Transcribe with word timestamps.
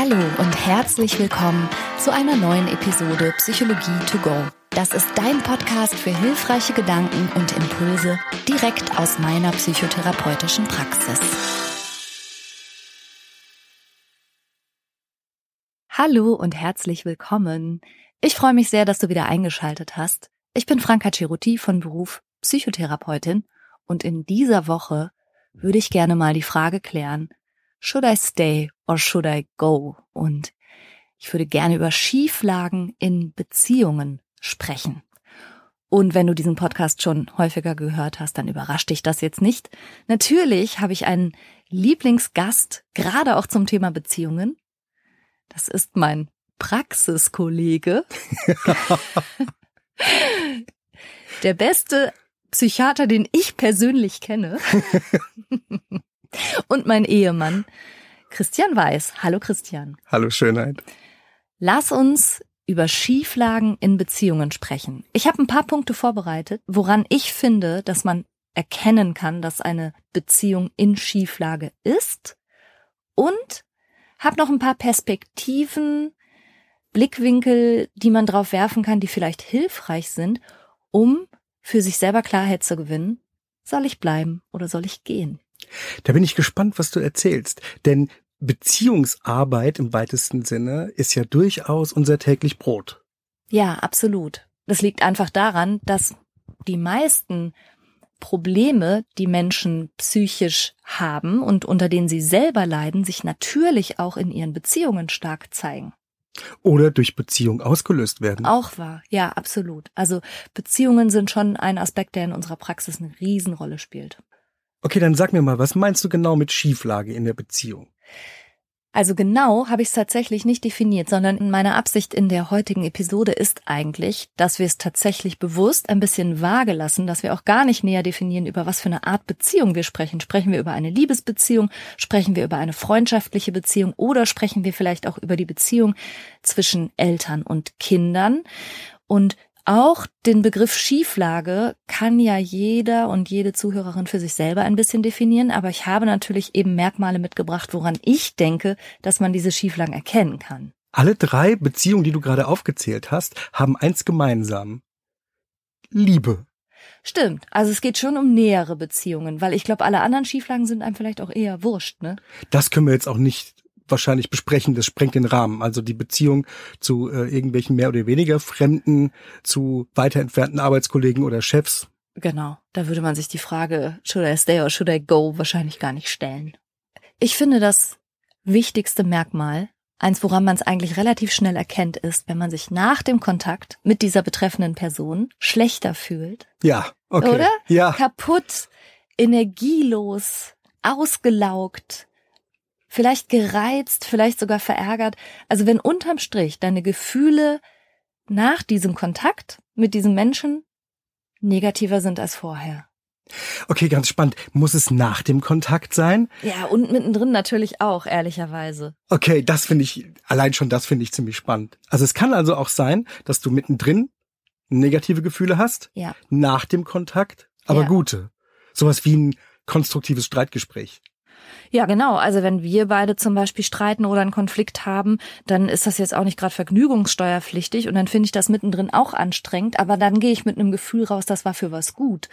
Hallo 0.00 0.14
und 0.38 0.54
herzlich 0.64 1.18
willkommen 1.18 1.68
zu 1.98 2.12
einer 2.12 2.36
neuen 2.36 2.68
Episode 2.68 3.34
Psychologie 3.38 3.98
to 4.06 4.18
go. 4.18 4.46
Das 4.70 4.94
ist 4.94 5.08
dein 5.16 5.42
Podcast 5.42 5.96
für 5.96 6.16
hilfreiche 6.16 6.72
Gedanken 6.72 7.28
und 7.34 7.50
Impulse 7.56 8.16
direkt 8.46 8.96
aus 8.96 9.18
meiner 9.18 9.50
psychotherapeutischen 9.50 10.66
Praxis. 10.68 11.18
Hallo 15.90 16.34
und 16.34 16.54
herzlich 16.54 17.04
willkommen. 17.04 17.80
Ich 18.20 18.36
freue 18.36 18.54
mich 18.54 18.70
sehr, 18.70 18.84
dass 18.84 19.00
du 19.00 19.08
wieder 19.08 19.26
eingeschaltet 19.26 19.96
hast. 19.96 20.30
Ich 20.54 20.66
bin 20.66 20.78
Franka 20.78 21.10
Ceruti 21.10 21.58
von 21.58 21.80
Beruf 21.80 22.22
Psychotherapeutin 22.42 23.48
und 23.86 24.04
in 24.04 24.24
dieser 24.24 24.68
Woche 24.68 25.10
würde 25.52 25.78
ich 25.78 25.90
gerne 25.90 26.14
mal 26.14 26.34
die 26.34 26.42
Frage 26.42 26.78
klären, 26.78 27.30
should 27.80 28.04
I 28.04 28.16
stay 28.16 28.70
or 28.88 28.98
should 28.98 29.26
I 29.26 29.46
go? 29.56 29.96
Und 30.12 30.52
ich 31.18 31.32
würde 31.32 31.46
gerne 31.46 31.76
über 31.76 31.92
Schieflagen 31.92 32.94
in 32.98 33.32
Beziehungen 33.34 34.20
sprechen. 34.40 35.02
Und 35.90 36.14
wenn 36.14 36.26
du 36.26 36.34
diesen 36.34 36.54
Podcast 36.54 37.02
schon 37.02 37.30
häufiger 37.38 37.74
gehört 37.74 38.20
hast, 38.20 38.36
dann 38.36 38.48
überrascht 38.48 38.90
dich 38.90 39.02
das 39.02 39.20
jetzt 39.20 39.40
nicht. 39.40 39.70
Natürlich 40.06 40.80
habe 40.80 40.92
ich 40.92 41.06
einen 41.06 41.32
Lieblingsgast, 41.70 42.84
gerade 42.94 43.36
auch 43.36 43.46
zum 43.46 43.66
Thema 43.66 43.90
Beziehungen. 43.90 44.56
Das 45.48 45.68
ist 45.68 45.96
mein 45.96 46.28
Praxiskollege. 46.58 48.04
Der 51.42 51.54
beste 51.54 52.12
Psychiater, 52.50 53.06
den 53.06 53.28
ich 53.32 53.56
persönlich 53.56 54.20
kenne. 54.20 54.58
Und 56.68 56.86
mein 56.86 57.04
Ehemann, 57.04 57.64
Christian 58.30 58.76
Weiß. 58.76 59.22
Hallo 59.22 59.40
Christian. 59.40 59.96
Hallo 60.06 60.30
Schönheit. 60.30 60.82
Lass 61.58 61.92
uns 61.92 62.40
über 62.66 62.86
Schieflagen 62.86 63.76
in 63.80 63.96
Beziehungen 63.96 64.52
sprechen. 64.52 65.04
Ich 65.12 65.26
habe 65.26 65.42
ein 65.42 65.46
paar 65.46 65.64
Punkte 65.64 65.94
vorbereitet, 65.94 66.62
woran 66.66 67.06
ich 67.08 67.32
finde, 67.32 67.82
dass 67.82 68.04
man 68.04 68.26
erkennen 68.54 69.14
kann, 69.14 69.40
dass 69.40 69.60
eine 69.60 69.92
Beziehung 70.12 70.70
in 70.76 70.96
Schieflage 70.96 71.72
ist 71.82 72.36
und 73.14 73.64
habe 74.18 74.36
noch 74.36 74.48
ein 74.48 74.58
paar 74.58 74.74
Perspektiven, 74.74 76.12
Blickwinkel, 76.92 77.88
die 77.94 78.10
man 78.10 78.26
drauf 78.26 78.52
werfen 78.52 78.82
kann, 78.82 79.00
die 79.00 79.06
vielleicht 79.06 79.42
hilfreich 79.42 80.10
sind, 80.10 80.40
um 80.90 81.26
für 81.60 81.82
sich 81.82 81.98
selber 81.98 82.22
Klarheit 82.22 82.62
zu 82.62 82.76
gewinnen. 82.76 83.22
Soll 83.62 83.84
ich 83.86 84.00
bleiben 84.00 84.42
oder 84.52 84.68
soll 84.68 84.86
ich 84.86 85.04
gehen? 85.04 85.40
Da 86.04 86.12
bin 86.12 86.22
ich 86.22 86.34
gespannt, 86.34 86.78
was 86.78 86.90
du 86.90 87.00
erzählst, 87.00 87.60
denn 87.84 88.10
Beziehungsarbeit 88.40 89.78
im 89.78 89.92
weitesten 89.92 90.44
Sinne 90.44 90.92
ist 90.96 91.14
ja 91.14 91.24
durchaus 91.24 91.92
unser 91.92 92.18
täglich 92.18 92.58
Brot. 92.58 93.02
Ja, 93.50 93.74
absolut. 93.74 94.46
Das 94.66 94.82
liegt 94.82 95.02
einfach 95.02 95.30
daran, 95.30 95.80
dass 95.84 96.14
die 96.66 96.76
meisten 96.76 97.52
Probleme, 98.20 99.04
die 99.16 99.26
Menschen 99.26 99.90
psychisch 99.96 100.74
haben 100.84 101.42
und 101.42 101.64
unter 101.64 101.88
denen 101.88 102.08
sie 102.08 102.20
selber 102.20 102.66
leiden, 102.66 103.04
sich 103.04 103.24
natürlich 103.24 103.98
auch 103.98 104.16
in 104.16 104.30
ihren 104.30 104.52
Beziehungen 104.52 105.08
stark 105.08 105.54
zeigen. 105.54 105.92
Oder 106.62 106.90
durch 106.90 107.16
Beziehung 107.16 107.60
ausgelöst 107.60 108.20
werden. 108.20 108.46
Auch 108.46 108.78
wahr, 108.78 109.02
ja, 109.08 109.30
absolut. 109.30 109.90
Also 109.94 110.20
Beziehungen 110.54 111.10
sind 111.10 111.30
schon 111.30 111.56
ein 111.56 111.78
Aspekt, 111.78 112.14
der 112.14 112.24
in 112.24 112.32
unserer 112.32 112.56
Praxis 112.56 113.00
eine 113.00 113.12
Riesenrolle 113.20 113.78
spielt. 113.78 114.18
Okay, 114.80 115.00
dann 115.00 115.14
sag 115.14 115.32
mir 115.32 115.42
mal, 115.42 115.58
was 115.58 115.74
meinst 115.74 116.04
du 116.04 116.08
genau 116.08 116.36
mit 116.36 116.52
Schieflage 116.52 117.12
in 117.12 117.24
der 117.24 117.34
Beziehung? 117.34 117.88
Also 118.92 119.14
genau 119.14 119.68
habe 119.68 119.82
ich 119.82 119.88
es 119.88 119.94
tatsächlich 119.94 120.44
nicht 120.44 120.64
definiert, 120.64 121.10
sondern 121.10 121.50
meine 121.50 121.74
Absicht 121.74 122.14
in 122.14 122.28
der 122.28 122.50
heutigen 122.50 122.84
Episode 122.84 123.32
ist 123.32 123.62
eigentlich, 123.66 124.30
dass 124.36 124.58
wir 124.58 124.66
es 124.66 124.78
tatsächlich 124.78 125.38
bewusst 125.38 125.88
ein 125.90 126.00
bisschen 126.00 126.40
vage 126.40 126.72
lassen, 126.72 127.06
dass 127.06 127.22
wir 127.22 127.34
auch 127.34 127.44
gar 127.44 127.64
nicht 127.64 127.84
näher 127.84 128.02
definieren, 128.02 128.46
über 128.46 128.66
was 128.66 128.80
für 128.80 128.88
eine 128.88 129.06
Art 129.06 129.26
Beziehung 129.26 129.74
wir 129.74 129.82
sprechen. 129.82 130.20
Sprechen 130.20 130.52
wir 130.52 130.58
über 130.58 130.72
eine 130.72 130.90
Liebesbeziehung, 130.90 131.70
sprechen 131.96 132.34
wir 132.34 132.44
über 132.44 132.56
eine 132.56 132.72
freundschaftliche 132.72 133.52
Beziehung 133.52 133.92
oder 133.96 134.26
sprechen 134.26 134.64
wir 134.64 134.72
vielleicht 134.72 135.06
auch 135.06 135.18
über 135.18 135.36
die 135.36 135.44
Beziehung 135.44 135.94
zwischen 136.42 136.90
Eltern 136.96 137.42
und 137.42 137.78
Kindern. 137.78 138.42
Und 139.06 139.36
auch 139.68 140.06
den 140.24 140.40
Begriff 140.40 140.74
Schieflage 140.74 141.76
kann 141.86 142.18
ja 142.18 142.38
jeder 142.38 143.08
und 143.10 143.28
jede 143.28 143.52
Zuhörerin 143.52 144.06
für 144.06 144.18
sich 144.18 144.32
selber 144.32 144.62
ein 144.62 144.76
bisschen 144.76 145.02
definieren, 145.02 145.50
aber 145.50 145.68
ich 145.68 145.84
habe 145.84 146.06
natürlich 146.06 146.54
eben 146.54 146.74
Merkmale 146.74 147.18
mitgebracht, 147.18 147.74
woran 147.74 147.98
ich 148.02 148.34
denke, 148.34 148.76
dass 149.02 149.20
man 149.20 149.34
diese 149.34 149.52
Schieflagen 149.52 149.92
erkennen 149.92 150.38
kann. 150.38 150.72
Alle 150.90 151.14
drei 151.14 151.54
Beziehungen, 151.54 152.04
die 152.04 152.12
du 152.12 152.20
gerade 152.20 152.48
aufgezählt 152.48 153.10
hast, 153.10 153.34
haben 153.52 153.76
eins 153.76 154.06
gemeinsam. 154.06 154.80
Liebe. 155.90 156.46
Stimmt. 157.02 157.44
Also 157.50 157.70
es 157.70 157.80
geht 157.80 157.98
schon 157.98 158.16
um 158.16 158.32
nähere 158.32 158.74
Beziehungen, 158.74 159.40
weil 159.40 159.52
ich 159.52 159.64
glaube, 159.64 159.84
alle 159.84 160.00
anderen 160.00 160.24
Schieflagen 160.24 160.66
sind 160.66 160.82
einem 160.82 160.94
vielleicht 160.96 161.20
auch 161.20 161.30
eher 161.30 161.62
wurscht, 161.62 162.02
ne? 162.02 162.16
Das 162.50 162.70
können 162.70 162.86
wir 162.86 162.94
jetzt 162.94 163.08
auch 163.08 163.18
nicht 163.18 163.54
wahrscheinlich 163.90 164.30
besprechen. 164.30 164.74
Das 164.74 164.86
sprengt 164.86 165.14
den 165.14 165.24
Rahmen. 165.24 165.62
Also 165.62 165.82
die 165.82 165.94
Beziehung 165.94 166.46
zu 166.80 167.10
äh, 167.10 167.28
irgendwelchen 167.28 167.76
mehr 167.76 167.88
oder 167.88 168.06
weniger 168.06 168.40
Fremden, 168.40 169.12
zu 169.42 169.88
weiter 169.94 170.20
entfernten 170.20 170.60
Arbeitskollegen 170.60 171.24
oder 171.24 171.42
Chefs. 171.42 171.88
Genau. 172.14 172.58
Da 172.72 172.88
würde 172.88 173.00
man 173.00 173.14
sich 173.14 173.28
die 173.28 173.38
Frage, 173.38 173.98
should 174.02 174.26
I 174.26 174.36
stay 174.36 174.60
or 174.60 174.70
should 174.70 174.88
I 174.88 175.00
go, 175.00 175.36
wahrscheinlich 175.36 175.78
gar 175.78 175.92
nicht 175.92 176.08
stellen. 176.08 176.56
Ich 177.20 177.36
finde 177.36 177.60
das 177.60 177.98
wichtigste 178.44 179.04
Merkmal, 179.04 179.68
eins, 179.98 180.22
woran 180.22 180.44
man 180.44 180.56
es 180.56 180.62
eigentlich 180.62 180.96
relativ 180.96 181.32
schnell 181.32 181.56
erkennt, 181.56 181.96
ist, 181.96 182.28
wenn 182.28 182.38
man 182.38 182.50
sich 182.50 182.70
nach 182.70 183.02
dem 183.02 183.20
Kontakt 183.20 183.78
mit 183.82 184.02
dieser 184.02 184.22
betreffenden 184.22 184.74
Person 184.74 185.30
schlechter 185.38 185.94
fühlt. 185.94 186.48
Ja, 186.62 186.86
okay. 187.08 187.28
Oder? 187.28 187.48
Ja. 187.68 187.92
Kaputt, 187.92 188.68
energielos, 189.16 190.54
ausgelaugt, 190.82 192.08
vielleicht 192.88 193.28
gereizt, 193.28 194.04
vielleicht 194.04 194.40
sogar 194.40 194.58
verärgert. 194.58 195.16
Also 195.48 195.66
wenn 195.66 195.80
unterm 195.80 196.18
Strich 196.18 196.58
deine 196.58 196.82
Gefühle 196.82 197.60
nach 198.28 198.62
diesem 198.62 198.94
Kontakt 198.94 199.62
mit 199.74 199.94
diesem 199.94 200.14
Menschen 200.14 200.64
negativer 201.40 202.00
sind 202.00 202.18
als 202.18 202.34
vorher. 202.34 202.86
Okay, 203.68 203.88
ganz 203.88 204.08
spannend. 204.08 204.36
Muss 204.52 204.72
es 204.72 204.90
nach 204.90 205.22
dem 205.22 205.40
Kontakt 205.42 205.92
sein? 205.92 206.28
Ja, 206.42 206.64
und 206.64 206.90
mittendrin 206.90 207.30
natürlich 207.30 207.80
auch, 207.80 208.06
ehrlicherweise. 208.06 208.94
Okay, 209.10 209.42
das 209.42 209.66
finde 209.66 209.84
ich, 209.84 210.06
allein 210.26 210.54
schon 210.54 210.70
das 210.70 210.86
finde 210.86 211.02
ich 211.02 211.12
ziemlich 211.12 211.36
spannend. 211.36 211.78
Also 211.88 212.04
es 212.04 212.14
kann 212.14 212.32
also 212.32 212.56
auch 212.56 212.68
sein, 212.70 213.06
dass 213.24 213.40
du 213.40 213.50
mittendrin 213.50 214.10
negative 214.70 215.20
Gefühle 215.22 215.58
hast, 215.58 215.90
ja. 215.94 216.14
nach 216.30 216.64
dem 216.64 216.84
Kontakt, 216.84 217.48
aber 217.66 217.82
Ja. 217.82 217.88
gute. 217.88 218.30
Sowas 218.72 219.04
wie 219.04 219.16
ein 219.16 219.34
konstruktives 219.66 220.24
Streitgespräch. 220.24 221.02
Ja, 221.70 221.86
genau. 221.86 222.16
Also 222.16 222.42
wenn 222.42 222.62
wir 222.62 222.86
beide 222.86 223.16
zum 223.16 223.34
Beispiel 223.34 223.64
streiten 223.64 224.04
oder 224.04 224.20
einen 224.20 224.30
Konflikt 224.30 224.86
haben, 224.86 225.18
dann 225.46 225.68
ist 225.68 225.86
das 225.86 225.98
jetzt 225.98 226.14
auch 226.14 226.24
nicht 226.24 226.38
gerade 226.38 226.54
vergnügungssteuerpflichtig 226.54 227.88
und 227.88 227.94
dann 227.94 228.08
finde 228.08 228.26
ich 228.26 228.32
das 228.32 228.48
mittendrin 228.48 228.92
auch 228.92 229.14
anstrengend, 229.14 229.78
aber 229.78 229.96
dann 229.96 230.20
gehe 230.20 230.32
ich 230.32 230.44
mit 230.44 230.58
einem 230.58 230.70
Gefühl 230.70 231.04
raus, 231.04 231.26
das 231.26 231.44
war 231.44 231.54
für 231.54 231.70
was 231.72 231.94
gut. 231.94 232.28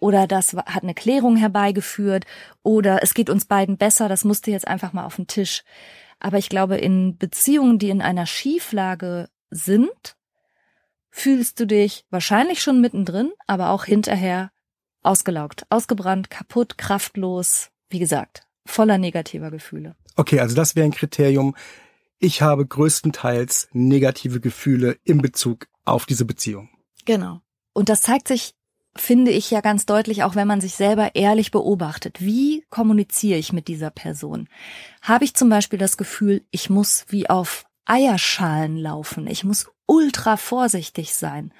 Oder 0.00 0.26
das 0.26 0.54
hat 0.54 0.82
eine 0.82 0.94
Klärung 0.94 1.36
herbeigeführt 1.36 2.24
oder 2.62 3.02
es 3.02 3.14
geht 3.14 3.30
uns 3.30 3.44
beiden 3.44 3.76
besser, 3.76 4.08
das 4.08 4.24
musste 4.24 4.50
jetzt 4.50 4.68
einfach 4.68 4.92
mal 4.92 5.04
auf 5.04 5.16
den 5.16 5.26
Tisch. 5.26 5.64
Aber 6.20 6.38
ich 6.38 6.48
glaube, 6.48 6.76
in 6.76 7.16
Beziehungen, 7.16 7.78
die 7.78 7.90
in 7.90 8.02
einer 8.02 8.26
Schieflage 8.26 9.28
sind, 9.50 10.16
fühlst 11.10 11.60
du 11.60 11.66
dich 11.66 12.04
wahrscheinlich 12.10 12.62
schon 12.62 12.80
mittendrin, 12.80 13.30
aber 13.46 13.70
auch 13.70 13.84
hinterher 13.84 14.50
ausgelaugt, 15.02 15.64
ausgebrannt, 15.70 16.30
kaputt, 16.30 16.78
kraftlos, 16.78 17.70
wie 17.88 17.98
gesagt, 17.98 18.47
voller 18.68 18.98
negativer 18.98 19.50
Gefühle. 19.50 19.96
Okay, 20.16 20.40
also 20.40 20.54
das 20.54 20.76
wäre 20.76 20.84
ein 20.84 20.92
Kriterium. 20.92 21.56
Ich 22.18 22.42
habe 22.42 22.66
größtenteils 22.66 23.68
negative 23.72 24.40
Gefühle 24.40 24.98
in 25.04 25.22
Bezug 25.22 25.66
auf 25.84 26.06
diese 26.06 26.24
Beziehung. 26.24 26.68
Genau. 27.04 27.40
Und 27.72 27.88
das 27.88 28.02
zeigt 28.02 28.28
sich, 28.28 28.54
finde 28.96 29.30
ich 29.30 29.50
ja 29.50 29.60
ganz 29.60 29.86
deutlich, 29.86 30.24
auch 30.24 30.34
wenn 30.34 30.48
man 30.48 30.60
sich 30.60 30.74
selber 30.74 31.14
ehrlich 31.14 31.50
beobachtet. 31.50 32.20
Wie 32.20 32.64
kommuniziere 32.70 33.38
ich 33.38 33.52
mit 33.52 33.68
dieser 33.68 33.90
Person? 33.90 34.48
Habe 35.02 35.24
ich 35.24 35.34
zum 35.34 35.48
Beispiel 35.48 35.78
das 35.78 35.96
Gefühl, 35.96 36.42
ich 36.50 36.70
muss 36.70 37.06
wie 37.08 37.30
auf 37.30 37.64
Eierschalen 37.84 38.76
laufen. 38.76 39.26
Ich 39.26 39.44
muss 39.44 39.70
ultra 39.86 40.36
vorsichtig 40.36 41.14
sein. 41.14 41.54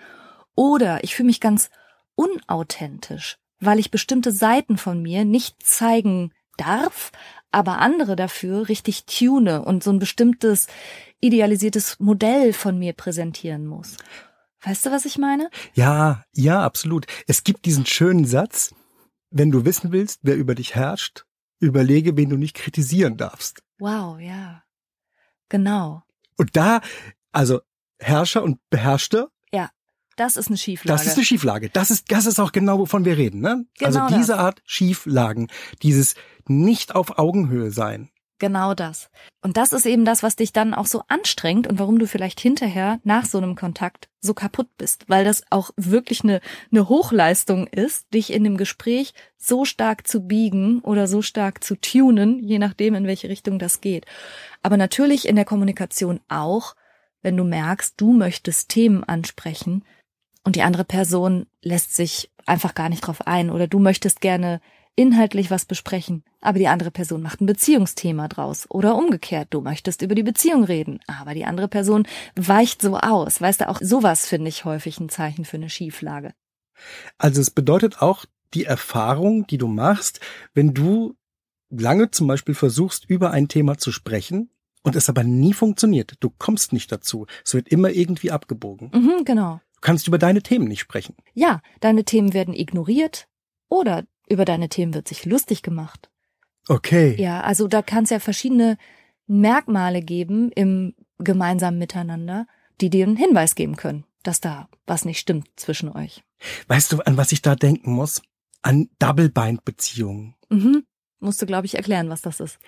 Oder 0.55 1.05
ich 1.05 1.14
fühle 1.14 1.28
mich 1.28 1.40
ganz 1.40 1.70
unauthentisch, 2.16 3.38
weil 3.60 3.78
ich 3.78 3.93
bestimmte 3.93 4.32
Seiten 4.32 4.76
von 4.76 5.00
mir 5.00 5.25
nicht 5.25 5.62
zeigen 5.64 6.32
darf, 6.58 7.10
aber 7.50 7.78
andere 7.78 8.14
dafür 8.16 8.69
richtig 8.69 9.06
tune 9.06 9.62
und 9.64 9.82
so 9.82 9.90
ein 9.90 9.99
bestimmtes 9.99 10.66
idealisiertes 11.20 11.99
Modell 11.99 12.52
von 12.52 12.78
mir 12.78 12.93
präsentieren 12.93 13.66
muss. 13.66 13.96
Weißt 14.62 14.84
du, 14.87 14.90
was 14.90 15.05
ich 15.05 15.19
meine? 15.19 15.50
Ja, 15.75 16.25
ja, 16.34 16.62
absolut. 16.62 17.06
Es 17.26 17.44
gibt 17.44 17.64
diesen 17.64 17.87
schönen 17.87 18.25
Satz, 18.25 18.75
wenn 19.31 19.50
du 19.50 19.64
wissen 19.64 19.93
willst, 19.93 20.20
wer 20.22 20.37
über 20.37 20.55
dich 20.55 20.75
herrscht, 20.75 21.25
überlege, 21.60 22.16
wen 22.16 22.28
du 22.28 22.37
nicht 22.37 22.55
kritisieren 22.56 23.16
darfst. 23.16 23.62
Wow, 23.78 24.19
ja. 24.20 24.62
Genau. 25.49 26.02
Und 26.37 26.56
da, 26.56 26.81
also 27.32 27.60
Herrscher 27.99 28.43
und 28.43 28.58
Beherrschte, 28.70 29.28
Ja, 29.52 29.70
das 30.16 30.37
ist 30.37 30.49
eine 30.49 30.56
Schieflage. 30.56 30.96
das 30.99 31.06
ist 31.06 31.14
eine 31.16 31.25
Schieflage. 31.25 31.70
Das 31.70 31.90
ist, 31.90 32.10
das 32.10 32.26
ist 32.26 32.38
auch 32.40 32.52
genau, 32.52 32.78
wovon 32.78 33.05
wir 33.05 33.16
reden, 33.16 33.40
ne? 33.40 33.64
Genau 33.78 34.05
also 34.05 34.16
diese 34.16 34.32
das. 34.32 34.40
Art 34.40 34.62
Schieflagen, 34.64 35.49
dieses 35.82 36.14
nicht 36.48 36.94
auf 36.94 37.18
Augenhöhe 37.18 37.70
sein. 37.70 38.10
Genau 38.40 38.72
das. 38.72 39.10
Und 39.42 39.56
das 39.56 39.72
ist 39.72 39.84
eben 39.84 40.04
das, 40.04 40.22
was 40.22 40.36
dich 40.36 40.52
dann 40.52 40.72
auch 40.72 40.86
so 40.86 41.02
anstrengt 41.08 41.66
und 41.66 41.80
warum 41.80 41.98
du 41.98 42.06
vielleicht 42.06 42.38
hinterher 42.38 43.00
nach 43.02 43.24
so 43.24 43.38
einem 43.38 43.56
Kontakt 43.56 44.08
so 44.20 44.32
kaputt 44.32 44.68
bist, 44.78 45.08
weil 45.08 45.24
das 45.24 45.42
auch 45.50 45.70
wirklich 45.76 46.22
eine, 46.22 46.40
eine 46.70 46.88
Hochleistung 46.88 47.66
ist, 47.66 48.12
dich 48.14 48.32
in 48.32 48.44
dem 48.44 48.56
Gespräch 48.56 49.12
so 49.36 49.64
stark 49.64 50.06
zu 50.06 50.20
biegen 50.20 50.80
oder 50.80 51.08
so 51.08 51.20
stark 51.20 51.64
zu 51.64 51.74
tunen, 51.80 52.38
je 52.38 52.60
nachdem, 52.60 52.94
in 52.94 53.06
welche 53.08 53.28
Richtung 53.28 53.58
das 53.58 53.80
geht. 53.80 54.06
Aber 54.62 54.76
natürlich 54.76 55.26
in 55.26 55.34
der 55.34 55.44
Kommunikation 55.44 56.20
auch, 56.28 56.76
wenn 57.22 57.36
du 57.36 57.42
merkst, 57.42 58.00
du 58.00 58.12
möchtest 58.12 58.68
Themen 58.68 59.02
ansprechen 59.02 59.84
und 60.44 60.54
die 60.54 60.62
andere 60.62 60.84
Person 60.84 61.46
lässt 61.60 61.96
sich 61.96 62.30
einfach 62.46 62.74
gar 62.74 62.88
nicht 62.88 63.00
drauf 63.00 63.26
ein 63.26 63.50
oder 63.50 63.66
du 63.66 63.80
möchtest 63.80 64.20
gerne 64.20 64.60
inhaltlich 64.98 65.50
was 65.50 65.64
besprechen, 65.64 66.24
aber 66.40 66.58
die 66.58 66.66
andere 66.66 66.90
Person 66.90 67.22
macht 67.22 67.40
ein 67.40 67.46
Beziehungsthema 67.46 68.26
draus 68.26 68.66
oder 68.68 68.96
umgekehrt, 68.96 69.48
du 69.50 69.60
möchtest 69.60 70.02
über 70.02 70.16
die 70.16 70.24
Beziehung 70.24 70.64
reden, 70.64 70.98
aber 71.06 71.34
die 71.34 71.44
andere 71.44 71.68
Person 71.68 72.06
weicht 72.34 72.82
so 72.82 72.96
aus. 72.98 73.40
Weißt 73.40 73.60
du, 73.60 73.68
auch 73.68 73.78
sowas 73.80 74.26
finde 74.26 74.48
ich 74.48 74.64
häufig 74.64 74.98
ein 74.98 75.08
Zeichen 75.08 75.44
für 75.44 75.56
eine 75.56 75.70
Schieflage. 75.70 76.34
Also 77.16 77.40
es 77.40 77.50
bedeutet 77.50 78.02
auch 78.02 78.24
die 78.54 78.64
Erfahrung, 78.64 79.46
die 79.46 79.58
du 79.58 79.68
machst, 79.68 80.20
wenn 80.52 80.74
du 80.74 81.14
lange 81.70 82.10
zum 82.10 82.26
Beispiel 82.26 82.56
versuchst, 82.56 83.08
über 83.08 83.30
ein 83.30 83.46
Thema 83.46 83.78
zu 83.78 83.92
sprechen 83.92 84.50
und 84.82 84.96
es 84.96 85.08
aber 85.08 85.22
nie 85.22 85.52
funktioniert. 85.52 86.14
Du 86.18 86.30
kommst 86.30 86.72
nicht 86.72 86.90
dazu. 86.90 87.26
Es 87.44 87.54
wird 87.54 87.68
immer 87.68 87.90
irgendwie 87.90 88.32
abgebogen. 88.32 88.90
Mhm, 88.92 89.24
genau. 89.24 89.60
Du 89.74 89.80
kannst 89.80 90.08
über 90.08 90.18
deine 90.18 90.42
Themen 90.42 90.66
nicht 90.66 90.80
sprechen. 90.80 91.14
Ja, 91.34 91.60
deine 91.78 92.04
Themen 92.04 92.32
werden 92.32 92.54
ignoriert 92.54 93.28
oder 93.68 94.04
über 94.28 94.44
deine 94.44 94.69
Themen 94.69 94.94
wird 94.94 95.08
sich 95.08 95.25
lustig 95.25 95.62
gemacht. 95.62 96.10
Okay. 96.69 97.16
Ja, 97.19 97.40
also 97.40 97.66
da 97.66 97.82
kann 97.82 98.04
es 98.04 98.10
ja 98.10 98.20
verschiedene 98.20 98.76
Merkmale 99.26 100.02
geben 100.02 100.50
im 100.52 100.94
gemeinsamen 101.19 101.78
Miteinander, 101.78 102.46
die 102.80 102.90
dir 102.90 103.06
einen 103.06 103.16
Hinweis 103.16 103.54
geben 103.54 103.76
können, 103.76 104.04
dass 104.22 104.40
da 104.40 104.69
was 104.86 105.04
nicht 105.04 105.19
stimmt 105.19 105.48
zwischen 105.56 105.88
euch. 105.88 106.22
Weißt 106.69 106.92
du, 106.92 107.00
an 107.00 107.16
was 107.16 107.32
ich 107.32 107.42
da 107.42 107.56
denken 107.56 107.92
muss? 107.92 108.22
An 108.62 108.88
Double-Bind-Beziehungen. 108.98 110.34
Mhm. 110.48 110.84
Musst 111.20 111.42
du, 111.42 111.46
glaube 111.46 111.66
ich, 111.66 111.76
erklären, 111.76 112.10
was 112.10 112.22
das 112.22 112.40
ist. 112.40 112.58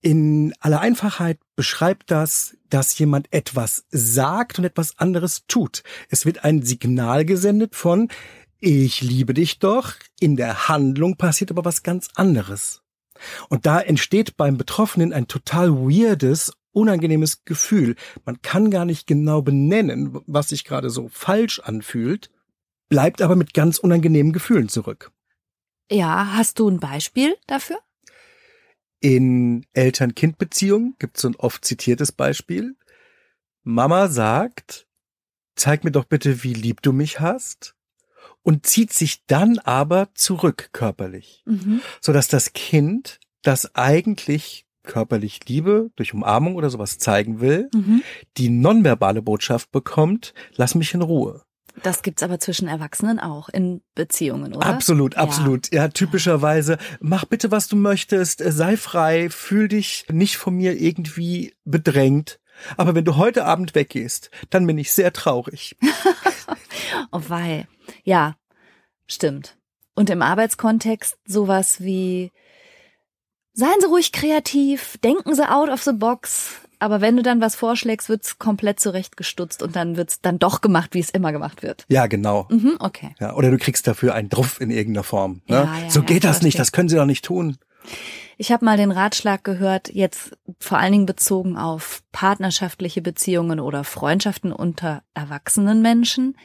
In 0.00 0.52
aller 0.58 0.80
Einfachheit 0.80 1.38
beschreibt 1.54 2.10
das, 2.10 2.56
dass 2.68 2.98
jemand 2.98 3.32
etwas 3.32 3.84
sagt 3.90 4.58
und 4.58 4.64
etwas 4.64 4.98
anderes 4.98 5.46
tut. 5.46 5.84
Es 6.08 6.26
wird 6.26 6.44
ein 6.44 6.62
Signal 6.62 7.24
gesendet 7.24 7.76
von 7.76 8.08
ich 8.64 9.00
liebe 9.00 9.34
dich 9.34 9.58
doch, 9.58 9.94
in 10.20 10.36
der 10.36 10.68
Handlung 10.68 11.16
passiert 11.16 11.50
aber 11.50 11.64
was 11.64 11.82
ganz 11.82 12.10
anderes. 12.14 12.80
Und 13.48 13.66
da 13.66 13.80
entsteht 13.80 14.36
beim 14.36 14.56
Betroffenen 14.56 15.12
ein 15.12 15.26
total 15.26 15.72
weirdes, 15.72 16.52
unangenehmes 16.70 17.44
Gefühl. 17.44 17.96
Man 18.24 18.40
kann 18.40 18.70
gar 18.70 18.84
nicht 18.84 19.08
genau 19.08 19.42
benennen, 19.42 20.20
was 20.26 20.50
sich 20.50 20.64
gerade 20.64 20.90
so 20.90 21.08
falsch 21.08 21.58
anfühlt, 21.58 22.30
bleibt 22.88 23.20
aber 23.20 23.34
mit 23.34 23.52
ganz 23.52 23.78
unangenehmen 23.78 24.32
Gefühlen 24.32 24.68
zurück. 24.68 25.10
Ja, 25.90 26.34
hast 26.34 26.60
du 26.60 26.68
ein 26.68 26.78
Beispiel 26.78 27.34
dafür? 27.48 27.80
In 29.00 29.66
Eltern-Kind-Beziehungen 29.72 30.94
gibt 31.00 31.16
es 31.16 31.22
so 31.22 31.28
ein 31.28 31.36
oft 31.36 31.64
zitiertes 31.64 32.12
Beispiel. 32.12 32.76
Mama 33.64 34.06
sagt, 34.06 34.86
zeig 35.56 35.82
mir 35.82 35.90
doch 35.90 36.04
bitte, 36.04 36.44
wie 36.44 36.54
lieb 36.54 36.80
du 36.82 36.92
mich 36.92 37.18
hast 37.18 37.74
und 38.42 38.66
zieht 38.66 38.92
sich 38.92 39.24
dann 39.26 39.58
aber 39.58 40.08
zurück 40.14 40.70
körperlich, 40.72 41.42
Mhm. 41.46 41.80
sodass 42.00 42.28
das 42.28 42.52
Kind, 42.52 43.18
das 43.42 43.74
eigentlich 43.74 44.66
körperlich 44.84 45.40
Liebe 45.48 45.90
durch 45.96 46.12
Umarmung 46.12 46.56
oder 46.56 46.68
sowas 46.70 46.98
zeigen 46.98 47.40
will, 47.40 47.68
Mhm. 47.72 48.02
die 48.36 48.48
nonverbale 48.48 49.22
Botschaft 49.22 49.70
bekommt, 49.70 50.34
lass 50.56 50.74
mich 50.74 50.92
in 50.94 51.02
Ruhe. 51.02 51.42
Das 51.82 52.02
gibt's 52.02 52.22
aber 52.22 52.38
zwischen 52.38 52.68
Erwachsenen 52.68 53.18
auch 53.18 53.48
in 53.48 53.80
Beziehungen, 53.94 54.52
oder? 54.54 54.66
Absolut, 54.66 55.14
Ja. 55.14 55.20
absolut. 55.20 55.72
Ja, 55.72 55.88
typischerweise, 55.88 56.76
mach 57.00 57.24
bitte, 57.24 57.50
was 57.50 57.66
du 57.68 57.76
möchtest, 57.76 58.40
äh, 58.42 58.52
sei 58.52 58.76
frei, 58.76 59.30
fühl 59.30 59.68
dich 59.68 60.04
nicht 60.12 60.36
von 60.36 60.54
mir 60.54 60.78
irgendwie 60.78 61.54
bedrängt. 61.64 62.40
Aber 62.76 62.94
wenn 62.94 63.06
du 63.06 63.16
heute 63.16 63.46
Abend 63.46 63.74
weggehst, 63.74 64.30
dann 64.50 64.66
bin 64.66 64.76
ich 64.78 64.92
sehr 64.92 65.12
traurig. 65.12 65.76
Oh 67.10 67.20
wei. 67.28 67.66
Ja, 68.04 68.36
stimmt. 69.06 69.56
Und 69.94 70.10
im 70.10 70.22
Arbeitskontext 70.22 71.16
sowas 71.26 71.80
wie 71.80 72.30
Seien 73.54 73.80
Sie 73.80 73.86
ruhig 73.86 74.12
kreativ, 74.12 74.96
denken 75.04 75.34
Sie 75.34 75.48
out 75.48 75.68
of 75.68 75.82
the 75.82 75.92
box. 75.92 76.62
Aber 76.78 77.00
wenn 77.00 77.16
du 77.16 77.22
dann 77.22 77.40
was 77.40 77.54
vorschlägst, 77.54 78.08
wird's 78.08 78.38
komplett 78.38 78.80
zurechtgestutzt 78.80 79.62
und 79.62 79.76
dann 79.76 79.96
wird's 79.96 80.20
dann 80.20 80.38
doch 80.38 80.62
gemacht, 80.62 80.94
wie 80.94 81.00
es 81.00 81.10
immer 81.10 81.30
gemacht 81.30 81.62
wird. 81.62 81.84
Ja, 81.88 82.06
genau. 82.06 82.48
Mhm, 82.50 82.76
okay. 82.80 83.14
Ja, 83.20 83.34
oder 83.34 83.50
du 83.50 83.58
kriegst 83.58 83.86
dafür 83.86 84.14
einen 84.14 84.30
Druff 84.30 84.60
in 84.60 84.70
irgendeiner 84.70 85.04
Form. 85.04 85.42
Ne? 85.46 85.56
Ja, 85.56 85.78
ja, 85.78 85.90
so 85.90 86.00
ja, 86.00 86.06
geht 86.06 86.24
das 86.24 86.42
nicht, 86.42 86.58
das 86.58 86.72
können 86.72 86.88
sie 86.88 86.96
doch 86.96 87.04
nicht 87.04 87.24
tun. 87.24 87.56
Ich 88.38 88.50
habe 88.50 88.64
mal 88.64 88.76
den 88.76 88.90
Ratschlag 88.90 89.44
gehört, 89.44 89.92
jetzt 89.94 90.36
vor 90.58 90.78
allen 90.78 90.92
Dingen 90.92 91.06
bezogen 91.06 91.56
auf 91.56 92.02
partnerschaftliche 92.10 93.02
Beziehungen 93.02 93.60
oder 93.60 93.84
Freundschaften 93.84 94.50
unter 94.52 95.04
erwachsenen 95.14 95.82
Menschen. 95.82 96.36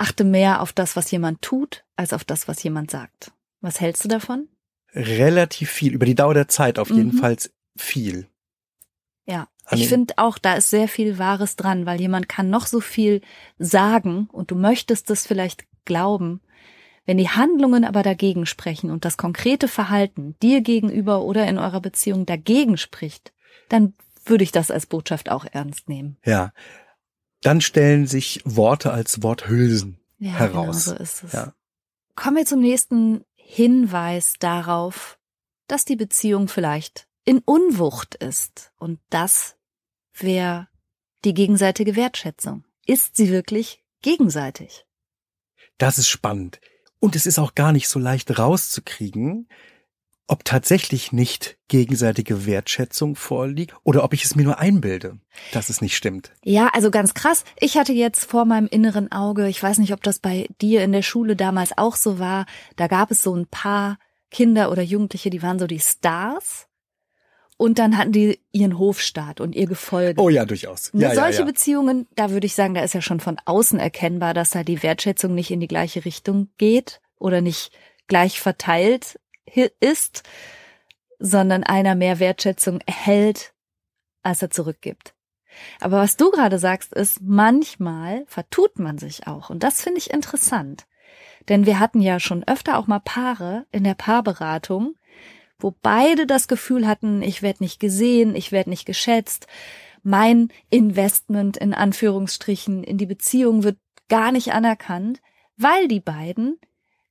Achte 0.00 0.24
mehr 0.24 0.62
auf 0.62 0.72
das, 0.72 0.96
was 0.96 1.10
jemand 1.10 1.42
tut, 1.42 1.84
als 1.94 2.14
auf 2.14 2.24
das, 2.24 2.48
was 2.48 2.62
jemand 2.62 2.90
sagt. 2.90 3.32
Was 3.60 3.82
hältst 3.82 4.02
du 4.02 4.08
davon? 4.08 4.48
Relativ 4.94 5.70
viel, 5.70 5.92
über 5.92 6.06
die 6.06 6.14
Dauer 6.14 6.32
der 6.32 6.48
Zeit 6.48 6.78
auf 6.78 6.88
jeden 6.88 7.14
Mhm. 7.14 7.18
Fall 7.18 7.36
viel. 7.76 8.26
Ja, 9.26 9.48
ich 9.70 9.88
finde 9.88 10.14
auch, 10.16 10.38
da 10.38 10.54
ist 10.54 10.70
sehr 10.70 10.88
viel 10.88 11.18
Wahres 11.18 11.54
dran, 11.54 11.84
weil 11.84 12.00
jemand 12.00 12.30
kann 12.30 12.48
noch 12.48 12.66
so 12.66 12.80
viel 12.80 13.20
sagen 13.58 14.26
und 14.32 14.50
du 14.50 14.54
möchtest 14.54 15.10
es 15.10 15.26
vielleicht 15.26 15.64
glauben. 15.84 16.40
Wenn 17.04 17.18
die 17.18 17.28
Handlungen 17.28 17.84
aber 17.84 18.02
dagegen 18.02 18.46
sprechen 18.46 18.90
und 18.90 19.04
das 19.04 19.18
konkrete 19.18 19.68
Verhalten 19.68 20.34
dir 20.42 20.62
gegenüber 20.62 21.20
oder 21.22 21.46
in 21.46 21.58
eurer 21.58 21.80
Beziehung 21.80 22.24
dagegen 22.24 22.78
spricht, 22.78 23.34
dann 23.68 23.92
würde 24.24 24.44
ich 24.44 24.50
das 24.50 24.70
als 24.70 24.86
Botschaft 24.86 25.30
auch 25.30 25.44
ernst 25.44 25.90
nehmen. 25.90 26.16
Ja. 26.24 26.54
Dann 27.42 27.60
stellen 27.60 28.06
sich 28.06 28.40
Worte 28.44 28.92
als 28.92 29.22
Worthülsen 29.22 29.99
Ja, 30.20 30.32
heraus. 30.32 30.52
genau 30.52 30.72
so 30.72 30.94
ist 31.02 31.24
es. 31.24 31.32
Ja. 31.32 31.54
Kommen 32.14 32.36
wir 32.36 32.46
zum 32.46 32.60
nächsten 32.60 33.24
Hinweis 33.34 34.34
darauf, 34.38 35.18
dass 35.66 35.84
die 35.84 35.96
Beziehung 35.96 36.46
vielleicht 36.46 37.08
in 37.24 37.38
Unwucht 37.38 38.14
ist. 38.16 38.72
Und 38.78 39.00
das 39.08 39.56
wäre 40.12 40.68
die 41.24 41.34
gegenseitige 41.34 41.96
Wertschätzung. 41.96 42.64
Ist 42.86 43.16
sie 43.16 43.30
wirklich 43.30 43.82
gegenseitig? 44.02 44.86
Das 45.78 45.98
ist 45.98 46.08
spannend. 46.08 46.60
Und 46.98 47.16
es 47.16 47.24
ist 47.26 47.38
auch 47.38 47.54
gar 47.54 47.72
nicht 47.72 47.88
so 47.88 47.98
leicht 47.98 48.38
rauszukriegen, 48.38 49.48
ob 50.30 50.44
tatsächlich 50.44 51.10
nicht 51.10 51.58
gegenseitige 51.66 52.46
Wertschätzung 52.46 53.16
vorliegt 53.16 53.74
oder 53.82 54.04
ob 54.04 54.14
ich 54.14 54.24
es 54.24 54.36
mir 54.36 54.44
nur 54.44 54.60
einbilde, 54.60 55.18
dass 55.52 55.70
es 55.70 55.80
nicht 55.80 55.96
stimmt. 55.96 56.30
Ja, 56.44 56.68
also 56.72 56.92
ganz 56.92 57.14
krass. 57.14 57.44
Ich 57.58 57.76
hatte 57.76 57.92
jetzt 57.92 58.26
vor 58.26 58.44
meinem 58.44 58.68
inneren 58.68 59.10
Auge, 59.10 59.48
ich 59.48 59.60
weiß 59.60 59.78
nicht, 59.78 59.92
ob 59.92 60.04
das 60.04 60.20
bei 60.20 60.46
dir 60.60 60.84
in 60.84 60.92
der 60.92 61.02
Schule 61.02 61.34
damals 61.34 61.76
auch 61.76 61.96
so 61.96 62.20
war, 62.20 62.46
da 62.76 62.86
gab 62.86 63.10
es 63.10 63.24
so 63.24 63.34
ein 63.34 63.48
paar 63.48 63.98
Kinder 64.30 64.70
oder 64.70 64.82
Jugendliche, 64.82 65.30
die 65.30 65.42
waren 65.42 65.58
so 65.58 65.66
die 65.66 65.80
Stars. 65.80 66.68
Und 67.56 67.80
dann 67.80 67.98
hatten 67.98 68.12
die 68.12 68.40
ihren 68.52 68.78
Hofstaat 68.78 69.40
und 69.40 69.54
ihr 69.54 69.66
Gefolge. 69.66 70.22
Oh 70.22 70.30
ja, 70.30 70.46
durchaus. 70.46 70.92
Ja, 70.94 71.08
ja, 71.08 71.14
solche 71.14 71.40
ja. 71.40 71.44
Beziehungen, 71.44 72.06
da 72.14 72.30
würde 72.30 72.46
ich 72.46 72.54
sagen, 72.54 72.74
da 72.74 72.82
ist 72.82 72.94
ja 72.94 73.02
schon 73.02 73.20
von 73.20 73.36
außen 73.44 73.80
erkennbar, 73.80 74.32
dass 74.32 74.50
da 74.50 74.62
die 74.62 74.82
Wertschätzung 74.82 75.34
nicht 75.34 75.50
in 75.50 75.60
die 75.60 75.68
gleiche 75.68 76.04
Richtung 76.04 76.48
geht 76.56 77.00
oder 77.18 77.40
nicht 77.40 77.72
gleich 78.06 78.40
verteilt 78.40 79.18
ist, 79.80 80.22
sondern 81.18 81.64
einer 81.64 81.94
mehr 81.94 82.18
Wertschätzung 82.18 82.80
erhält, 82.86 83.52
als 84.22 84.42
er 84.42 84.50
zurückgibt. 84.50 85.14
Aber 85.80 85.98
was 85.98 86.16
du 86.16 86.30
gerade 86.30 86.58
sagst, 86.58 86.94
ist, 86.94 87.20
manchmal 87.22 88.24
vertut 88.26 88.78
man 88.78 88.98
sich 88.98 89.26
auch. 89.26 89.50
Und 89.50 89.62
das 89.62 89.82
finde 89.82 89.98
ich 89.98 90.10
interessant. 90.10 90.86
Denn 91.48 91.66
wir 91.66 91.80
hatten 91.80 92.00
ja 92.00 92.20
schon 92.20 92.44
öfter 92.46 92.78
auch 92.78 92.86
mal 92.86 93.00
Paare 93.00 93.66
in 93.72 93.84
der 93.84 93.94
Paarberatung, 93.94 94.94
wo 95.58 95.74
beide 95.82 96.26
das 96.26 96.48
Gefühl 96.48 96.86
hatten, 96.86 97.22
ich 97.22 97.42
werde 97.42 97.62
nicht 97.62 97.80
gesehen, 97.80 98.34
ich 98.34 98.52
werde 98.52 98.70
nicht 98.70 98.86
geschätzt, 98.86 99.46
mein 100.02 100.48
Investment 100.70 101.56
in 101.56 101.74
Anführungsstrichen 101.74 102.82
in 102.84 102.96
die 102.96 103.06
Beziehung 103.06 103.62
wird 103.62 103.78
gar 104.08 104.32
nicht 104.32 104.52
anerkannt, 104.52 105.20
weil 105.56 105.88
die 105.88 106.00
beiden 106.00 106.58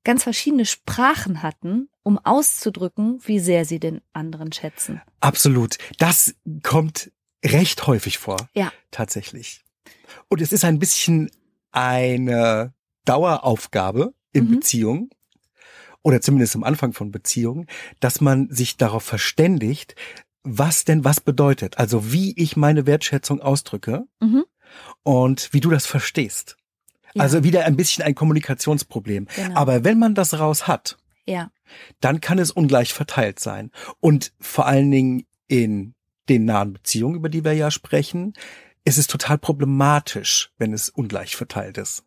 ganz 0.09 0.23
verschiedene 0.23 0.65
Sprachen 0.65 1.43
hatten, 1.43 1.87
um 2.01 2.17
auszudrücken, 2.17 3.19
wie 3.25 3.37
sehr 3.39 3.63
sie 3.63 3.79
den 3.79 4.01
anderen 4.11 4.51
schätzen. 4.51 5.03
Absolut. 5.19 5.77
Das 5.99 6.33
kommt 6.63 7.11
recht 7.45 7.85
häufig 7.85 8.17
vor. 8.17 8.37
Ja. 8.55 8.73
Tatsächlich. 8.89 9.61
Und 10.27 10.41
es 10.41 10.51
ist 10.51 10.65
ein 10.65 10.79
bisschen 10.79 11.29
eine 11.71 12.73
Daueraufgabe 13.05 14.15
in 14.33 14.45
Mhm. 14.45 14.51
Beziehungen 14.55 15.09
oder 16.01 16.21
zumindest 16.21 16.55
am 16.55 16.63
Anfang 16.63 16.93
von 16.93 17.11
Beziehungen, 17.11 17.67
dass 17.99 18.19
man 18.19 18.49
sich 18.49 18.77
darauf 18.77 19.03
verständigt, 19.03 19.93
was 20.41 20.85
denn 20.85 21.03
was 21.03 21.21
bedeutet. 21.21 21.77
Also 21.77 22.11
wie 22.11 22.33
ich 22.35 22.57
meine 22.57 22.87
Wertschätzung 22.87 23.41
ausdrücke 23.41 24.07
Mhm. 24.19 24.43
und 25.03 25.53
wie 25.53 25.59
du 25.59 25.69
das 25.69 25.85
verstehst. 25.85 26.57
Ja. 27.13 27.23
Also 27.23 27.43
wieder 27.43 27.65
ein 27.65 27.75
bisschen 27.75 28.03
ein 28.03 28.15
Kommunikationsproblem. 28.15 29.27
Genau. 29.35 29.55
Aber 29.59 29.83
wenn 29.83 29.99
man 29.99 30.15
das 30.15 30.39
raus 30.39 30.67
hat, 30.67 30.97
Ja. 31.25 31.51
dann 32.01 32.21
kann 32.21 32.39
es 32.39 32.51
ungleich 32.51 32.93
verteilt 32.93 33.39
sein. 33.39 33.71
Und 33.99 34.33
vor 34.39 34.65
allen 34.65 34.91
Dingen 34.91 35.25
in 35.47 35.95
den 36.29 36.45
nahen 36.45 36.73
Beziehungen, 36.73 37.15
über 37.15 37.29
die 37.29 37.43
wir 37.43 37.53
ja 37.53 37.71
sprechen, 37.71 38.33
ist 38.85 38.97
es 38.97 39.07
total 39.07 39.37
problematisch, 39.37 40.51
wenn 40.57 40.73
es 40.73 40.89
ungleich 40.89 41.35
verteilt 41.35 41.77
ist. 41.77 42.03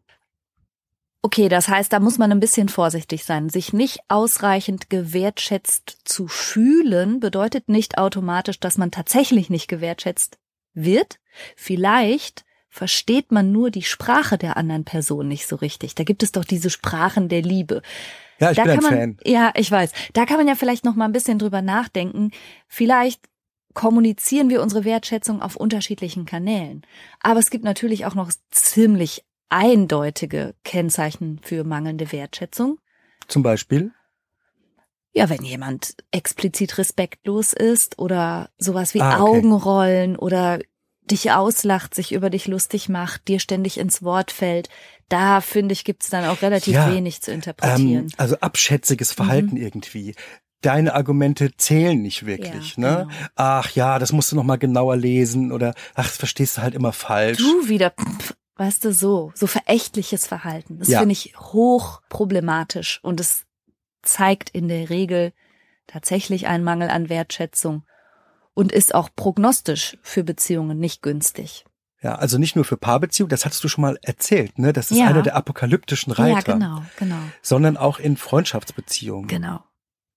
Okay, 1.25 1.49
das 1.49 1.69
heißt, 1.69 1.93
da 1.93 2.01
muss 2.01 2.19
man 2.19 2.33
ein 2.33 2.41
bisschen 2.41 2.69
vorsichtig 2.69 3.25
sein. 3.25 3.49
Sich 3.49 3.73
nicht 3.73 4.01
ausreichend 4.09 4.91
gewertschätzt 4.91 5.99
zu 6.05 6.27
fühlen, 6.27 7.21
bedeutet 7.21 7.69
nicht 7.69 7.97
automatisch, 7.97 8.59
dass 8.59 8.77
man 8.77 8.91
tatsächlich 8.91 9.49
nicht 9.49 9.69
gewertschätzt 9.69 10.39
wird. 10.75 11.21
Vielleicht 11.55 12.45
versteht 12.73 13.31
man 13.31 13.53
nur 13.53 13.71
die 13.71 13.83
Sprache 13.83 14.39
der 14.39 14.57
anderen 14.57 14.85
Person 14.85 15.29
nicht 15.29 15.47
so 15.47 15.57
richtig. 15.57 15.95
Da 15.95 16.05
gibt 16.05 16.23
es 16.23 16.33
doch 16.33 16.45
diese 16.45 16.71
Sprachen 16.71 17.29
der 17.29 17.43
Liebe. 17.43 17.83
Ja, 18.39 18.51
ich 18.51 18.57
da 18.57 18.63
bin 18.63 18.73
ein 18.73 18.81
man, 18.81 18.95
Fan. 18.95 19.17
Ja, 19.25 19.53
ich 19.55 19.71
weiß. 19.71 19.93
Da 20.15 20.25
kann 20.25 20.39
man 20.39 20.49
ja 20.49 20.55
vielleicht 20.55 20.83
noch 20.83 20.95
mal 20.95 21.05
ein 21.05 21.13
bisschen 21.13 21.39
drüber 21.39 21.61
nachdenken. 21.61 22.31
Vielleicht 22.67 23.21
kommunizieren 23.75 24.49
wir 24.49 24.63
unsere 24.63 24.87
Wertschätzung 24.87 25.43
auf 25.43 25.55
unterschiedlichen 25.57 26.25
Kanälen. 26.25 26.83
Aber 27.21 27.41
es 27.41 27.51
gibt 27.51 27.63
natürlich 27.63 28.07
auch 28.07 28.15
noch 28.15 28.33
ziemlich 28.51 29.23
eindeutige 29.51 30.55
Kennzeichen 30.65 31.41
für 31.43 31.65
mangelnde 31.65 32.11
Wertschätzung. 32.11 32.79
Zum 33.29 33.43
Beispiel. 33.43 33.93
Ja, 35.13 35.29
wenn 35.29 35.43
jemand 35.43 35.95
explizit 36.11 36.79
respektlos 36.79 37.53
ist 37.53 37.99
oder 37.99 38.49
sowas 38.57 38.95
wie 38.95 39.03
Ah, 39.03 39.21
okay. 39.21 39.37
Augenrollen 39.37 40.17
oder 40.17 40.59
dich 41.13 41.31
auslacht, 41.31 41.95
sich 41.95 42.13
über 42.13 42.31
dich 42.31 42.47
lustig 42.47 42.89
macht, 42.89 43.29
dir 43.29 43.39
ständig 43.39 43.79
ins 43.79 44.03
Wort 44.03 44.31
fällt, 44.33 44.69
da 45.09 45.41
finde 45.41 45.73
ich, 45.75 45.85
gibt's 45.85 46.11
dann 46.11 46.25
auch 46.25 46.43
relativ 46.43 46.75
Ja, 46.75 46.89
wenig 46.91 47.23
zu 47.23 47.33
interpretieren. 47.33 48.07
Ähm, 48.07 48.13
also 48.17 48.37
abschätziges 48.41 49.13
Verhalten 49.13 49.57
irgendwie. 49.57 50.15
Deine 50.63 50.95
Argumente 50.95 51.57
zählen 51.57 52.01
nicht 52.01 52.25
wirklich, 52.25 52.77
Ja, 52.77 52.81
ne? 52.83 53.07
genau. 53.09 53.21
Ach 53.35 53.71
ja, 53.73 53.99
das 53.99 54.13
musst 54.13 54.31
du 54.33 54.37
noch 54.37 54.45
mal 54.45 54.57
genauer 54.59 54.97
lesen 54.97 55.53
oder 55.53 55.75
ach, 55.95 56.07
das 56.07 56.17
verstehst 56.17 56.57
du 56.57 56.63
halt 56.63 56.75
immer 56.75 56.93
falsch. 56.93 57.39
Du 57.39 57.69
wieder, 57.69 57.91
pff, 57.91 58.35
weißt 58.57 58.85
du, 58.85 58.93
so, 58.93 59.33
so 59.35 59.47
verächtliches 59.47 60.27
Verhalten. 60.27 60.79
Das 60.79 60.89
Ja. 60.89 61.01
finde 61.01 61.13
ich 61.13 61.35
hoch 61.37 62.01
problematisch 62.09 63.01
und 63.03 63.21
es 63.21 63.45
zeigt 64.03 64.51
in 64.51 64.69
der 64.69 64.89
Regel 64.89 65.33
tatsächlich 65.89 66.47
einen 66.47 66.65
Mangel 66.65 66.91
an 66.91 67.09
Wertschätzung 67.09 67.83
und 68.55 68.73
ist 68.73 68.95
auch 68.95 69.09
prognostisch 69.15 69.97
für 70.03 70.25
Beziehungen 70.25 70.79
nicht 70.79 71.03
günstig. 71.03 71.65
Ja, 72.03 72.17
also 72.17 72.37
nicht 72.39 72.57
nur 72.57 72.65
für 72.65 72.77
Paarbeziehungen, 72.77 73.31
das 73.31 73.45
hattest 73.45 73.63
du 73.63 73.69
schon 73.69 73.83
mal 73.83 73.97
erzählt, 74.03 74.59
ne? 74.59 74.73
Das 74.73 74.91
ist 74.91 74.99
Ja. 74.99 75.07
einer 75.07 75.23
der 75.23 75.37
apokalyptischen 75.37 76.13
Reiter. 76.13 76.53
Ja, 76.53 76.59
genau, 76.59 76.83
genau, 76.99 77.19
Sondern 77.43 77.77
auch 77.77 77.99
in 78.01 78.17
Freundschaftsbeziehungen. 78.17 79.29
genau. 79.29 79.65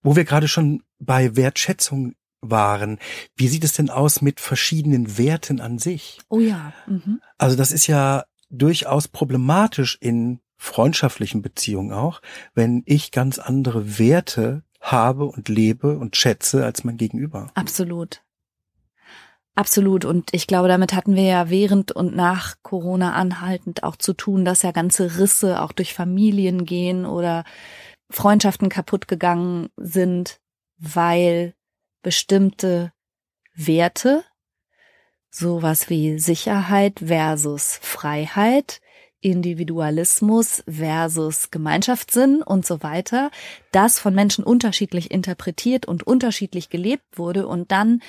Wo 0.01 0.15
wir 0.15 0.23
gerade 0.25 0.47
schon 0.47 0.83
bei 0.99 1.35
Wertschätzung 1.35 2.15
waren. 2.41 2.99
Wie 3.35 3.47
sieht 3.47 3.63
es 3.63 3.73
denn 3.73 3.89
aus 3.89 4.21
mit 4.21 4.39
verschiedenen 4.39 5.17
Werten 5.17 5.59
an 5.59 5.79
sich? 5.79 6.19
Oh 6.29 6.39
ja, 6.39 6.73
mhm. 6.87 7.19
Also 7.39 7.55
das 7.55 7.71
ist 7.71 7.87
ja 7.87 8.25
durchaus 8.49 9.07
problematisch 9.07 9.97
in 10.01 10.39
freundschaftlichen 10.57 11.41
Beziehungen 11.41 11.91
auch, 11.93 12.21
wenn 12.53 12.83
ich 12.85 13.11
ganz 13.11 13.39
andere 13.39 13.97
Werte 13.99 14.63
habe 14.79 15.25
und 15.25 15.49
lebe 15.49 15.97
und 15.97 16.15
schätze 16.15 16.63
als 16.65 16.83
mein 16.83 16.97
Gegenüber. 16.97 17.51
absolut. 17.55 18.21
Absolut. 19.55 20.03
Und 20.03 20.33
ich 20.33 20.47
glaube, 20.47 20.67
damit 20.67 20.93
hatten 20.93 21.15
wir 21.15 21.23
ja 21.23 21.49
während 21.49 21.93
und 21.93 22.13
nach 22.13 22.55
Corona 22.61 23.13
anhaltend 23.13 23.83
auch 23.83 23.95
zu 23.95 24.13
tun, 24.13 24.43
dass 24.43 24.63
ja 24.63 24.71
ganze 24.71 25.17
Risse 25.17 25.61
auch 25.61 25.71
durch 25.71 25.93
Familien 25.93 26.65
gehen 26.65 27.05
oder 27.05 27.45
Freundschaften 28.09 28.67
kaputt 28.67 29.07
gegangen 29.07 29.69
sind, 29.77 30.41
weil 30.77 31.55
bestimmte 32.01 32.91
Werte, 33.55 34.23
sowas 35.31 35.89
wie 35.89 36.19
Sicherheit 36.19 36.99
versus 36.99 37.79
Freiheit, 37.81 38.81
Individualismus 39.21 40.63
versus 40.67 41.49
Gemeinschaftssinn 41.49 42.43
und 42.43 42.65
so 42.65 42.83
weiter, 42.83 43.31
das 43.71 43.97
von 43.97 44.13
Menschen 44.13 44.43
unterschiedlich 44.43 45.09
interpretiert 45.09 45.87
und 45.87 46.03
unterschiedlich 46.05 46.69
gelebt 46.69 47.05
wurde 47.17 47.47
und 47.47 47.71
dann 47.71 48.01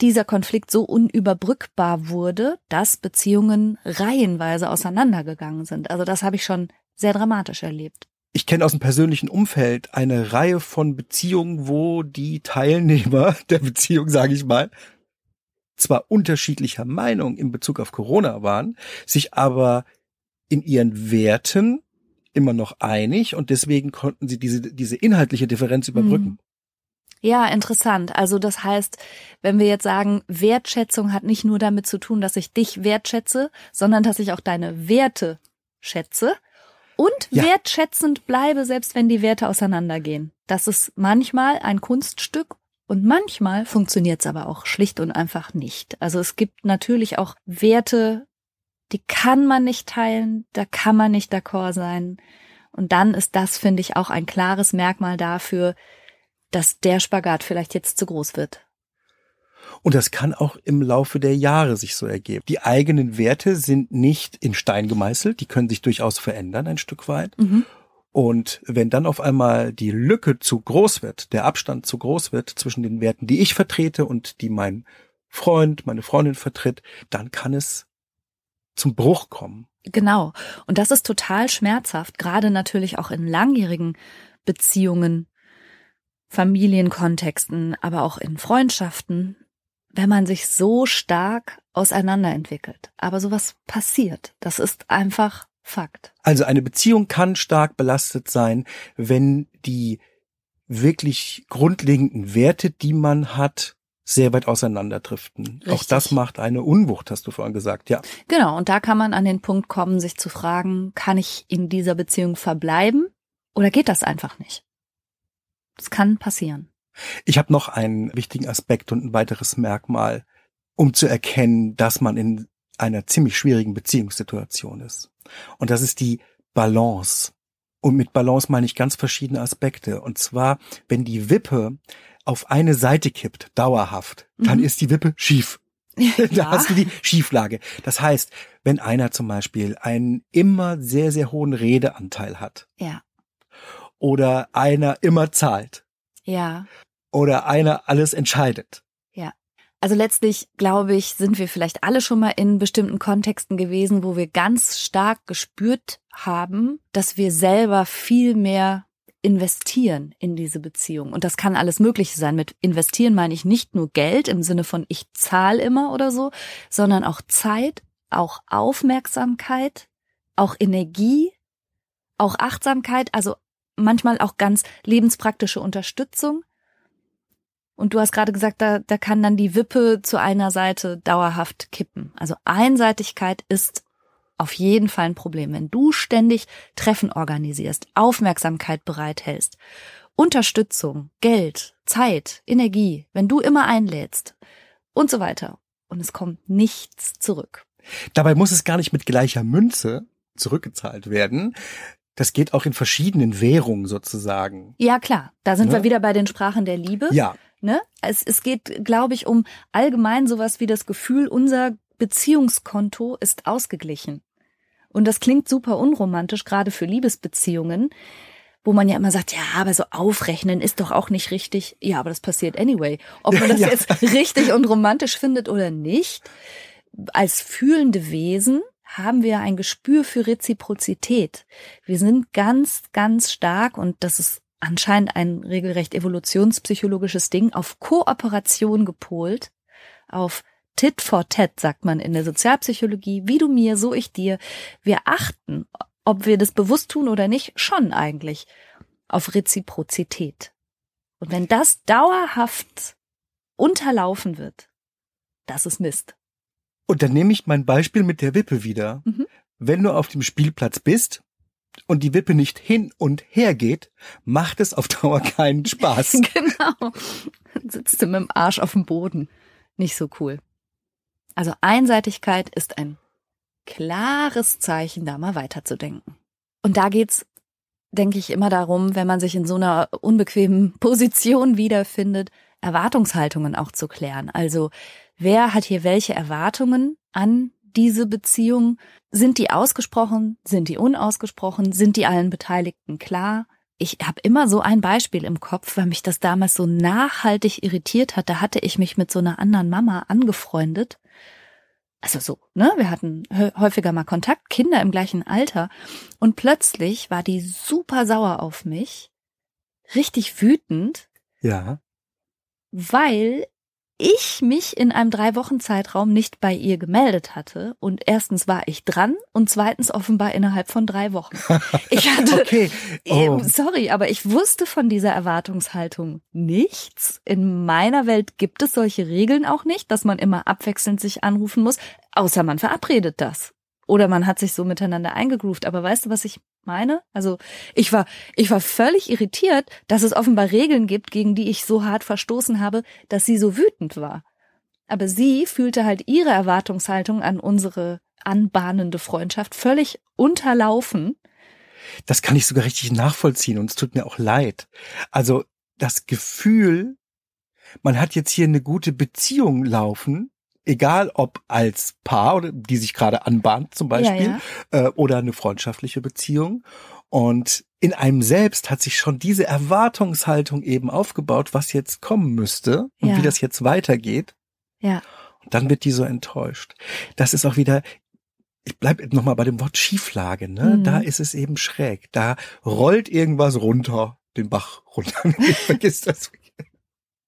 dieser 0.00 0.24
Konflikt 0.24 0.70
so 0.70 0.82
unüberbrückbar 0.82 2.08
wurde, 2.08 2.58
dass 2.68 2.96
Beziehungen 2.96 3.78
reihenweise 3.84 4.70
auseinandergegangen 4.70 5.64
sind. 5.64 5.90
Also 5.90 6.04
das 6.04 6.22
habe 6.22 6.36
ich 6.36 6.44
schon 6.44 6.68
sehr 6.94 7.12
dramatisch 7.12 7.62
erlebt. 7.62 8.08
Ich 8.32 8.46
kenne 8.46 8.64
aus 8.64 8.72
dem 8.72 8.80
persönlichen 8.80 9.28
Umfeld 9.28 9.94
eine 9.94 10.32
Reihe 10.32 10.58
von 10.58 10.96
Beziehungen, 10.96 11.68
wo 11.68 12.02
die 12.02 12.40
Teilnehmer 12.40 13.36
der 13.50 13.58
Beziehung, 13.58 14.08
sage 14.08 14.34
ich 14.34 14.44
mal, 14.44 14.70
zwar 15.76 16.06
unterschiedlicher 16.08 16.84
Meinung 16.84 17.36
in 17.36 17.52
Bezug 17.52 17.80
auf 17.80 17.92
Corona 17.92 18.42
waren, 18.42 18.76
sich 19.06 19.34
aber 19.34 19.84
in 20.48 20.62
ihren 20.62 21.10
Werten 21.10 21.82
immer 22.32 22.52
noch 22.52 22.76
einig 22.80 23.34
und 23.34 23.50
deswegen 23.50 23.90
konnten 23.92 24.28
sie 24.28 24.38
diese, 24.38 24.60
diese 24.60 24.96
inhaltliche 24.96 25.46
Differenz 25.46 25.88
überbrücken. 25.88 26.38
Ja, 27.24 27.46
interessant. 27.46 28.16
Also 28.16 28.40
das 28.40 28.64
heißt, 28.64 28.98
wenn 29.42 29.60
wir 29.60 29.66
jetzt 29.66 29.84
sagen, 29.84 30.22
Wertschätzung 30.26 31.12
hat 31.12 31.22
nicht 31.22 31.44
nur 31.44 31.60
damit 31.60 31.86
zu 31.86 31.98
tun, 31.98 32.20
dass 32.20 32.36
ich 32.36 32.52
dich 32.52 32.82
wertschätze, 32.82 33.50
sondern 33.70 34.02
dass 34.02 34.18
ich 34.18 34.32
auch 34.32 34.40
deine 34.40 34.88
Werte 34.88 35.38
schätze 35.80 36.34
und 36.96 37.28
Ja. 37.30 37.44
wertschätzend 37.44 38.26
bleibe, 38.26 38.64
selbst 38.64 38.96
wenn 38.96 39.08
die 39.08 39.22
Werte 39.22 39.48
auseinandergehen. 39.48 40.32
Das 40.48 40.66
ist 40.66 40.92
manchmal 40.96 41.60
ein 41.60 41.80
Kunststück 41.80 42.56
und 42.88 43.04
manchmal 43.04 43.66
funktioniert 43.66 44.20
es 44.20 44.26
aber 44.26 44.48
auch 44.48 44.66
schlicht 44.66 44.98
und 44.98 45.12
einfach 45.12 45.54
nicht. 45.54 46.02
Also 46.02 46.18
es 46.18 46.34
gibt 46.34 46.64
natürlich 46.64 47.18
auch 47.18 47.36
Werte, 47.46 48.26
die 48.90 49.00
kann 49.06 49.46
man 49.46 49.62
nicht 49.62 49.88
teilen, 49.88 50.44
da 50.52 50.64
kann 50.64 50.96
man 50.96 51.12
nicht 51.12 51.32
d'accord 51.32 51.72
sein. 51.72 52.16
Und 52.72 52.90
dann 52.90 53.14
ist 53.14 53.36
das, 53.36 53.58
finde 53.58 53.80
ich, 53.80 53.96
auch 53.96 54.10
ein 54.10 54.26
klares 54.26 54.72
Merkmal 54.72 55.16
dafür, 55.16 55.76
dass 56.52 56.78
der 56.78 57.00
Spagat 57.00 57.42
vielleicht 57.42 57.74
jetzt 57.74 57.98
zu 57.98 58.06
groß 58.06 58.36
wird. 58.36 58.64
Und 59.82 59.94
das 59.94 60.10
kann 60.10 60.34
auch 60.34 60.56
im 60.64 60.82
Laufe 60.82 61.18
der 61.18 61.36
Jahre 61.36 61.76
sich 61.76 61.96
so 61.96 62.06
ergeben. 62.06 62.44
Die 62.48 62.60
eigenen 62.60 63.18
Werte 63.18 63.56
sind 63.56 63.90
nicht 63.90 64.36
in 64.36 64.54
Stein 64.54 64.88
gemeißelt, 64.88 65.40
die 65.40 65.46
können 65.46 65.68
sich 65.68 65.82
durchaus 65.82 66.18
verändern 66.18 66.66
ein 66.66 66.78
Stück 66.78 67.08
weit. 67.08 67.36
Mhm. 67.38 67.64
Und 68.12 68.60
wenn 68.66 68.90
dann 68.90 69.06
auf 69.06 69.20
einmal 69.20 69.72
die 69.72 69.90
Lücke 69.90 70.38
zu 70.38 70.60
groß 70.60 71.02
wird, 71.02 71.32
der 71.32 71.44
Abstand 71.46 71.86
zu 71.86 71.96
groß 71.96 72.30
wird 72.30 72.50
zwischen 72.50 72.82
den 72.82 73.00
Werten, 73.00 73.26
die 73.26 73.40
ich 73.40 73.54
vertrete 73.54 74.04
und 74.04 74.40
die 74.42 74.50
mein 74.50 74.84
Freund, 75.28 75.86
meine 75.86 76.02
Freundin 76.02 76.34
vertritt, 76.34 76.82
dann 77.08 77.30
kann 77.30 77.54
es 77.54 77.86
zum 78.76 78.94
Bruch 78.94 79.30
kommen. 79.30 79.66
Genau. 79.84 80.32
Und 80.66 80.76
das 80.78 80.90
ist 80.90 81.06
total 81.06 81.48
schmerzhaft, 81.48 82.18
gerade 82.18 82.50
natürlich 82.50 82.98
auch 82.98 83.10
in 83.10 83.26
langjährigen 83.26 83.96
Beziehungen, 84.44 85.26
Familienkontexten, 86.32 87.76
aber 87.82 88.02
auch 88.02 88.16
in 88.16 88.38
Freundschaften, 88.38 89.36
wenn 89.90 90.08
man 90.08 90.24
sich 90.24 90.48
so 90.48 90.86
stark 90.86 91.60
auseinanderentwickelt. 91.74 92.90
Aber 92.96 93.20
sowas 93.20 93.54
passiert. 93.66 94.34
Das 94.40 94.58
ist 94.58 94.88
einfach 94.88 95.46
Fakt. 95.64 96.14
Also 96.22 96.44
eine 96.44 96.62
Beziehung 96.62 97.06
kann 97.06 97.36
stark 97.36 97.76
belastet 97.76 98.30
sein, 98.30 98.64
wenn 98.96 99.46
die 99.66 100.00
wirklich 100.66 101.44
grundlegenden 101.50 102.34
Werte, 102.34 102.70
die 102.70 102.94
man 102.94 103.36
hat, 103.36 103.76
sehr 104.04 104.32
weit 104.32 104.48
auseinanderdriften. 104.48 105.60
Auch 105.66 105.72
Richtig. 105.72 105.88
das 105.88 106.12
macht 106.12 106.38
eine 106.38 106.62
Unwucht, 106.62 107.10
hast 107.10 107.26
du 107.26 107.30
vorhin 107.30 107.52
gesagt, 107.52 107.90
ja. 107.90 108.00
Genau. 108.26 108.56
Und 108.56 108.70
da 108.70 108.80
kann 108.80 108.96
man 108.96 109.12
an 109.12 109.26
den 109.26 109.40
Punkt 109.40 109.68
kommen, 109.68 110.00
sich 110.00 110.16
zu 110.16 110.30
fragen, 110.30 110.92
kann 110.94 111.18
ich 111.18 111.44
in 111.48 111.68
dieser 111.68 111.94
Beziehung 111.94 112.36
verbleiben 112.36 113.08
oder 113.54 113.70
geht 113.70 113.88
das 113.88 114.02
einfach 114.02 114.38
nicht? 114.38 114.64
Das 115.82 115.90
kann 115.90 116.16
passieren. 116.16 116.68
Ich 117.24 117.38
habe 117.38 117.52
noch 117.52 117.68
einen 117.68 118.14
wichtigen 118.14 118.48
Aspekt 118.48 118.92
und 118.92 119.04
ein 119.04 119.12
weiteres 119.12 119.56
Merkmal, 119.56 120.24
um 120.76 120.94
zu 120.94 121.08
erkennen, 121.08 121.74
dass 121.74 122.00
man 122.00 122.16
in 122.16 122.46
einer 122.78 123.06
ziemlich 123.08 123.36
schwierigen 123.36 123.74
Beziehungssituation 123.74 124.80
ist. 124.80 125.10
Und 125.58 125.70
das 125.70 125.82
ist 125.82 125.98
die 125.98 126.20
Balance. 126.54 127.32
Und 127.80 127.96
mit 127.96 128.12
Balance 128.12 128.46
meine 128.52 128.64
ich 128.66 128.76
ganz 128.76 128.94
verschiedene 128.94 129.40
Aspekte. 129.40 130.00
Und 130.02 130.18
zwar, 130.18 130.58
wenn 130.88 131.04
die 131.04 131.30
Wippe 131.30 131.78
auf 132.24 132.48
eine 132.50 132.74
Seite 132.74 133.10
kippt, 133.10 133.50
dauerhaft, 133.56 134.28
dann 134.38 134.58
Mhm. 134.58 134.64
ist 134.64 134.80
die 134.80 134.90
Wippe 134.90 135.14
schief. 135.16 135.58
Da 135.96 136.24
Ja. 136.30 136.50
hast 136.52 136.70
du 136.70 136.74
die 136.74 136.86
Schieflage. 137.02 137.58
Das 137.82 138.00
heißt, 138.00 138.30
wenn 138.62 138.78
einer 138.78 139.10
zum 139.10 139.26
Beispiel 139.26 139.76
einen 139.80 140.24
immer 140.30 140.80
sehr, 140.80 141.10
sehr 141.10 141.32
hohen 141.32 141.54
Redeanteil 141.54 142.38
hat 142.38 142.68
Ja, 142.78 143.02
oder 144.02 144.48
einer 144.52 144.96
immer 145.00 145.32
zahlt 145.32 145.84
ja. 146.24 146.66
oder 147.12 147.46
einer 147.46 147.88
alles 147.88 148.12
entscheidet. 148.12 148.82
Also 149.82 149.96
letztlich, 149.96 150.48
glaube 150.58 150.94
ich, 150.94 151.14
sind 151.14 151.40
wir 151.40 151.48
vielleicht 151.48 151.82
alle 151.82 152.00
schon 152.00 152.20
mal 152.20 152.32
in 152.36 152.58
bestimmten 152.58 153.00
Kontexten 153.00 153.56
gewesen, 153.56 154.04
wo 154.04 154.16
wir 154.16 154.28
ganz 154.28 154.78
stark 154.78 155.26
gespürt 155.26 155.98
haben, 156.12 156.78
dass 156.92 157.16
wir 157.16 157.32
selber 157.32 157.84
viel 157.84 158.36
mehr 158.36 158.86
investieren 159.22 160.14
in 160.20 160.36
diese 160.36 160.60
Beziehung. 160.60 161.12
Und 161.12 161.24
das 161.24 161.36
kann 161.36 161.56
alles 161.56 161.80
Mögliche 161.80 162.16
sein. 162.16 162.36
Mit 162.36 162.54
investieren 162.60 163.14
meine 163.14 163.34
ich 163.34 163.44
nicht 163.44 163.74
nur 163.74 163.90
Geld 163.90 164.28
im 164.28 164.44
Sinne 164.44 164.62
von 164.62 164.84
ich 164.86 165.12
zahle 165.14 165.60
immer 165.60 165.92
oder 165.92 166.12
so, 166.12 166.30
sondern 166.70 167.02
auch 167.02 167.20
Zeit, 167.26 167.82
auch 168.08 168.38
Aufmerksamkeit, 168.46 169.88
auch 170.36 170.54
Energie, 170.60 171.32
auch 172.18 172.36
Achtsamkeit, 172.38 173.08
also 173.12 173.34
manchmal 173.76 174.18
auch 174.18 174.36
ganz 174.36 174.62
lebenspraktische 174.84 175.60
Unterstützung. 175.60 176.44
Und 177.74 177.94
du 177.94 178.00
hast 178.00 178.12
gerade 178.12 178.32
gesagt, 178.32 178.60
da, 178.60 178.78
da 178.80 178.98
kann 178.98 179.22
dann 179.22 179.36
die 179.36 179.54
Wippe 179.54 180.00
zu 180.02 180.18
einer 180.18 180.50
Seite 180.50 180.98
dauerhaft 180.98 181.72
kippen. 181.72 182.12
Also 182.16 182.34
Einseitigkeit 182.44 183.44
ist 183.48 183.84
auf 184.38 184.52
jeden 184.52 184.88
Fall 184.88 185.06
ein 185.06 185.14
Problem. 185.14 185.52
Wenn 185.52 185.70
du 185.70 185.92
ständig 185.92 186.46
Treffen 186.76 187.12
organisierst, 187.12 187.86
Aufmerksamkeit 187.94 188.84
bereithältst, 188.84 189.56
Unterstützung, 190.14 191.10
Geld, 191.20 191.74
Zeit, 191.86 192.42
Energie, 192.46 193.06
wenn 193.12 193.28
du 193.28 193.40
immer 193.40 193.66
einlädst 193.66 194.36
und 194.92 195.10
so 195.10 195.20
weiter 195.20 195.58
und 195.88 196.00
es 196.00 196.12
kommt 196.12 196.48
nichts 196.48 197.14
zurück. 197.14 197.66
Dabei 198.14 198.34
muss 198.34 198.52
es 198.52 198.64
gar 198.64 198.76
nicht 198.76 198.92
mit 198.92 199.06
gleicher 199.06 199.42
Münze 199.42 200.06
zurückgezahlt 200.36 201.10
werden. 201.10 201.54
Das 202.22 202.32
geht 202.32 202.54
auch 202.54 202.66
in 202.66 202.72
verschiedenen 202.72 203.40
Währungen 203.40 203.86
sozusagen. 203.86 204.76
Ja, 204.78 205.00
klar, 205.00 205.32
da 205.42 205.56
sind 205.56 205.72
Ja. 205.72 205.78
wir 205.78 205.82
wieder 205.82 205.98
bei 205.98 206.12
den 206.12 206.28
Sprachen 206.28 206.64
der 206.64 206.76
Liebe. 206.76 207.08
Ja, 207.10 207.34
Ne? 207.60 207.80
Es, 208.00 208.22
es 208.22 208.44
geht, 208.44 208.84
glaube 208.84 209.14
ich, 209.14 209.26
um 209.26 209.42
allgemein 209.72 210.28
sowas 210.28 210.60
wie 210.60 210.66
das 210.66 210.86
Gefühl, 210.86 211.26
unser 211.26 211.72
Beziehungskonto 211.98 213.16
ist 213.20 213.46
ausgeglichen. 213.46 214.22
Und 214.88 215.06
das 215.08 215.18
klingt 215.18 215.48
super 215.48 215.78
unromantisch, 215.78 216.44
gerade 216.44 216.70
für 216.70 216.84
Liebesbeziehungen, 216.86 217.90
wo 218.62 218.72
man 218.72 218.88
ja 218.88 218.94
immer 218.96 219.10
sagt, 219.10 219.32
ja, 219.32 219.42
aber 219.56 219.74
so 219.74 219.82
aufrechnen 219.90 220.60
ist 220.60 220.78
doch 220.78 220.92
auch 220.92 221.10
nicht 221.10 221.32
richtig. 221.32 221.76
Ja, 221.80 221.98
aber 221.98 222.10
das 222.10 222.20
passiert 222.20 222.56
anyway. 222.56 222.98
Ob 223.24 223.34
man 223.38 223.48
das 223.48 223.60
Ja. 223.60 223.68
jetzt 223.68 224.00
richtig 224.00 224.52
und 224.52 224.64
romantisch 224.66 225.18
findet 225.18 225.48
oder 225.48 225.70
nicht, 225.72 226.22
als 227.12 227.40
fühlende 227.40 228.10
Wesen 228.12 228.62
haben 228.96 229.22
wir 229.22 229.40
ein 229.40 229.56
Gespür 229.56 230.04
für 230.04 230.26
Reziprozität. 230.26 231.46
Wir 231.84 231.98
sind 231.98 232.32
ganz, 232.32 232.82
ganz 232.92 233.32
stark 233.32 233.78
und 233.78 233.96
das 234.00 234.18
ist 234.18 234.42
anscheinend 234.60 235.16
ein 235.16 235.44
regelrecht 235.44 235.94
evolutionspsychologisches 235.94 237.30
Ding 237.30 237.52
auf 237.52 237.80
Kooperation 237.80 238.84
gepolt, 238.84 239.50
auf 240.08 240.42
Tit 240.76 241.00
for 241.00 241.28
Tat, 241.28 241.58
sagt 241.58 241.84
man 241.84 242.00
in 242.00 242.12
der 242.12 242.24
Sozialpsychologie, 242.24 243.22
wie 243.26 243.38
du 243.38 243.48
mir, 243.48 243.76
so 243.76 243.92
ich 243.92 244.12
dir. 244.12 244.38
Wir 244.82 245.00
achten, 245.04 245.66
ob 246.04 246.26
wir 246.26 246.38
das 246.38 246.52
bewusst 246.52 246.90
tun 246.90 247.08
oder 247.08 247.28
nicht, 247.28 247.52
schon 247.56 247.92
eigentlich 247.92 248.46
auf 249.08 249.34
Reziprozität. 249.34 250.52
Und 251.18 251.30
wenn 251.30 251.46
das 251.46 251.82
dauerhaft 251.84 252.96
unterlaufen 253.56 254.38
wird, 254.38 254.70
das 255.46 255.66
ist 255.66 255.80
Mist. 255.80 256.14
Und 256.92 257.02
dann 257.02 257.14
nehme 257.14 257.32
ich 257.32 257.46
mein 257.46 257.64
Beispiel 257.64 258.02
mit 258.02 258.20
der 258.20 258.34
Wippe 258.34 258.64
wieder. 258.64 259.00
Mhm. 259.06 259.26
Wenn 259.58 259.82
du 259.82 259.92
auf 259.92 260.08
dem 260.08 260.20
Spielplatz 260.20 260.78
bist 260.78 261.22
und 261.86 262.02
die 262.02 262.12
Wippe 262.12 262.34
nicht 262.34 262.58
hin 262.58 262.92
und 262.98 263.24
her 263.30 263.54
geht, 263.54 263.90
macht 264.26 264.60
es 264.60 264.74
auf 264.74 264.88
Dauer 265.00 265.20
keinen 265.20 265.64
Spaß. 265.64 266.20
Genau. 266.34 266.92
Dann 267.54 267.70
Sitzt 267.70 268.02
du 268.02 268.06
mit 268.06 268.20
dem 268.20 268.28
Arsch 268.34 268.58
auf 268.58 268.72
dem 268.72 268.84
Boden. 268.84 269.30
Nicht 269.78 269.96
so 269.96 270.10
cool. 270.20 270.38
Also 271.34 271.54
Einseitigkeit 271.62 272.50
ist 272.54 272.76
ein 272.76 272.98
klares 273.64 274.58
Zeichen, 274.58 275.06
da 275.06 275.16
mal 275.16 275.34
weiterzudenken. 275.34 276.18
Und 276.60 276.76
da 276.76 276.90
geht's, 276.90 277.24
denke 277.90 278.18
ich, 278.18 278.28
immer 278.28 278.50
darum, 278.50 278.94
wenn 278.94 279.06
man 279.06 279.18
sich 279.18 279.34
in 279.34 279.46
so 279.46 279.54
einer 279.54 279.88
unbequemen 279.98 280.74
Position 280.78 281.56
wiederfindet, 281.56 282.30
Erwartungshaltungen 282.60 283.54
auch 283.54 283.72
zu 283.72 283.88
klären. 283.88 284.28
Also 284.28 284.68
wer 285.22 285.54
hat 285.54 285.64
hier 285.64 285.84
welche 285.84 286.14
Erwartungen 286.14 286.96
an 287.12 287.52
diese 287.62 288.06
Beziehung? 288.06 288.78
Sind 289.10 289.38
die 289.38 289.50
ausgesprochen? 289.50 290.38
Sind 290.44 290.68
die 290.68 290.78
unausgesprochen? 290.78 291.72
Sind 291.72 291.96
die 291.96 292.06
allen 292.06 292.30
Beteiligten 292.30 292.98
klar? 292.98 293.46
Ich 293.78 293.98
habe 294.04 294.20
immer 294.22 294.48
so 294.48 294.60
ein 294.60 294.80
Beispiel 294.80 295.24
im 295.24 295.40
Kopf, 295.40 295.76
weil 295.76 295.86
mich 295.86 296.02
das 296.02 296.20
damals 296.20 296.54
so 296.54 296.66
nachhaltig 296.66 297.62
irritiert 297.64 298.16
hat. 298.16 298.28
Da 298.28 298.40
hatte 298.40 298.60
ich 298.60 298.78
mich 298.78 298.96
mit 298.96 299.10
so 299.10 299.18
einer 299.18 299.38
anderen 299.38 299.68
Mama 299.70 300.04
angefreundet. 300.08 300.98
Also 302.00 302.18
so, 302.20 302.38
ne? 302.54 302.72
Wir 302.76 302.90
hatten 302.90 303.24
hä- 303.32 303.52
häufiger 303.56 303.92
mal 303.92 304.04
Kontakt, 304.04 304.50
Kinder 304.50 304.80
im 304.80 304.90
gleichen 304.90 305.26
Alter. 305.26 305.68
Und 306.20 306.36
plötzlich 306.36 307.10
war 307.10 307.22
die 307.22 307.40
super 307.40 308.06
sauer 308.06 308.40
auf 308.40 308.64
mich, 308.64 309.10
richtig 309.94 310.40
wütend, 310.42 311.08
Ja. 311.40 311.80
weil 312.70 313.46
ich 314.02 314.42
mich 314.42 314.76
in 314.76 314.90
einem 314.90 315.10
drei 315.10 315.36
Wochen 315.36 315.60
Zeitraum 315.60 316.12
nicht 316.12 316.40
bei 316.40 316.52
ihr 316.52 316.76
gemeldet 316.76 317.36
hatte 317.36 317.76
und 317.78 318.02
erstens 318.06 318.48
war 318.48 318.62
ich 318.66 318.84
dran 318.84 319.14
und 319.32 319.48
zweitens 319.48 319.94
offenbar 319.94 320.34
innerhalb 320.34 320.68
von 320.70 320.86
drei 320.86 321.12
Wochen. 321.12 321.36
Ich 321.90 322.10
hatte, 322.10 322.42
Okay. 322.42 322.70
Oh. 323.08 323.40
Sorry, 323.44 323.90
aber 323.90 324.10
ich 324.10 324.28
wusste 324.28 324.66
von 324.66 324.88
dieser 324.88 325.10
Erwartungshaltung 325.10 326.22
nichts. 326.32 327.20
In 327.24 327.64
meiner 327.64 328.06
Welt 328.06 328.38
gibt 328.38 328.62
es 328.62 328.72
solche 328.72 329.06
Regeln 329.06 329.44
auch 329.46 329.64
nicht, 329.64 329.90
dass 329.90 330.04
man 330.04 330.18
immer 330.18 330.46
abwechselnd 330.46 331.00
sich 331.00 331.22
anrufen 331.22 331.62
muss, 331.62 331.76
außer 332.12 332.42
man 332.42 332.58
verabredet 332.58 333.20
das. 333.20 333.54
Oder 333.86 334.08
man 334.08 334.26
hat 334.26 334.38
sich 334.38 334.52
so 334.52 334.64
miteinander 334.64 335.14
eingegroovt. 335.14 335.66
Aber 335.66 335.82
weißt 335.82 336.06
du, 336.06 336.10
was 336.10 336.24
ich 336.24 336.40
meine? 336.66 337.02
Also 337.12 337.38
ich 337.74 337.92
war, 337.92 338.06
ich 338.36 338.50
war 338.50 338.60
völlig 338.60 339.10
irritiert, 339.10 339.70
dass 339.88 340.02
es 340.02 340.14
offenbar 340.14 340.50
Regeln 340.50 340.86
gibt, 340.86 341.10
gegen 341.10 341.34
die 341.34 341.50
ich 341.50 341.64
so 341.64 341.84
hart 341.84 342.04
verstoßen 342.04 342.60
habe, 342.60 342.82
dass 343.08 343.24
sie 343.24 343.38
so 343.38 343.56
wütend 343.56 343.96
war. 343.96 344.24
Aber 344.86 345.08
sie 345.08 345.46
fühlte 345.46 345.84
halt 345.84 346.04
ihre 346.06 346.30
Erwartungshaltung 346.30 347.22
an 347.22 347.40
unsere 347.40 348.00
anbahnende 348.24 348.98
Freundschaft 348.98 349.54
völlig 349.54 350.00
unterlaufen. 350.16 351.16
Das 352.06 352.22
kann 352.22 352.36
ich 352.36 352.46
sogar 352.46 352.64
richtig 352.64 352.92
nachvollziehen 352.92 353.58
und 353.58 353.70
es 353.70 353.76
tut 353.76 353.94
mir 353.94 354.06
auch 354.06 354.18
leid. 354.18 354.68
Also 355.10 355.44
das 355.78 356.06
Gefühl, 356.06 356.96
man 357.82 357.98
hat 357.98 358.14
jetzt 358.14 358.30
hier 358.30 358.44
eine 358.44 358.62
gute 358.62 358.92
Beziehung 358.92 359.64
laufen, 359.64 360.30
egal 360.64 361.10
ob 361.14 361.40
als 361.48 361.94
Paar 362.04 362.36
oder 362.36 362.52
die 362.52 362.76
sich 362.76 362.94
gerade 362.94 363.26
anbahnt 363.26 363.74
zum 363.74 363.88
Beispiel 363.88 364.38
Ja, 364.72 364.86
Äh, 364.86 364.88
oder 364.90 365.18
eine 365.18 365.32
freundschaftliche 365.32 366.00
Beziehung. 366.00 366.64
Und 367.08 367.64
in 367.80 367.92
einem 367.92 368.22
selbst 368.22 368.70
hat 368.70 368.80
sich 368.80 368.96
schon 368.96 369.18
diese 369.18 369.44
Erwartungshaltung 369.46 370.62
eben 370.62 370.88
aufgebaut, 370.88 371.52
was 371.52 371.72
jetzt 371.72 372.00
kommen 372.00 372.34
müsste 372.34 372.88
und 373.00 373.08
Ja. 373.10 373.16
wie 373.18 373.22
das 373.22 373.40
jetzt 373.40 373.64
weitergeht. 373.64 374.34
Ja. 374.80 375.02
Und 375.44 375.52
dann 375.54 375.68
wird 375.68 375.84
die 375.84 375.90
so 375.90 376.04
enttäuscht. 376.04 376.74
Das 377.16 377.34
ist 377.34 377.44
auch 377.44 377.56
wieder, 377.56 377.82
ich 378.64 378.78
bleib 378.78 379.00
nochmal 379.12 379.34
bei 379.34 379.44
dem 379.44 379.58
Wort 379.60 379.76
Schieflage, 379.76 380.48
ne? 380.48 380.76
Mhm. 380.78 380.84
Da 380.84 380.98
ist 381.00 381.18
es 381.18 381.34
eben 381.34 381.56
schräg. 381.56 382.10
Da 382.12 382.36
rollt 382.64 383.08
irgendwas 383.08 383.60
runter, 383.60 384.18
den 384.36 384.48
Bach 384.48 384.82
runter. 384.96 385.20
ich 385.38 385.56
vergiss 385.58 386.00
das. 386.02 386.30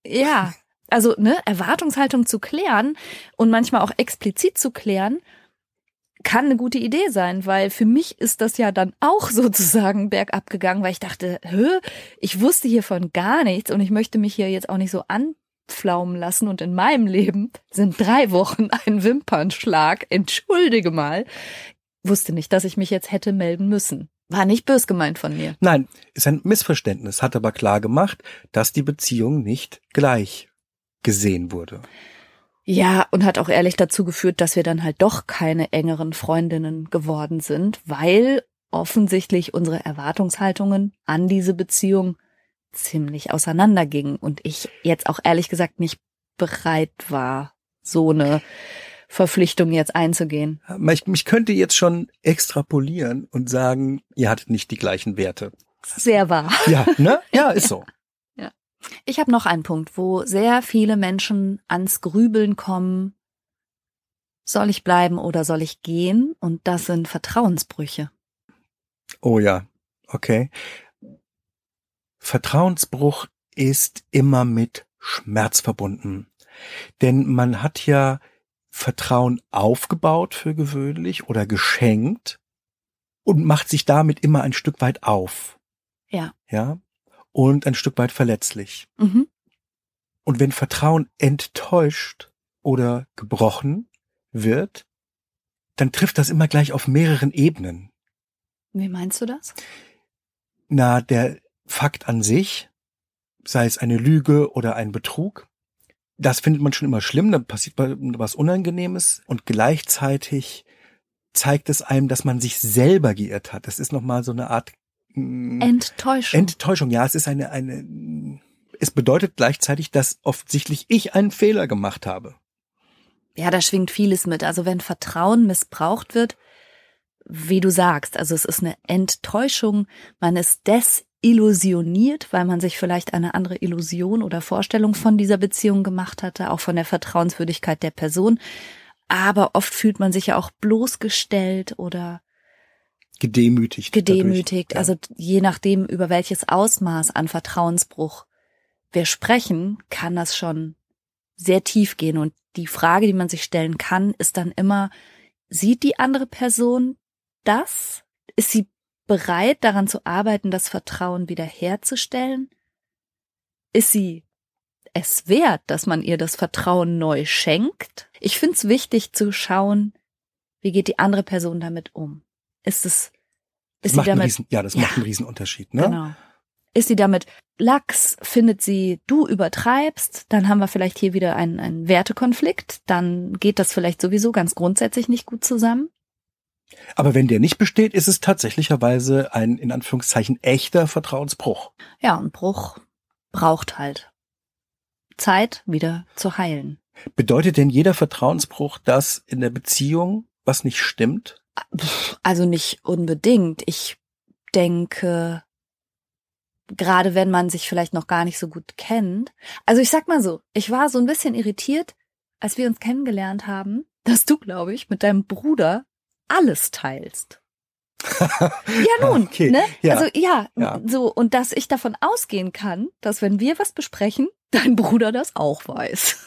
Ja, 0.07 0.55
also 0.91 1.15
ne, 1.19 1.37
Erwartungshaltung 1.45 2.27
zu 2.27 2.39
klären 2.39 2.97
und 3.37 3.51
manchmal 3.51 3.83
auch 3.83 3.93
explizit 3.97 4.59
zu 4.59 4.71
klären, 4.71 5.19
kann 6.25 6.47
eine 6.47 6.57
gute 6.57 6.79
Idee 6.79 7.09
sein, 7.11 7.47
weil 7.47 7.71
für 7.71 7.85
mich 7.85 8.19
ist 8.19 8.41
das 8.41 8.57
ja 8.59 8.73
dann 8.73 8.95
auch 8.99 9.31
sozusagen 9.31 10.11
bergab 10.11 10.51
gegangen, 10.51 10.83
weil 10.83 10.93
ich 10.93 11.01
dachte, 11.01 11.39
hä, 11.45 11.79
ich 12.19 12.41
wusste 12.41 12.67
hiervon 12.67 13.13
gar 13.13 13.45
nichts 13.45 13.71
und 13.71 13.81
ich 13.81 13.91
möchte 13.91 14.19
mich 14.19 14.35
hier 14.35 14.51
jetzt 14.51 14.69
auch 14.69 14.79
nicht 14.79 14.91
so 14.91 15.05
anpflaumen 15.09 16.17
lassen 16.17 16.49
und 16.49 16.61
in 16.61 16.75
meinem 16.75 17.07
Leben 17.07 17.53
sind 17.71 18.01
drei 18.01 18.31
Wochen 18.33 18.69
ein 18.87 19.05
Wimpernschlag, 19.05 20.07
entschuldige 20.11 20.91
mal, 20.91 21.25
wusste 22.03 22.33
nicht, 22.33 22.53
dass 22.53 22.65
ich 22.65 22.77
mich 22.77 22.91
jetzt 22.91 23.13
hätte 23.13 23.33
melden 23.33 23.69
müssen. 23.69 24.09
War 24.31 24.47
nicht 24.47 24.65
bös 24.65 24.87
gemeint 24.87 25.19
von 25.19 25.37
mir. 25.37 25.55
Nein, 25.61 25.87
ist 26.15 26.27
ein 26.27 26.41
Missverständnis, 26.45 27.23
hat 27.23 27.37
aber 27.37 27.53
klar 27.53 27.81
gemacht, 27.83 28.23
dass 28.53 28.73
die 28.73 28.83
Beziehung 28.83 29.43
nicht 29.43 29.83
gleich 29.93 30.49
gesehen 31.05 31.53
wurde. 31.53 31.81
Ja, 32.65 33.07
und 33.11 33.25
hat 33.25 33.39
auch 33.39 33.49
ehrlich 33.49 33.77
dazu 33.77 34.05
geführt, 34.05 34.41
dass 34.41 34.57
wir 34.57 34.63
dann 34.63 34.83
halt 34.83 34.97
doch 35.01 35.27
keine 35.27 35.73
engeren 35.73 36.15
Freundinnen 36.15 36.89
geworden 36.91 37.41
sind, 37.41 37.81
weil 37.85 38.43
offensichtlich 38.71 39.55
unsere 39.55 39.85
Erwartungshaltungen 39.85 40.93
an 41.05 41.29
diese 41.29 41.55
Beziehung 41.55 42.17
ziemlich 42.73 43.31
auseinandergingen 43.33 44.17
und 44.17 44.41
ich 44.43 44.69
jetzt 44.83 45.09
auch 45.09 45.21
ehrlich 45.23 45.49
gesagt 45.49 45.79
nicht 45.79 46.01
bereit 46.37 46.91
war, 47.09 47.53
so 47.83 48.11
eine 48.11 48.43
Verpflichtung 49.09 49.71
jetzt 49.71 49.95
einzugehen. 49.95 50.61
Ich, 50.91 51.07
mich 51.07 51.25
könnte 51.25 51.53
jetzt 51.53 51.77
schon 51.77 52.09
extrapolieren 52.23 53.29
und 53.31 53.49
sagen, 53.49 54.03
ihr 54.17 54.29
hattet 54.29 54.51
nicht 54.51 54.71
die 54.73 54.77
gleichen 54.77 55.17
Werte. 55.17 55.53
Sehr 55.85 56.29
wahr. 56.31 56.51
Ja, 56.67 56.87
ne? 56.99 57.21
Ja, 57.33 57.51
ist 57.51 57.69
so. 57.69 57.85
Ich 59.05 59.19
habe 59.19 59.31
noch 59.31 59.47
einen 59.47 59.63
Punkt, 59.63 59.97
wo 59.97 60.25
sehr 60.25 60.63
viele 60.63 60.97
Menschen 60.97 61.63
ans 61.69 62.01
Grübeln 62.01 62.57
kommen. 62.57 63.15
Soll 64.45 64.71
ich 64.71 64.85
bleiben 64.85 65.19
oder 65.19 65.45
soll 65.45 65.63
ich 65.63 65.83
gehen? 65.83 66.35
Und 66.41 66.61
das 66.65 66.87
sind 66.87 67.09
Vertrauensbrüche. 67.09 68.11
Oh 69.21 69.39
ja, 69.39 69.67
okay. 70.09 70.51
Vertrauensbruch 72.19 73.27
ist 73.55 74.05
immer 74.11 74.45
mit 74.45 74.87
Schmerz 74.99 75.61
verbunden. 75.61 76.31
Denn 77.01 77.27
man 77.27 77.63
hat 77.63 77.87
ja 77.87 78.21
Vertrauen 78.71 79.41
aufgebaut 79.51 80.35
für 80.35 80.55
gewöhnlich 80.55 81.29
oder 81.29 81.47
geschenkt 81.47 82.41
und 83.23 83.45
macht 83.45 83.69
sich 83.69 83.85
damit 83.85 84.21
immer 84.21 84.43
ein 84.43 84.53
Stück 84.53 84.81
weit 84.81 85.03
auf. 85.03 85.59
Ja. 86.09 86.35
Ja. 86.49 86.79
Und 87.35 87.67
ein 87.67 87.75
Stück 87.75 87.99
weit 87.99 88.13
verletzlich. 88.13 88.87
Mhm. 88.97 89.27
Und 90.23 90.39
wenn 90.39 90.53
Vertrauen 90.53 91.11
enttäuscht 91.19 92.31
oder 92.63 93.09
gebrochen 93.17 93.89
wird, 94.31 94.87
dann 95.75 95.91
trifft 95.91 96.17
das 96.17 96.31
immer 96.31 96.47
gleich 96.47 96.71
auf 96.73 96.87
mehreren 96.87 97.33
Ebenen. 97.33 97.91
Wie 98.73 98.89
meinst 98.89 99.21
du 99.21 99.27
das? 99.27 99.53
Na, 100.69 101.01
der 101.01 101.41
Fakt 101.67 102.09
an 102.09 102.23
sich, 102.23 102.71
sei 103.45 103.67
es 103.67 103.79
eine 103.79 103.97
Lüge 103.97 104.53
oder 104.53 104.77
ein 104.77 104.93
Betrug, 104.93 105.49
das 106.17 106.39
findet 106.39 106.63
man 106.63 106.73
schon 106.73 106.87
immer 106.87 107.01
schlimm, 107.01 107.33
da 107.33 107.41
passiert 107.41 107.75
was 107.77 108.37
Unangenehmes 108.37 109.23
und 109.27 109.45
gleichzeitig 109.45 110.65
zeigt 111.33 111.69
es 111.69 111.83
einem, 111.83 112.07
dass 112.07 112.25
man 112.25 112.41
sich 112.41 112.61
selber 112.61 113.13
geirrt 113.13 113.53
hat. 113.53 113.67
Das 113.67 113.81
ist 113.81 113.93
nochmal 113.93 114.23
so 114.23 114.31
eine 114.31 114.51
Art 114.51 114.73
Enttäuschung. 115.15 116.41
Enttäuschung, 116.41 116.91
ja, 116.91 117.05
es 117.05 117.15
ist 117.15 117.29
eine, 117.29 117.51
eine, 117.51 118.41
es 118.81 118.91
bedeutet 118.91 119.37
gleichzeitig, 119.37 119.91
dass 119.91 120.19
offensichtlich 120.23 120.87
ich 120.89 121.15
einen 121.15 121.31
Fehler 121.31 121.67
gemacht 121.69 122.07
habe. 122.07 122.35
Ja, 123.37 123.51
da 123.51 123.61
schwingt 123.61 123.91
vieles 123.91 124.27
mit. 124.27 124.45
Also 124.45 124.65
wenn 124.65 124.81
Vertrauen 124.81 125.47
missbraucht 125.47 126.15
wird, 126.15 126.37
wie 127.27 127.61
du 127.61 127.71
sagst, 127.71 128.19
also 128.19 128.35
es 128.35 128.45
ist 128.45 128.61
eine 128.61 128.77
Enttäuschung, 128.87 129.87
man 130.21 130.37
ist 130.37 130.63
desillusioniert, 130.67 132.33
weil 132.33 132.45
man 132.45 132.61
sich 132.61 132.79
vielleicht 132.79 133.15
eine 133.15 133.35
andere 133.35 133.57
Illusion 133.57 134.23
oder 134.23 134.41
Vorstellung 134.41 134.95
von 134.95 135.17
dieser 135.17 135.37
Beziehung 135.37 135.83
gemacht 135.83 136.23
hatte, 136.23 136.51
auch 136.51 136.61
von 136.61 136.77
der 136.77 136.85
Vertrauenswürdigkeit 136.85 137.83
der 137.83 137.91
Person. 137.91 138.39
Aber 139.09 139.51
oft 139.55 139.73
fühlt 139.73 140.01
man 140.01 140.13
sich 140.13 140.27
ja 140.27 140.37
auch 140.37 140.51
bloßgestellt 140.61 141.79
oder 141.79 142.21
gedemütigt. 143.21 143.93
Gedemütigt. 143.93 144.73
Dadurch, 144.73 144.89
ja. 144.89 144.95
Also 144.95 144.97
je 145.17 145.41
nachdem, 145.41 145.85
über 145.87 146.09
welches 146.09 146.49
Ausmaß 146.49 147.11
an 147.13 147.29
Vertrauensbruch 147.29 148.27
wir 148.93 149.07
sprechen, 149.07 149.79
kann 149.91 150.15
das 150.17 150.37
schon 150.37 150.77
sehr 151.37 151.65
tief 151.65 151.97
gehen. 151.97 152.19
Und 152.19 152.35
die 152.57 152.67
Frage, 152.67 153.07
die 153.07 153.13
man 153.13 153.29
sich 153.29 153.43
stellen 153.43 153.79
kann, 153.79 154.15
ist 154.19 154.37
dann 154.37 154.53
immer, 154.53 154.91
sieht 155.49 155.83
die 155.83 155.99
andere 155.99 156.27
Person 156.27 156.97
das? 157.45 158.05
Ist 158.37 158.51
sie 158.51 158.69
bereit, 159.07 159.59
daran 159.63 159.87
zu 159.87 160.05
arbeiten, 160.07 160.51
das 160.51 160.69
Vertrauen 160.69 161.29
wiederherzustellen? 161.29 162.51
Ist 163.73 163.93
sie 163.93 164.25
es 164.93 165.29
wert, 165.29 165.63
dass 165.67 165.87
man 165.87 166.03
ihr 166.03 166.17
das 166.17 166.37
Vertrauen 166.37 166.99
neu 166.99 167.25
schenkt? 167.25 168.09
Ich 168.21 168.39
finde 168.39 168.55
es 168.55 168.69
wichtig 168.69 169.13
zu 169.13 169.33
schauen, 169.33 169.93
wie 170.61 170.73
geht 170.73 170.89
die 170.89 170.99
andere 170.99 171.23
Person 171.23 171.61
damit 171.61 171.95
um? 171.95 172.23
Ist 172.65 172.87
es, 172.87 173.13
ist 173.83 173.95
sie 173.95 174.03
damit, 174.03 174.25
Riesen, 174.25 174.47
ja, 174.51 174.63
das 174.63 174.75
ja, 174.75 174.81
macht 174.81 174.97
einen 174.97 175.05
Riesenunterschied, 175.05 175.75
ne? 175.75 175.83
Genau. 175.83 176.11
Ist 176.73 176.89
sie 176.89 176.97
damit 176.97 177.27
Lachs, 177.57 178.17
findet 178.21 178.63
sie, 178.63 179.01
du 179.07 179.29
übertreibst, 179.29 180.27
dann 180.31 180.49
haben 180.49 180.59
wir 180.59 180.67
vielleicht 180.67 180.99
hier 180.99 181.13
wieder 181.13 181.37
einen, 181.37 181.61
einen 181.61 181.87
Wertekonflikt, 181.87 182.81
dann 182.87 183.35
geht 183.35 183.61
das 183.61 183.73
vielleicht 183.73 184.01
sowieso 184.01 184.33
ganz 184.33 184.57
grundsätzlich 184.57 185.09
nicht 185.09 185.25
gut 185.25 185.45
zusammen. 185.45 185.91
Aber 186.97 187.15
wenn 187.15 187.29
der 187.29 187.39
nicht 187.39 187.59
besteht, 187.59 187.95
ist 187.95 188.09
es 188.09 188.19
tatsächlicherweise 188.21 189.33
ein, 189.35 189.59
in 189.59 189.71
Anführungszeichen, 189.71 190.43
echter 190.43 190.89
Vertrauensbruch. 190.89 191.73
Ja, 192.01 192.19
ein 192.19 192.33
Bruch 192.33 192.79
braucht 193.31 193.79
halt 193.79 194.11
Zeit, 195.17 195.63
wieder 195.67 196.07
zu 196.17 196.39
heilen. 196.39 196.81
Bedeutet 197.15 197.57
denn 197.57 197.71
jeder 197.71 197.95
Vertrauensbruch, 197.95 198.79
dass 198.79 199.19
in 199.27 199.41
der 199.41 199.51
Beziehung 199.51 200.27
was 200.45 200.65
nicht 200.65 200.81
stimmt? 200.81 201.44
Also 202.23 202.45
nicht 202.47 202.81
unbedingt. 202.85 203.63
Ich 203.67 203.97
denke, 204.55 205.45
gerade 206.69 207.15
wenn 207.15 207.31
man 207.31 207.51
sich 207.51 207.69
vielleicht 207.69 207.95
noch 207.95 208.07
gar 208.07 208.25
nicht 208.25 208.39
so 208.39 208.49
gut 208.49 208.77
kennt. 208.77 209.33
Also 209.67 209.81
ich 209.81 209.91
sag 209.91 210.09
mal 210.09 210.23
so, 210.23 210.41
ich 210.53 210.71
war 210.71 210.89
so 210.89 210.99
ein 210.99 211.07
bisschen 211.07 211.35
irritiert, 211.35 211.95
als 212.41 212.57
wir 212.57 212.67
uns 212.67 212.81
kennengelernt 212.81 213.47
haben, 213.47 213.87
dass 214.05 214.25
du, 214.25 214.39
glaube 214.39 214.75
ich, 214.75 214.91
mit 214.91 215.03
deinem 215.03 215.25
Bruder 215.25 215.85
alles 216.29 216.71
teilst. 216.71 217.41
ja 218.29 219.09
nun, 219.09 219.25
okay. 219.25 219.51
ne? 219.51 219.63
Ja. 219.81 219.97
Also 219.97 220.11
ja, 220.15 220.49
ja, 220.57 220.81
so 220.85 221.11
und 221.11 221.33
dass 221.33 221.53
ich 221.53 221.69
davon 221.69 221.97
ausgehen 222.01 222.53
kann, 222.53 222.89
dass 223.01 223.23
wenn 223.23 223.41
wir 223.41 223.59
was 223.59 223.73
besprechen, 223.73 224.29
dein 224.51 224.77
Bruder 224.77 225.11
das 225.11 225.35
auch 225.37 225.67
weiß. 225.67 226.19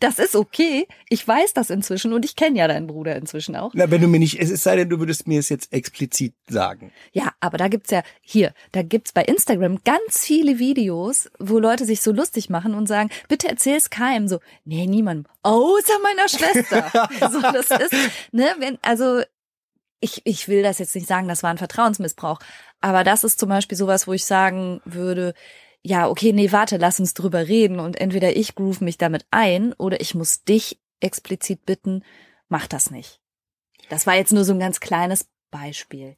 Das 0.00 0.18
ist 0.18 0.36
okay. 0.36 0.86
Ich 1.08 1.26
weiß 1.26 1.54
das 1.54 1.70
inzwischen 1.70 2.12
und 2.12 2.24
ich 2.24 2.36
kenne 2.36 2.58
ja 2.58 2.68
deinen 2.68 2.86
Bruder 2.86 3.16
inzwischen 3.16 3.56
auch. 3.56 3.72
Na, 3.74 3.90
wenn 3.90 4.00
du 4.00 4.08
mir 4.08 4.18
nicht, 4.18 4.38
es 4.38 4.62
sei 4.62 4.76
denn, 4.76 4.90
du 4.90 4.98
würdest 4.98 5.26
mir 5.26 5.38
es 5.38 5.48
jetzt 5.48 5.72
explizit 5.72 6.34
sagen. 6.48 6.92
Ja, 7.12 7.32
aber 7.40 7.56
da 7.58 7.68
gibt's 7.68 7.90
ja 7.90 8.02
hier, 8.20 8.52
da 8.72 8.82
gibt's 8.82 9.12
bei 9.12 9.22
Instagram 9.22 9.80
ganz 9.84 10.24
viele 10.24 10.58
Videos, 10.58 11.30
wo 11.38 11.58
Leute 11.58 11.84
sich 11.84 12.00
so 12.00 12.12
lustig 12.12 12.50
machen 12.50 12.74
und 12.74 12.86
sagen, 12.86 13.10
bitte 13.28 13.48
erzähl's 13.48 13.90
keinem. 13.90 14.28
So, 14.28 14.40
nee, 14.64 14.86
niemandem. 14.86 15.30
Außer 15.42 15.94
meiner 16.02 16.28
Schwester. 16.28 16.90
so, 17.30 17.40
das 17.40 17.70
ist, 17.70 17.94
ne, 18.32 18.54
wenn, 18.58 18.78
also 18.82 19.22
ich, 20.00 20.22
ich 20.24 20.48
will 20.48 20.62
das 20.62 20.78
jetzt 20.78 20.94
nicht 20.94 21.06
sagen, 21.06 21.28
das 21.28 21.42
war 21.42 21.50
ein 21.50 21.58
Vertrauensmissbrauch, 21.58 22.38
aber 22.80 23.04
das 23.04 23.24
ist 23.24 23.40
zum 23.40 23.48
Beispiel 23.48 23.78
sowas, 23.78 24.06
wo 24.06 24.12
ich 24.12 24.24
sagen 24.24 24.80
würde, 24.84 25.34
ja, 25.86 26.08
okay, 26.08 26.32
nee, 26.32 26.50
warte, 26.50 26.78
lass 26.78 26.98
uns 26.98 27.14
drüber 27.14 27.46
reden 27.46 27.78
und 27.78 28.00
entweder 28.00 28.36
ich 28.36 28.56
groove 28.56 28.80
mich 28.80 28.98
damit 28.98 29.24
ein 29.30 29.72
oder 29.74 30.00
ich 30.00 30.16
muss 30.16 30.42
dich 30.42 30.80
explizit 30.98 31.64
bitten, 31.64 32.02
mach 32.48 32.66
das 32.66 32.90
nicht. 32.90 33.20
Das 33.88 34.04
war 34.04 34.16
jetzt 34.16 34.32
nur 34.32 34.44
so 34.44 34.52
ein 34.52 34.58
ganz 34.58 34.80
kleines 34.80 35.28
Beispiel. 35.52 36.16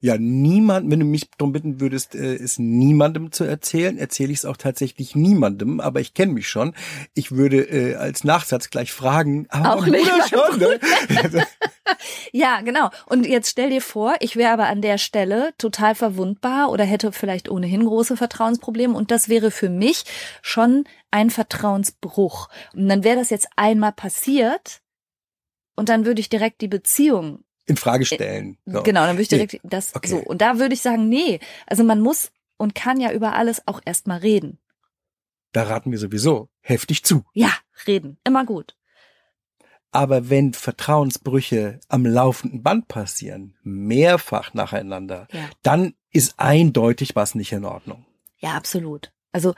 Ja, 0.00 0.18
niemand, 0.18 0.90
wenn 0.90 1.00
du 1.00 1.06
mich 1.06 1.30
darum 1.38 1.52
bitten 1.52 1.80
würdest, 1.80 2.14
äh, 2.14 2.34
es 2.34 2.58
niemandem 2.58 3.32
zu 3.32 3.44
erzählen, 3.44 3.96
erzähle 3.96 4.30
ich 4.30 4.40
es 4.40 4.44
auch 4.44 4.58
tatsächlich 4.58 5.16
niemandem, 5.16 5.80
aber 5.80 6.00
ich 6.00 6.12
kenne 6.12 6.32
mich 6.32 6.48
schon. 6.48 6.74
Ich 7.14 7.32
würde 7.32 7.62
äh, 7.62 7.94
als 7.94 8.22
Nachsatz 8.22 8.68
gleich 8.68 8.92
fragen, 8.92 9.46
aber 9.48 9.76
auch 9.76 9.86
nicht 9.86 10.06
schon, 10.28 10.58
ne? 10.58 10.78
ja, 12.32 12.60
genau. 12.60 12.90
Und 13.06 13.26
jetzt 13.26 13.48
stell 13.48 13.70
dir 13.70 13.80
vor, 13.80 14.16
ich 14.20 14.36
wäre 14.36 14.52
aber 14.52 14.66
an 14.66 14.82
der 14.82 14.98
Stelle 14.98 15.54
total 15.56 15.94
verwundbar 15.94 16.70
oder 16.70 16.84
hätte 16.84 17.10
vielleicht 17.10 17.48
ohnehin 17.48 17.86
große 17.86 18.18
Vertrauensprobleme 18.18 18.94
und 18.94 19.10
das 19.10 19.30
wäre 19.30 19.50
für 19.50 19.70
mich 19.70 20.04
schon 20.42 20.84
ein 21.10 21.30
Vertrauensbruch. 21.30 22.50
Und 22.74 22.88
dann 22.90 23.02
wäre 23.02 23.16
das 23.16 23.30
jetzt 23.30 23.48
einmal 23.56 23.92
passiert 23.92 24.82
und 25.74 25.88
dann 25.88 26.04
würde 26.04 26.20
ich 26.20 26.28
direkt 26.28 26.60
die 26.60 26.68
Beziehung 26.68 27.45
in 27.66 27.76
Frage 27.76 28.04
stellen. 28.04 28.58
So. 28.64 28.82
Genau, 28.82 29.04
dann 29.04 29.16
würde 29.16 29.22
ich 29.22 29.28
direkt 29.28 29.52
nee. 29.54 29.60
das 29.64 29.94
okay. 29.94 30.08
so. 30.08 30.18
Und 30.18 30.40
da 30.40 30.58
würde 30.58 30.74
ich 30.74 30.80
sagen, 30.80 31.08
nee, 31.08 31.40
also 31.66 31.84
man 31.84 32.00
muss 32.00 32.30
und 32.56 32.74
kann 32.74 33.00
ja 33.00 33.12
über 33.12 33.34
alles 33.34 33.66
auch 33.66 33.80
erstmal 33.84 34.18
reden. 34.18 34.58
Da 35.52 35.64
raten 35.64 35.90
wir 35.90 35.98
sowieso 35.98 36.48
heftig 36.60 37.04
zu. 37.04 37.24
Ja, 37.32 37.52
reden, 37.86 38.18
immer 38.24 38.44
gut. 38.44 38.76
Aber 39.90 40.28
wenn 40.28 40.52
Vertrauensbrüche 40.52 41.80
am 41.88 42.04
laufenden 42.04 42.62
Band 42.62 42.88
passieren, 42.88 43.56
mehrfach 43.62 44.52
nacheinander, 44.52 45.26
ja. 45.32 45.48
dann 45.62 45.94
ist 46.10 46.34
eindeutig 46.38 47.16
was 47.16 47.34
nicht 47.34 47.52
in 47.52 47.64
Ordnung. 47.64 48.04
Ja, 48.38 48.54
absolut. 48.54 49.12
Also 49.32 49.54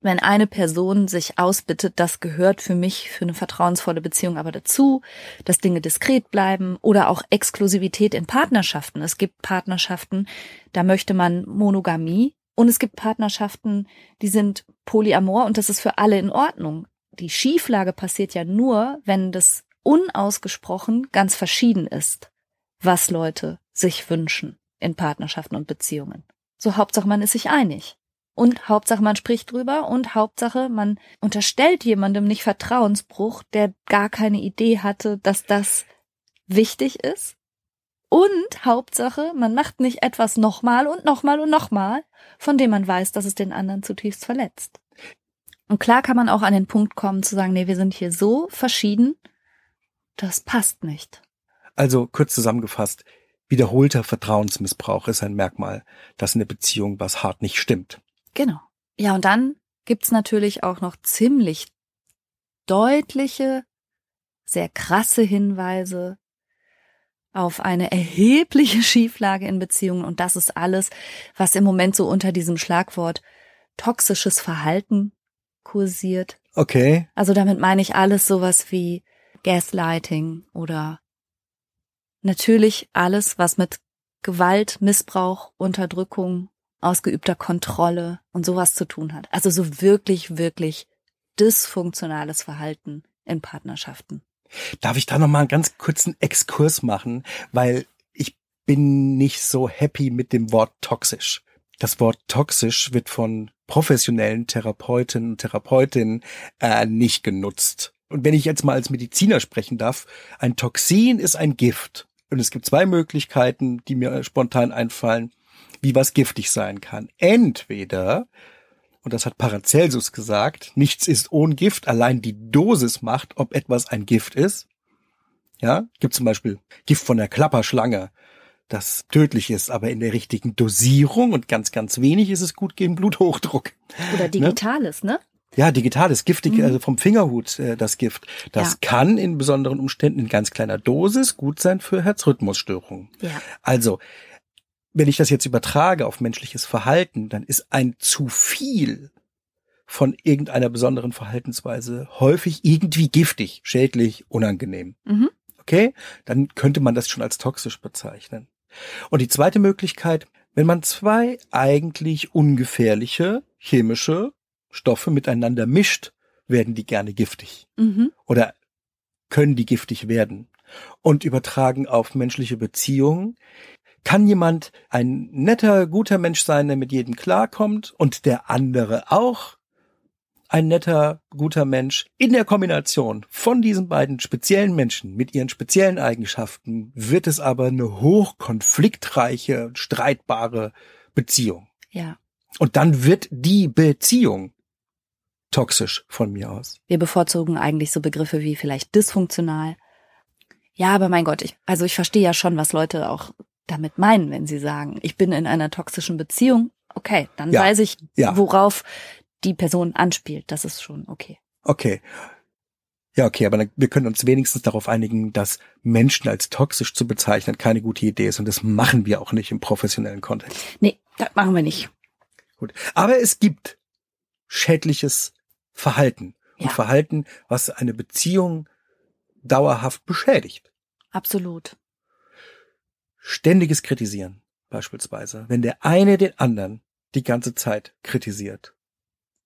wenn 0.00 0.18
eine 0.18 0.46
Person 0.46 1.08
sich 1.08 1.38
ausbittet, 1.38 1.94
das 1.96 2.20
gehört 2.20 2.62
für 2.62 2.74
mich 2.74 3.10
für 3.10 3.24
eine 3.24 3.34
vertrauensvolle 3.34 4.00
Beziehung 4.00 4.38
aber 4.38 4.50
dazu, 4.50 5.02
dass 5.44 5.58
Dinge 5.58 5.80
diskret 5.80 6.30
bleiben 6.30 6.78
oder 6.80 7.08
auch 7.08 7.22
Exklusivität 7.28 8.14
in 8.14 8.26
Partnerschaften. 8.26 9.02
Es 9.02 9.18
gibt 9.18 9.42
Partnerschaften, 9.42 10.26
da 10.72 10.82
möchte 10.82 11.12
man 11.12 11.44
Monogamie 11.46 12.34
und 12.54 12.68
es 12.68 12.78
gibt 12.78 12.96
Partnerschaften, 12.96 13.88
die 14.22 14.28
sind 14.28 14.64
polyamor 14.86 15.44
und 15.44 15.58
das 15.58 15.68
ist 15.68 15.80
für 15.80 15.98
alle 15.98 16.18
in 16.18 16.30
Ordnung. 16.30 16.86
Die 17.18 17.30
Schieflage 17.30 17.92
passiert 17.92 18.34
ja 18.34 18.44
nur, 18.44 19.00
wenn 19.04 19.32
das 19.32 19.64
unausgesprochen 19.82 21.08
ganz 21.12 21.36
verschieden 21.36 21.86
ist, 21.86 22.30
was 22.82 23.10
Leute 23.10 23.58
sich 23.72 24.08
wünschen 24.08 24.58
in 24.78 24.94
Partnerschaften 24.94 25.56
und 25.56 25.66
Beziehungen. 25.66 26.24
So 26.56 26.76
Hauptsache 26.76 27.08
man 27.08 27.22
ist 27.22 27.32
sich 27.32 27.50
einig. 27.50 27.96
Und 28.40 28.70
Hauptsache 28.70 29.02
man 29.02 29.16
spricht 29.16 29.52
drüber 29.52 29.86
und 29.86 30.14
Hauptsache 30.14 30.70
man 30.70 30.98
unterstellt 31.20 31.84
jemandem 31.84 32.24
nicht 32.24 32.42
Vertrauensbruch, 32.42 33.42
der 33.52 33.74
gar 33.84 34.08
keine 34.08 34.40
Idee 34.40 34.78
hatte, 34.78 35.18
dass 35.18 35.44
das 35.44 35.84
wichtig 36.46 37.04
ist. 37.04 37.36
Und 38.08 38.64
Hauptsache 38.64 39.34
man 39.36 39.52
macht 39.52 39.80
nicht 39.80 40.02
etwas 40.02 40.38
nochmal 40.38 40.86
und 40.86 41.04
nochmal 41.04 41.38
und 41.38 41.50
nochmal, 41.50 42.02
von 42.38 42.56
dem 42.56 42.70
man 42.70 42.88
weiß, 42.88 43.12
dass 43.12 43.26
es 43.26 43.34
den 43.34 43.52
anderen 43.52 43.82
zutiefst 43.82 44.24
verletzt. 44.24 44.80
Und 45.68 45.78
klar 45.78 46.00
kann 46.00 46.16
man 46.16 46.30
auch 46.30 46.40
an 46.40 46.54
den 46.54 46.66
Punkt 46.66 46.96
kommen 46.96 47.22
zu 47.22 47.34
sagen, 47.34 47.52
nee, 47.52 47.66
wir 47.66 47.76
sind 47.76 47.92
hier 47.92 48.10
so 48.10 48.48
verschieden, 48.48 49.16
das 50.16 50.40
passt 50.40 50.82
nicht. 50.82 51.20
Also 51.76 52.06
kurz 52.06 52.34
zusammengefasst, 52.34 53.04
wiederholter 53.48 54.02
Vertrauensmissbrauch 54.02 55.08
ist 55.08 55.22
ein 55.22 55.34
Merkmal, 55.34 55.84
dass 56.16 56.34
in 56.34 56.38
der 56.38 56.46
Beziehung 56.46 56.98
was 56.98 57.22
hart 57.22 57.42
nicht 57.42 57.58
stimmt. 57.58 58.00
Genau. 58.34 58.60
Ja, 58.98 59.14
und 59.14 59.24
dann 59.24 59.56
gibt's 59.84 60.10
natürlich 60.10 60.62
auch 60.62 60.80
noch 60.80 60.96
ziemlich 61.02 61.68
deutliche, 62.66 63.64
sehr 64.44 64.68
krasse 64.68 65.22
Hinweise 65.22 66.18
auf 67.32 67.60
eine 67.60 67.90
erhebliche 67.90 68.82
Schieflage 68.82 69.46
in 69.46 69.58
Beziehungen. 69.58 70.04
Und 70.04 70.20
das 70.20 70.36
ist 70.36 70.56
alles, 70.56 70.90
was 71.36 71.54
im 71.54 71.64
Moment 71.64 71.96
so 71.96 72.08
unter 72.08 72.32
diesem 72.32 72.56
Schlagwort 72.56 73.22
toxisches 73.76 74.40
Verhalten 74.40 75.12
kursiert. 75.62 76.38
Okay. 76.54 77.08
Also 77.14 77.32
damit 77.32 77.58
meine 77.58 77.82
ich 77.82 77.94
alles 77.94 78.26
sowas 78.26 78.70
wie 78.70 79.04
Gaslighting 79.42 80.44
oder 80.52 81.00
natürlich 82.22 82.90
alles, 82.92 83.38
was 83.38 83.56
mit 83.56 83.80
Gewalt, 84.22 84.80
Missbrauch, 84.80 85.52
Unterdrückung, 85.56 86.50
ausgeübter 86.80 87.34
Kontrolle 87.34 88.20
und 88.32 88.46
sowas 88.46 88.74
zu 88.74 88.86
tun 88.86 89.12
hat. 89.12 89.28
Also 89.32 89.50
so 89.50 89.80
wirklich, 89.80 90.36
wirklich 90.38 90.86
dysfunktionales 91.38 92.42
Verhalten 92.42 93.02
in 93.24 93.40
Partnerschaften. 93.40 94.22
Darf 94.80 94.96
ich 94.96 95.06
da 95.06 95.18
noch 95.18 95.28
mal 95.28 95.40
einen 95.40 95.48
ganz 95.48 95.78
kurzen 95.78 96.16
Exkurs 96.20 96.82
machen, 96.82 97.24
weil 97.52 97.86
ich 98.12 98.36
bin 98.66 99.16
nicht 99.16 99.42
so 99.42 99.68
happy 99.68 100.10
mit 100.10 100.32
dem 100.32 100.52
Wort 100.52 100.72
toxisch. 100.80 101.42
Das 101.78 102.00
Wort 102.00 102.18
toxisch 102.28 102.92
wird 102.92 103.08
von 103.08 103.50
professionellen 103.66 104.46
Therapeutinnen 104.46 105.32
und 105.32 105.38
Therapeutinnen 105.38 106.24
äh, 106.58 106.84
nicht 106.86 107.22
genutzt. 107.22 107.94
Und 108.08 108.24
wenn 108.24 108.34
ich 108.34 108.44
jetzt 108.44 108.64
mal 108.64 108.72
als 108.72 108.90
Mediziner 108.90 109.38
sprechen 109.38 109.78
darf, 109.78 110.06
ein 110.38 110.56
Toxin 110.56 111.20
ist 111.20 111.36
ein 111.36 111.56
Gift. 111.56 112.08
Und 112.28 112.40
es 112.40 112.50
gibt 112.50 112.66
zwei 112.66 112.84
Möglichkeiten, 112.84 113.82
die 113.86 113.94
mir 113.94 114.24
spontan 114.24 114.72
einfallen, 114.72 115.32
wie 115.80 115.94
was 115.94 116.14
giftig 116.14 116.50
sein 116.50 116.80
kann. 116.80 117.08
Entweder, 117.18 118.26
und 119.02 119.12
das 119.12 119.26
hat 119.26 119.38
Paracelsus 119.38 120.12
gesagt, 120.12 120.72
nichts 120.74 121.08
ist 121.08 121.32
ohne 121.32 121.54
Gift, 121.54 121.88
allein 121.88 122.22
die 122.22 122.36
Dosis 122.50 123.02
macht, 123.02 123.36
ob 123.36 123.54
etwas 123.54 123.86
ein 123.86 124.06
Gift 124.06 124.34
ist. 124.34 124.66
Ja, 125.60 125.84
gibt 126.00 126.14
zum 126.14 126.24
Beispiel 126.24 126.58
Gift 126.86 127.04
von 127.04 127.18
der 127.18 127.28
Klapperschlange, 127.28 128.10
das 128.68 129.04
tödlich 129.10 129.50
ist, 129.50 129.70
aber 129.70 129.90
in 129.90 130.00
der 130.00 130.12
richtigen 130.12 130.56
Dosierung 130.56 131.32
und 131.32 131.48
ganz, 131.48 131.72
ganz 131.72 132.00
wenig 132.00 132.30
ist 132.30 132.40
es 132.40 132.54
gut 132.54 132.76
gegen 132.76 132.94
Bluthochdruck. 132.94 133.72
Oder 134.14 134.24
ne? 134.24 134.30
digitales, 134.30 135.02
ne? 135.02 135.12
ne? 135.12 135.20
Ja, 135.56 135.72
digitales, 135.72 136.24
giftig, 136.24 136.54
mhm. 136.54 136.64
also 136.64 136.78
vom 136.78 136.96
Fingerhut 136.96 137.58
äh, 137.58 137.76
das 137.76 137.98
Gift. 137.98 138.26
Das 138.52 138.72
ja. 138.72 138.78
kann 138.80 139.18
in 139.18 139.36
besonderen 139.36 139.80
Umständen 139.80 140.20
in 140.20 140.28
ganz 140.28 140.52
kleiner 140.52 140.78
Dosis 140.78 141.36
gut 141.36 141.60
sein 141.60 141.80
für 141.80 142.02
Herzrhythmusstörungen. 142.02 143.08
Ja. 143.20 143.30
Also, 143.62 143.98
wenn 144.92 145.08
ich 145.08 145.16
das 145.16 145.30
jetzt 145.30 145.46
übertrage 145.46 146.06
auf 146.06 146.20
menschliches 146.20 146.64
Verhalten, 146.64 147.28
dann 147.28 147.42
ist 147.42 147.72
ein 147.72 147.94
zu 147.98 148.28
viel 148.28 149.10
von 149.86 150.16
irgendeiner 150.22 150.68
besonderen 150.68 151.12
Verhaltensweise 151.12 152.08
häufig 152.20 152.60
irgendwie 152.64 153.08
giftig, 153.08 153.60
schädlich, 153.64 154.24
unangenehm. 154.28 154.94
Mhm. 155.04 155.30
Okay? 155.58 155.94
Dann 156.24 156.48
könnte 156.54 156.80
man 156.80 156.94
das 156.94 157.08
schon 157.08 157.22
als 157.22 157.38
toxisch 157.38 157.80
bezeichnen. 157.80 158.48
Und 159.10 159.20
die 159.20 159.28
zweite 159.28 159.58
Möglichkeit, 159.58 160.26
wenn 160.54 160.66
man 160.66 160.82
zwei 160.82 161.38
eigentlich 161.50 162.34
ungefährliche 162.34 163.42
chemische 163.58 164.32
Stoffe 164.70 165.10
miteinander 165.10 165.66
mischt, 165.66 166.12
werden 166.46 166.74
die 166.74 166.86
gerne 166.86 167.12
giftig. 167.12 167.66
Mhm. 167.76 168.12
Oder 168.26 168.54
können 169.28 169.56
die 169.56 169.66
giftig 169.66 170.08
werden. 170.08 170.48
Und 171.02 171.24
übertragen 171.24 171.88
auf 171.88 172.14
menschliche 172.14 172.56
Beziehungen. 172.56 173.36
Kann 174.04 174.26
jemand 174.26 174.72
ein 174.88 175.28
netter, 175.32 175.86
guter 175.86 176.18
Mensch 176.18 176.42
sein, 176.42 176.68
der 176.68 176.76
mit 176.76 176.92
jedem 176.92 177.16
klarkommt 177.16 177.94
und 177.98 178.24
der 178.24 178.50
andere 178.50 179.10
auch 179.10 179.58
ein 180.50 180.66
netter, 180.66 181.22
guter 181.30 181.64
Mensch. 181.64 182.06
In 182.18 182.32
der 182.32 182.44
Kombination 182.44 183.24
von 183.28 183.62
diesen 183.62 183.88
beiden 183.88 184.18
speziellen 184.18 184.74
Menschen 184.74 185.14
mit 185.14 185.34
ihren 185.34 185.48
speziellen 185.48 185.98
Eigenschaften 185.98 186.90
wird 186.94 187.28
es 187.28 187.38
aber 187.38 187.66
eine 187.66 188.00
hochkonfliktreiche, 188.00 189.70
streitbare 189.74 190.72
Beziehung. 191.14 191.68
Ja. 191.90 192.18
Und 192.58 192.76
dann 192.76 193.04
wird 193.04 193.28
die 193.30 193.68
Beziehung 193.68 194.52
toxisch 195.52 196.04
von 196.08 196.32
mir 196.32 196.50
aus. 196.50 196.80
Wir 196.88 196.98
bevorzugen 196.98 197.56
eigentlich 197.56 197.92
so 197.92 198.00
Begriffe 198.00 198.40
wie 198.40 198.56
vielleicht 198.56 198.94
dysfunktional. 198.94 199.76
Ja, 200.74 200.94
aber 200.94 201.08
mein 201.08 201.24
Gott, 201.24 201.42
ich, 201.42 201.56
also 201.66 201.84
ich 201.84 201.94
verstehe 201.94 202.22
ja 202.22 202.34
schon, 202.34 202.56
was 202.56 202.72
Leute 202.72 203.08
auch 203.08 203.32
damit 203.70 203.98
meinen, 203.98 204.30
wenn 204.30 204.46
sie 204.46 204.58
sagen, 204.58 204.98
ich 205.02 205.16
bin 205.16 205.32
in 205.32 205.46
einer 205.46 205.70
toxischen 205.70 206.16
Beziehung. 206.16 206.70
Okay, 206.94 207.28
dann 207.36 207.52
ja, 207.52 207.60
weiß 207.60 207.78
ich, 207.78 207.96
ja. 208.16 208.36
worauf 208.36 208.82
die 209.44 209.54
Person 209.54 209.94
anspielt. 209.94 210.44
Das 210.48 210.64
ist 210.64 210.82
schon 210.82 211.08
okay. 211.08 211.38
Okay. 211.62 212.00
Ja, 213.16 213.26
okay, 213.26 213.46
aber 213.46 213.66
wir 213.74 213.88
können 213.88 214.06
uns 214.06 214.24
wenigstens 214.24 214.62
darauf 214.62 214.88
einigen, 214.88 215.32
dass 215.32 215.58
Menschen 215.82 216.28
als 216.28 216.48
toxisch 216.48 216.94
zu 216.94 217.06
bezeichnen 217.06 217.58
keine 217.58 217.82
gute 217.82 218.06
Idee 218.06 218.28
ist 218.28 218.38
und 218.38 218.46
das 218.46 218.62
machen 218.62 219.04
wir 219.04 219.20
auch 219.20 219.32
nicht 219.32 219.50
im 219.50 219.60
professionellen 219.60 220.20
Kontext. 220.20 220.58
Nee, 220.80 220.98
das 221.18 221.28
machen 221.34 221.54
wir 221.54 221.62
nicht. 221.62 221.90
Gut. 222.56 222.72
Aber 222.94 223.18
es 223.18 223.38
gibt 223.40 223.78
schädliches 224.46 225.32
Verhalten 225.72 226.34
und 226.58 226.66
ja. 226.66 226.72
Verhalten, 226.72 227.24
was 227.48 227.70
eine 227.70 227.94
Beziehung 227.94 228.68
dauerhaft 229.42 230.04
beschädigt. 230.04 230.72
Absolut. 231.10 231.76
Ständiges 233.20 233.82
Kritisieren 233.82 234.42
beispielsweise, 234.70 235.44
wenn 235.48 235.62
der 235.62 235.84
eine 235.84 236.16
den 236.16 236.38
anderen 236.38 236.82
die 237.14 237.22
ganze 237.22 237.54
Zeit 237.54 237.94
kritisiert. 238.02 238.74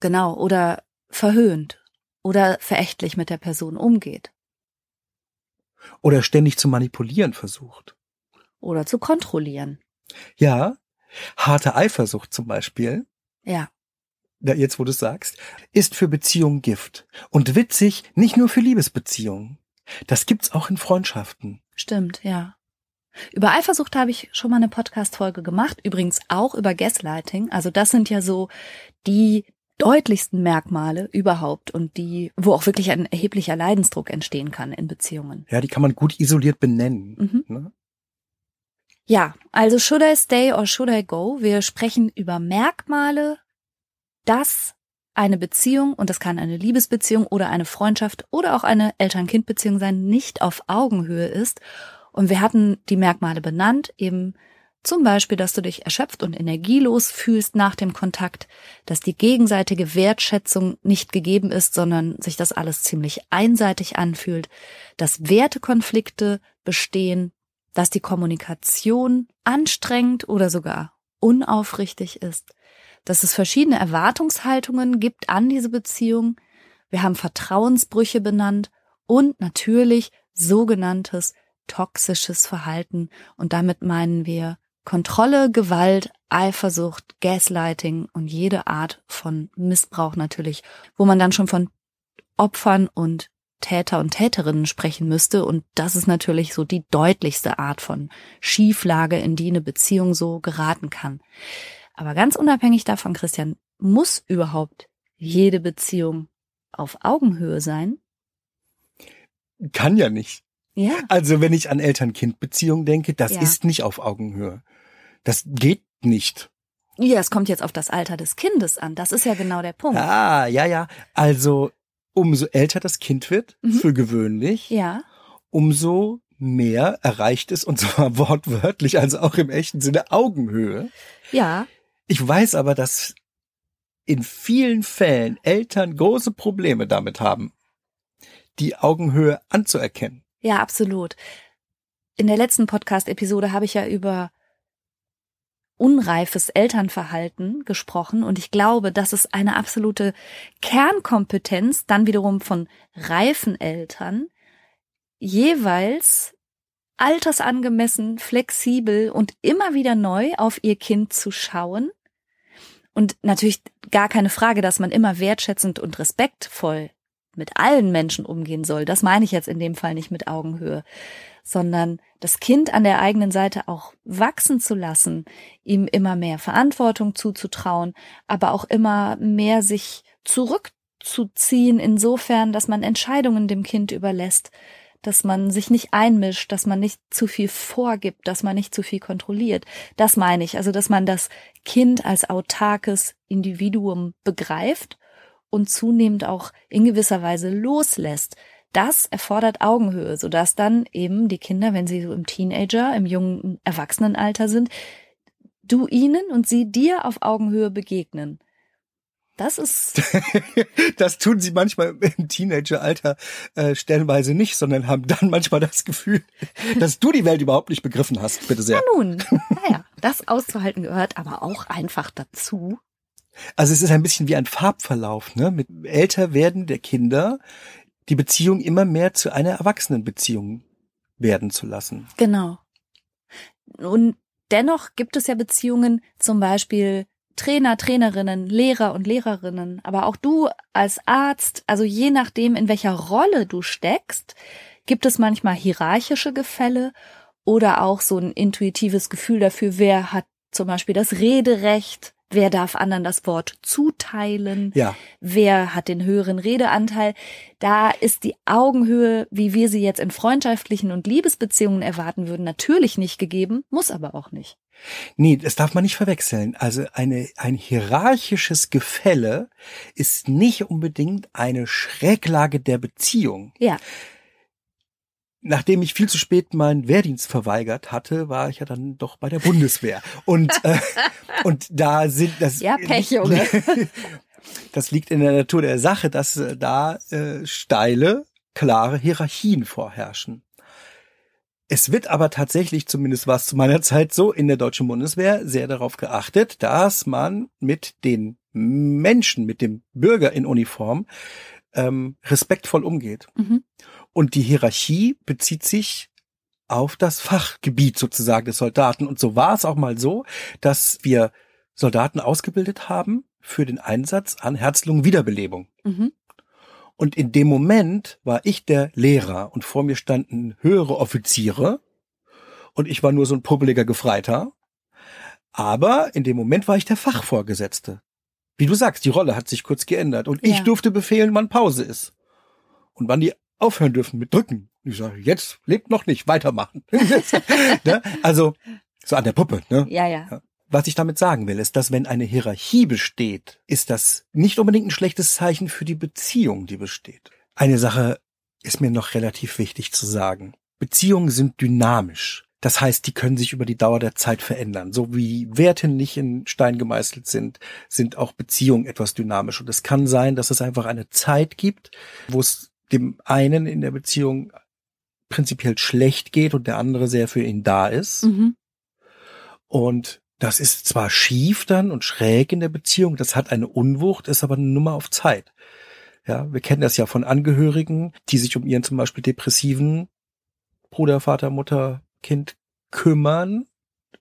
Genau, 0.00 0.34
oder 0.34 0.84
verhöhnt 1.08 1.82
oder 2.22 2.58
verächtlich 2.60 3.16
mit 3.16 3.30
der 3.30 3.38
Person 3.38 3.76
umgeht. 3.76 4.32
Oder 6.00 6.22
ständig 6.22 6.56
zu 6.56 6.68
manipulieren 6.68 7.32
versucht. 7.32 7.96
Oder 8.60 8.87
zu 8.87 8.98
kontrollieren. 8.98 9.78
Ja, 10.37 10.76
harte 11.37 11.74
Eifersucht 11.74 12.32
zum 12.32 12.46
Beispiel. 12.46 13.06
Ja 13.42 13.68
jetzt 14.52 14.78
wo 14.78 14.84
du 14.84 14.92
sagst, 14.92 15.38
ist 15.72 15.94
für 15.94 16.08
Beziehungen 16.08 16.60
Gift. 16.60 17.06
Und 17.30 17.54
witzig, 17.54 18.02
nicht 18.14 18.37
nur 18.37 18.48
für 18.48 18.60
Liebesbeziehungen. 18.60 19.58
Das 20.06 20.26
gibt's 20.26 20.52
auch 20.52 20.70
in 20.70 20.76
Freundschaften. 20.76 21.62
Stimmt, 21.74 22.22
ja. 22.22 22.56
Über 23.33 23.53
Eifersucht 23.53 23.96
habe 23.96 24.11
ich 24.11 24.29
schon 24.33 24.50
mal 24.50 24.57
eine 24.57 24.68
Podcast-Folge 24.68 25.42
gemacht, 25.42 25.81
übrigens 25.85 26.20
auch 26.29 26.55
über 26.55 26.74
Gaslighting. 26.74 27.50
Also 27.50 27.70
das 27.70 27.90
sind 27.90 28.11
ja 28.11 28.20
so 28.20 28.48
die 29.07 29.44
deutlichsten 29.79 30.42
Merkmale 30.42 31.09
überhaupt 31.12 31.72
und 31.72 31.96
die, 31.96 32.33
wo 32.37 32.53
auch 32.53 32.66
wirklich 32.66 32.90
ein 32.90 33.07
erheblicher 33.07 33.57
Leidensdruck 33.57 34.11
entstehen 34.11 34.50
kann 34.50 34.72
in 34.72 34.87
Beziehungen. 34.87 35.46
Ja, 35.50 35.61
die 35.61 35.68
kann 35.68 35.83
man 35.83 35.94
gut 35.94 36.20
isoliert 36.20 36.61
benennen. 36.61 37.16
Mhm. 37.18 37.44
Ne? 37.48 37.72
Ja, 39.07 39.35
also 39.53 39.79
should 39.79 40.03
I 40.03 40.14
stay 40.16 40.53
or 40.53 40.66
should 40.66 40.88
I 40.88 41.05
go? 41.05 41.38
Wir 41.40 41.61
sprechen 41.61 42.11
über 42.14 42.38
Merkmale 42.38 43.38
dass 44.24 44.74
eine 45.14 45.38
Beziehung, 45.38 45.94
und 45.94 46.11
das 46.11 46.18
kann 46.18 46.38
eine 46.38 46.57
Liebesbeziehung 46.57 47.27
oder 47.27 47.48
eine 47.48 47.64
Freundschaft 47.64 48.27
oder 48.31 48.57
auch 48.57 48.64
eine 48.64 48.94
Eltern-Kind-Beziehung 48.98 49.79
sein, 49.79 50.07
nicht 50.07 50.42
auf 50.42 50.62
Augenhöhe 50.66 51.27
ist. 51.27 51.61
Und 52.14 52.31
wir 52.31 52.40
hatten 52.40 52.79
die 52.88 52.96
Merkmale 52.96 53.40
benannt, 53.40 53.92
eben 53.96 54.35
zum 54.85 55.03
Beispiel, 55.03 55.37
dass 55.37 55.53
du 55.53 55.62
dich 55.62 55.85
erschöpft 55.85 56.22
und 56.22 56.38
energielos 56.38 57.11
fühlst 57.11 57.57
nach 57.57 57.74
dem 57.74 57.92
Kontakt, 57.92 58.46
dass 58.87 59.00
die 59.00 59.16
gegenseitige 59.16 59.96
Wertschätzung 59.96 60.77
nicht 60.85 61.11
gegeben 61.11 61.50
ist, 61.50 61.74
sondern 61.74 62.14
sich 62.22 62.37
das 62.37 62.53
alles 62.53 62.85
ziemlich 62.85 63.22
einseitig 63.31 63.98
anfühlt, 63.98 64.48
dass 64.96 65.29
Wertekonflikte 65.29 66.40
bestehen, 66.62 67.33
dass 67.72 67.90
die 67.90 68.00
Kommunikation 68.00 69.27
anstrengend 69.42 70.29
oder 70.29 70.50
sogar 70.50 70.92
unaufrichtig 71.18 72.22
ist, 72.22 72.55
dass 73.05 73.24
es 73.24 73.35
verschiedene 73.35 73.81
Erwartungshaltungen 73.81 75.00
gibt 75.00 75.29
an 75.31 75.48
diese 75.48 75.68
Beziehung. 75.68 76.37
Wir 76.90 77.03
haben 77.03 77.16
Vertrauensbrüche 77.16 78.20
benannt 78.20 78.70
und 79.07 79.40
natürlich 79.40 80.12
sogenanntes 80.33 81.35
toxisches 81.66 82.46
Verhalten 82.46 83.11
und 83.37 83.53
damit 83.53 83.83
meinen 83.83 84.27
wir 84.27 84.59
Kontrolle, 84.85 85.50
Gewalt, 85.50 86.11
Eifersucht, 86.29 87.20
Gaslighting 87.20 88.09
und 88.12 88.27
jede 88.27 88.66
Art 88.66 89.03
von 89.07 89.50
Missbrauch 89.57 90.16
natürlich, 90.16 90.62
wo 90.96 91.05
man 91.05 91.18
dann 91.18 91.33
schon 91.33 91.46
von 91.46 91.70
Opfern 92.37 92.88
und 92.92 93.31
Täter 93.61 93.98
und 93.98 94.11
Täterinnen 94.11 94.66
sprechen 94.66 95.09
müsste. 95.09 95.44
Und 95.46 95.64
das 95.74 95.96
ist 95.96 96.07
natürlich 96.07 96.53
so 96.53 96.64
die 96.64 96.85
deutlichste 96.90 97.59
Art 97.59 97.81
von 97.81 98.11
Schieflage, 98.40 99.18
in 99.18 99.37
die 99.37 99.48
eine 99.48 99.62
Beziehung 99.62 100.12
so 100.12 100.40
geraten 100.40 100.90
kann. 100.90 101.20
Aber 101.94 102.14
ganz 102.14 102.37
unabhängig 102.37 102.85
davon, 102.85 103.14
Christian, 103.14 103.57
muss 103.79 104.22
überhaupt 104.27 104.88
jede 105.16 105.61
Beziehung 105.61 106.29
auf 106.72 106.98
Augenhöhe 107.00 107.61
sein? 107.61 107.98
Kann 109.72 109.96
ja 109.96 110.11
nicht. 110.11 110.43
Ja. 110.74 110.92
Also 111.08 111.40
wenn 111.40 111.52
ich 111.52 111.70
an 111.70 111.78
Eltern-Kind-Beziehungen 111.80 112.84
denke, 112.84 113.14
das 113.14 113.32
Ja. 113.34 113.40
ist 113.42 113.64
nicht 113.64 113.82
auf 113.82 113.98
Augenhöhe. 113.98 114.62
Das 115.22 115.44
geht 115.46 115.84
nicht. 116.02 116.50
Ja, 116.98 117.18
es 117.20 117.30
kommt 117.30 117.48
jetzt 117.48 117.62
auf 117.62 117.72
das 117.72 117.90
Alter 117.90 118.16
des 118.16 118.37
Kindes 118.37 118.78
an. 118.78 118.94
Das 118.94 119.12
ist 119.12 119.24
ja 119.24 119.34
genau 119.34 119.62
der 119.62 119.72
Punkt. 119.72 119.98
Ah, 119.98 120.46
ja, 120.46 120.64
ja. 120.66 120.88
Also 121.14 121.70
umso 122.12 122.46
älter 122.46 122.80
das 122.80 122.98
Kind 122.98 123.30
wird, 123.30 123.56
Mhm. 123.62 123.72
für 123.72 123.92
gewöhnlich, 123.92 124.70
Ja. 124.70 125.02
umso 125.50 126.20
mehr 126.38 126.98
erreicht 127.02 127.52
es, 127.52 127.64
und 127.64 127.78
zwar 127.80 128.16
wortwörtlich, 128.18 128.98
also 128.98 129.18
auch 129.20 129.37
im 129.37 129.50
echten 129.50 129.80
Sinne, 129.80 130.10
Augenhöhe. 130.10 130.90
Ja. 131.32 131.66
Ich 132.06 132.26
weiß 132.26 132.54
aber, 132.56 132.74
dass 132.74 133.14
in 134.06 134.22
vielen 134.22 134.82
Fällen 134.82 135.38
Eltern 135.42 135.96
große 135.96 136.32
Probleme 136.32 136.87
damit 136.87 137.20
haben, 137.20 137.52
die 138.58 138.76
Augenhöhe 138.76 139.40
anzuerkennen. 139.48 140.23
Ja, 140.44 140.59
absolut. 140.59 141.16
In 142.16 142.26
der 142.26 142.37
letzten 142.37 142.66
Podcast-Episode 142.66 143.52
habe 143.52 143.64
ich 143.64 143.72
ja 143.72 143.87
über 143.87 144.30
unreifes 145.78 146.50
Elternverhalten 146.50 147.64
gesprochen 147.64 148.22
und 148.22 148.38
ich 148.38 148.50
glaube, 148.50 148.92
das 148.92 149.14
ist 149.14 149.33
eine 149.33 149.57
absolute 149.57 150.12
Kernkompetenz 150.61 151.87
dann 151.87 152.07
wiederum 152.07 152.42
von 152.42 152.68
reifen 152.94 153.59
Eltern, 153.59 154.26
jeweils 155.18 156.35
altersangemessen, 156.98 158.18
flexibel 158.18 159.11
und 159.11 159.33
immer 159.40 159.72
wieder 159.72 159.94
neu 159.94 160.35
auf 160.37 160.62
ihr 160.62 160.76
Kind 160.76 161.14
zu 161.14 161.30
schauen. 161.30 161.90
Und 162.92 163.16
natürlich 163.22 163.62
gar 163.90 164.11
keine 164.11 164.28
Frage, 164.28 164.61
dass 164.61 164.78
man 164.78 164.90
immer 164.90 165.18
wertschätzend 165.18 165.78
und 165.78 165.98
respektvoll 165.98 166.90
mit 167.37 167.53
allen 167.57 167.92
Menschen 167.92 168.27
umgehen 168.27 168.64
soll. 168.64 168.85
Das 168.85 169.03
meine 169.03 169.25
ich 169.25 169.33
jetzt 169.33 169.49
in 169.49 169.59
dem 169.59 169.75
Fall 169.75 169.94
nicht 169.94 170.11
mit 170.11 170.27
Augenhöhe, 170.27 170.85
sondern 171.42 172.01
das 172.20 172.40
Kind 172.40 172.73
an 172.73 172.85
der 172.85 173.01
eigenen 173.01 173.31
Seite 173.31 173.68
auch 173.68 173.92
wachsen 174.05 174.61
zu 174.61 174.75
lassen, 174.75 175.27
ihm 175.62 175.87
immer 175.87 176.16
mehr 176.16 176.38
Verantwortung 176.38 177.14
zuzutrauen, 177.14 177.92
aber 178.27 178.53
auch 178.53 178.64
immer 178.64 179.16
mehr 179.16 179.62
sich 179.62 180.05
zurückzuziehen, 180.25 181.79
insofern, 181.79 182.53
dass 182.53 182.66
man 182.66 182.83
Entscheidungen 182.83 183.47
dem 183.47 183.62
Kind 183.62 183.92
überlässt, 183.92 184.51
dass 185.03 185.23
man 185.23 185.51
sich 185.51 185.70
nicht 185.70 185.88
einmischt, 185.92 186.51
dass 186.51 186.64
man 186.64 186.81
nicht 186.81 186.99
zu 187.11 187.27
viel 187.27 187.49
vorgibt, 187.49 188.27
dass 188.27 188.42
man 188.42 188.55
nicht 188.55 188.75
zu 188.75 188.83
viel 188.83 189.01
kontrolliert. 189.01 189.66
Das 189.97 190.16
meine 190.16 190.44
ich, 190.44 190.57
also 190.57 190.73
dass 190.73 190.88
man 190.88 191.05
das 191.05 191.29
Kind 191.66 192.07
als 192.07 192.29
autarkes 192.29 193.14
Individuum 193.29 194.14
begreift 194.25 194.99
und 195.54 195.70
zunehmend 195.70 196.24
auch 196.24 196.52
in 196.68 196.84
gewisser 196.84 197.22
Weise 197.22 197.48
loslässt. 197.50 198.36
Das 198.72 199.06
erfordert 199.06 199.60
Augenhöhe, 199.60 200.16
sodass 200.16 200.56
dann 200.56 200.84
eben 200.92 201.28
die 201.28 201.38
Kinder, 201.38 201.72
wenn 201.72 201.86
sie 201.86 202.02
so 202.02 202.12
im 202.12 202.26
Teenager, 202.26 202.94
im 202.96 203.06
jungen 203.06 203.60
Erwachsenenalter 203.62 204.48
sind, 204.48 204.68
du 205.62 205.86
ihnen 205.86 206.24
und 206.32 206.48
sie 206.48 206.70
dir 206.70 207.04
auf 207.04 207.18
Augenhöhe 207.20 207.70
begegnen. 207.70 208.40
Das 209.36 209.58
ist 209.58 210.02
Das 210.96 211.18
tun 211.18 211.40
sie 211.40 211.50
manchmal 211.50 211.96
im 212.18 212.28
Teenageralter 212.28 213.16
äh, 213.54 213.74
stellenweise 213.74 214.34
nicht, 214.34 214.56
sondern 214.56 214.86
haben 214.86 215.06
dann 215.06 215.30
manchmal 215.30 215.60
das 215.60 215.84
Gefühl, 215.84 216.24
dass 216.78 216.98
du 216.98 217.12
die 217.12 217.24
Welt 217.24 217.42
überhaupt 217.42 217.70
nicht 217.70 217.82
begriffen 217.82 218.22
hast. 218.22 218.46
Bitte 218.48 218.62
sehr. 218.62 218.80
nun, 218.94 219.16
naja, 219.50 219.84
das 220.00 220.26
auszuhalten 220.28 220.82
gehört 220.82 221.16
aber 221.16 221.42
auch 221.42 221.66
einfach 221.66 222.10
dazu. 222.10 222.78
Also 223.57 223.73
es 223.73 223.83
ist 223.83 223.90
ein 223.90 224.03
bisschen 224.03 224.29
wie 224.29 224.37
ein 224.37 224.47
Farbverlauf, 224.47 225.35
ne? 225.37 225.51
Mit 225.51 225.68
älter 225.85 226.33
werden 226.35 226.66
der 226.66 226.79
Kinder 226.79 227.38
die 228.09 228.14
Beziehung 228.14 228.61
immer 228.61 228.85
mehr 228.85 229.14
zu 229.14 229.33
einer 229.33 229.51
Erwachsenenbeziehung 229.51 230.62
werden 231.18 231.51
zu 231.51 231.66
lassen. 231.66 232.07
Genau. 232.16 232.59
Und 233.79 234.16
dennoch 234.51 234.90
gibt 234.97 235.16
es 235.16 235.27
ja 235.27 235.35
Beziehungen, 235.35 236.01
zum 236.18 236.40
Beispiel 236.40 237.07
Trainer, 237.37 237.77
Trainerinnen, 237.77 238.47
Lehrer 238.47 238.94
und 238.94 239.07
Lehrerinnen, 239.07 239.81
aber 239.83 240.07
auch 240.07 240.16
du 240.16 240.49
als 240.73 241.01
Arzt, 241.07 241.64
also 241.66 241.83
je 241.83 242.11
nachdem, 242.11 242.55
in 242.55 242.68
welcher 242.68 242.92
Rolle 242.92 243.47
du 243.47 243.61
steckst, 243.61 244.37
gibt 244.87 245.05
es 245.07 245.18
manchmal 245.18 245.55
hierarchische 245.55 246.33
Gefälle 246.33 246.92
oder 247.44 247.83
auch 247.83 248.01
so 248.01 248.18
ein 248.18 248.33
intuitives 248.33 249.11
Gefühl 249.11 249.40
dafür, 249.40 249.79
wer 249.79 250.12
hat 250.12 250.27
zum 250.53 250.68
Beispiel 250.68 250.94
das 250.94 251.14
Rederecht, 251.14 252.13
wer 252.35 252.51
darf 252.51 252.77
anderen 252.77 253.05
das 253.05 253.27
Wort 253.27 253.55
zuteilen, 253.62 254.73
Ja, 254.75 254.94
wer 255.20 255.75
hat 255.75 255.88
den 255.88 256.05
höheren 256.05 256.38
Redeanteil. 256.38 257.14
Da 257.59 257.90
ist 257.90 258.25
die 258.25 258.35
Augenhöhe, 258.44 259.27
wie 259.31 259.55
wir 259.55 259.68
sie 259.68 259.81
jetzt 259.81 260.01
in 260.01 260.11
freundschaftlichen 260.11 260.90
und 260.92 261.07
Liebesbeziehungen 261.07 261.83
erwarten 261.83 262.29
würden, 262.29 262.44
natürlich 262.44 262.99
nicht 262.99 263.18
gegeben, 263.18 263.64
muss 263.70 263.90
aber 263.90 264.14
auch 264.14 264.33
nicht. 264.33 264.59
nee, 265.16 265.37
das 265.37 265.55
darf 265.55 265.75
man 265.75 265.85
nicht 265.85 265.97
verwechseln. 265.97 266.57
Also 266.57 266.85
eine, 266.92 267.29
ein 267.37 267.55
hierarchisches 267.55 268.70
Gefälle 268.70 269.49
ist 269.94 270.29
nicht 270.29 270.68
unbedingt 270.70 271.29
eine 271.33 271.66
Schräglage 271.66 272.61
der 272.61 272.79
Beziehung. 272.79 273.53
Ja, 273.59 273.79
Nachdem 275.46 275.83
ich 275.83 275.92
viel 275.92 276.09
zu 276.09 276.16
spät 276.16 276.54
meinen 276.54 276.88
Wehrdienst 276.88 277.26
verweigert 277.26 277.92
hatte, 277.92 278.30
war 278.30 278.48
ich 278.48 278.61
ja 278.61 278.66
dann 278.66 278.96
doch 278.96 279.18
bei 279.18 279.28
der 279.28 279.40
Bundeswehr. 279.40 280.02
Und, 280.24 280.50
äh, 280.62 280.78
und 281.44 281.66
da 281.70 282.09
sind 282.09 282.33
das. 282.40 282.61
Ja, 282.61 282.76
Pech, 282.78 283.11
Junge. 283.11 283.46
Das 284.72 284.90
liegt 284.90 285.11
in 285.11 285.20
der 285.20 285.33
Natur 285.33 285.62
der 285.62 285.78
Sache, 285.78 286.11
dass 286.11 286.37
äh, 286.37 286.54
da 286.54 286.96
äh, 287.09 287.46
steile, 287.46 288.26
klare 288.52 288.98
Hierarchien 288.98 289.64
vorherrschen. 289.64 290.42
Es 291.66 291.90
wird 291.90 292.09
aber 292.09 292.28
tatsächlich, 292.28 292.87
zumindest 292.87 293.26
war 293.26 293.37
es 293.37 293.46
zu 293.46 293.57
meiner 293.57 293.80
Zeit 293.80 294.12
so, 294.12 294.33
in 294.33 294.46
der 294.46 294.59
deutschen 294.59 294.87
Bundeswehr 294.87 295.46
sehr 295.48 295.66
darauf 295.66 295.96
geachtet, 295.96 296.62
dass 296.62 297.07
man 297.07 297.48
mit 297.59 297.94
den 298.04 298.37
Menschen, 298.52 299.46
mit 299.46 299.62
dem 299.62 299.83
Bürger 299.94 300.33
in 300.33 300.44
Uniform 300.44 301.07
ähm, 301.72 302.16
respektvoll 302.24 302.85
umgeht. 302.85 303.26
Mhm. 303.35 303.64
Und 304.14 304.35
die 304.35 304.42
Hierarchie 304.42 305.18
bezieht 305.27 305.64
sich 305.64 306.09
auf 306.68 306.96
das 306.96 307.20
Fachgebiet 307.20 307.98
sozusagen 307.98 308.46
des 308.46 308.57
Soldaten. 308.57 309.07
Und 309.07 309.18
so 309.18 309.37
war 309.37 309.53
es 309.55 309.66
auch 309.66 309.74
mal 309.74 309.98
so, 309.98 310.24
dass 310.62 310.98
wir 311.03 311.31
Soldaten 311.74 312.20
ausgebildet 312.20 312.88
haben 312.88 313.24
für 313.40 313.66
den 313.66 313.79
Einsatz 313.79 314.37
an 314.40 314.55
Herz-Lungen-Wiederbelebung. 314.55 315.68
Mhm. 315.83 316.12
Und 316.96 317.16
in 317.16 317.33
dem 317.33 317.48
Moment 317.48 318.18
war 318.24 318.40
ich 318.44 318.64
der 318.64 318.90
Lehrer 318.94 319.53
und 319.53 319.64
vor 319.64 319.83
mir 319.83 319.96
standen 319.96 320.57
höhere 320.61 320.96
Offiziere 320.96 321.81
und 322.72 322.87
ich 322.88 323.03
war 323.03 323.11
nur 323.12 323.27
so 323.27 323.35
ein 323.35 323.42
pubbeliger 323.42 323.85
Gefreiter. 323.85 324.53
Aber 325.53 326.14
in 326.14 326.22
dem 326.24 326.37
Moment 326.37 326.66
war 326.68 326.77
ich 326.77 326.85
der 326.85 326.96
Fachvorgesetzte. 326.96 328.00
Wie 328.57 328.66
du 328.66 328.74
sagst, 328.74 329.05
die 329.05 329.11
Rolle 329.11 329.35
hat 329.35 329.48
sich 329.48 329.64
kurz 329.64 329.87
geändert 329.87 330.29
und 330.29 330.42
ich 330.44 330.59
Ja. 330.59 330.62
durfte 330.64 330.92
befehlen, 330.92 331.35
wann 331.35 331.48
Pause 331.48 331.83
ist. 331.83 332.12
Und 332.92 333.09
wann 333.09 333.20
die 333.20 333.33
aufhören 333.58 333.92
dürfen 333.92 334.18
mit 334.18 334.32
Drücken. 334.34 334.70
Ich 334.82 334.96
sage, 334.98 335.18
jetzt 335.20 335.60
lebt 335.64 335.90
noch 335.90 336.06
nicht, 336.06 336.28
weitermachen. 336.28 336.84
ne? 337.84 338.02
Also 338.22 338.54
so 339.04 339.16
an 339.16 339.24
der 339.24 339.32
Puppe. 339.32 339.62
Ne? 339.70 339.86
Ja, 339.88 340.06
ja. 340.06 340.42
Was 340.68 340.86
ich 340.86 340.94
damit 340.94 341.18
sagen 341.18 341.46
will, 341.46 341.58
ist, 341.58 341.76
dass 341.76 341.92
wenn 341.92 342.06
eine 342.06 342.24
Hierarchie 342.24 342.86
besteht, 342.86 343.61
ist 343.66 343.90
das 343.90 344.26
nicht 344.32 344.59
unbedingt 344.59 344.86
ein 344.86 344.90
schlechtes 344.90 345.34
Zeichen 345.34 345.68
für 345.68 345.84
die 345.84 345.94
Beziehung, 345.94 346.66
die 346.66 346.76
besteht. 346.76 347.30
Eine 347.55 347.78
Sache 347.78 348.18
ist 348.62 348.80
mir 348.80 348.90
noch 348.90 349.14
relativ 349.14 349.59
wichtig 349.59 349.92
zu 349.92 350.07
sagen. 350.07 350.55
Beziehungen 350.78 351.30
sind 351.30 351.61
dynamisch. 351.61 352.44
Das 352.61 352.80
heißt, 352.80 353.07
die 353.07 353.12
können 353.12 353.36
sich 353.36 353.52
über 353.52 353.66
die 353.66 353.76
Dauer 353.76 353.98
der 353.98 354.14
Zeit 354.14 354.40
verändern. 354.40 354.94
So 354.94 355.14
wie 355.14 355.46
Werte 355.50 355.86
nicht 355.86 356.16
in 356.16 356.46
Stein 356.46 356.78
gemeißelt 356.78 357.26
sind, 357.26 357.59
sind 357.90 358.16
auch 358.16 358.32
Beziehungen 358.32 358.86
etwas 358.86 359.12
dynamisch. 359.12 359.61
Und 359.61 359.68
es 359.68 359.82
kann 359.82 360.07
sein, 360.07 360.34
dass 360.34 360.50
es 360.50 360.62
einfach 360.62 360.86
eine 360.86 361.11
Zeit 361.11 361.59
gibt, 361.59 361.90
wo 362.26 362.40
es 362.40 362.72
dem 362.93 363.18
einen 363.24 363.66
in 363.66 363.80
der 363.80 363.91
Beziehung 363.91 364.53
prinzipiell 365.28 365.78
schlecht 365.78 366.32
geht 366.32 366.55
und 366.55 366.66
der 366.66 366.78
andere 366.78 367.09
sehr 367.09 367.28
für 367.28 367.43
ihn 367.43 367.62
da 367.62 367.89
ist. 367.89 368.24
Mhm. 368.24 368.57
Und 369.66 370.22
das 370.39 370.61
ist 370.61 370.87
zwar 370.87 371.11
schief 371.11 371.64
dann 371.64 371.91
und 371.91 372.05
schräg 372.05 372.53
in 372.53 372.61
der 372.61 372.68
Beziehung, 372.68 373.16
das 373.16 373.35
hat 373.35 373.51
eine 373.51 373.66
Unwucht, 373.66 374.28
ist 374.28 374.45
aber 374.45 374.55
eine 374.55 374.66
Nummer 374.66 374.93
auf 374.93 375.11
Zeit. 375.11 375.53
Ja, 376.26 376.53
wir 376.53 376.61
kennen 376.61 376.80
das 376.80 376.97
ja 376.97 377.07
von 377.07 377.24
Angehörigen, 377.24 378.12
die 378.28 378.39
sich 378.39 378.57
um 378.57 378.64
ihren 378.66 378.82
zum 378.82 378.97
Beispiel 378.97 379.22
depressiven 379.22 380.09
Bruder, 380.91 381.20
Vater, 381.20 381.51
Mutter, 381.51 382.03
Kind 382.22 382.57
kümmern, 382.91 383.66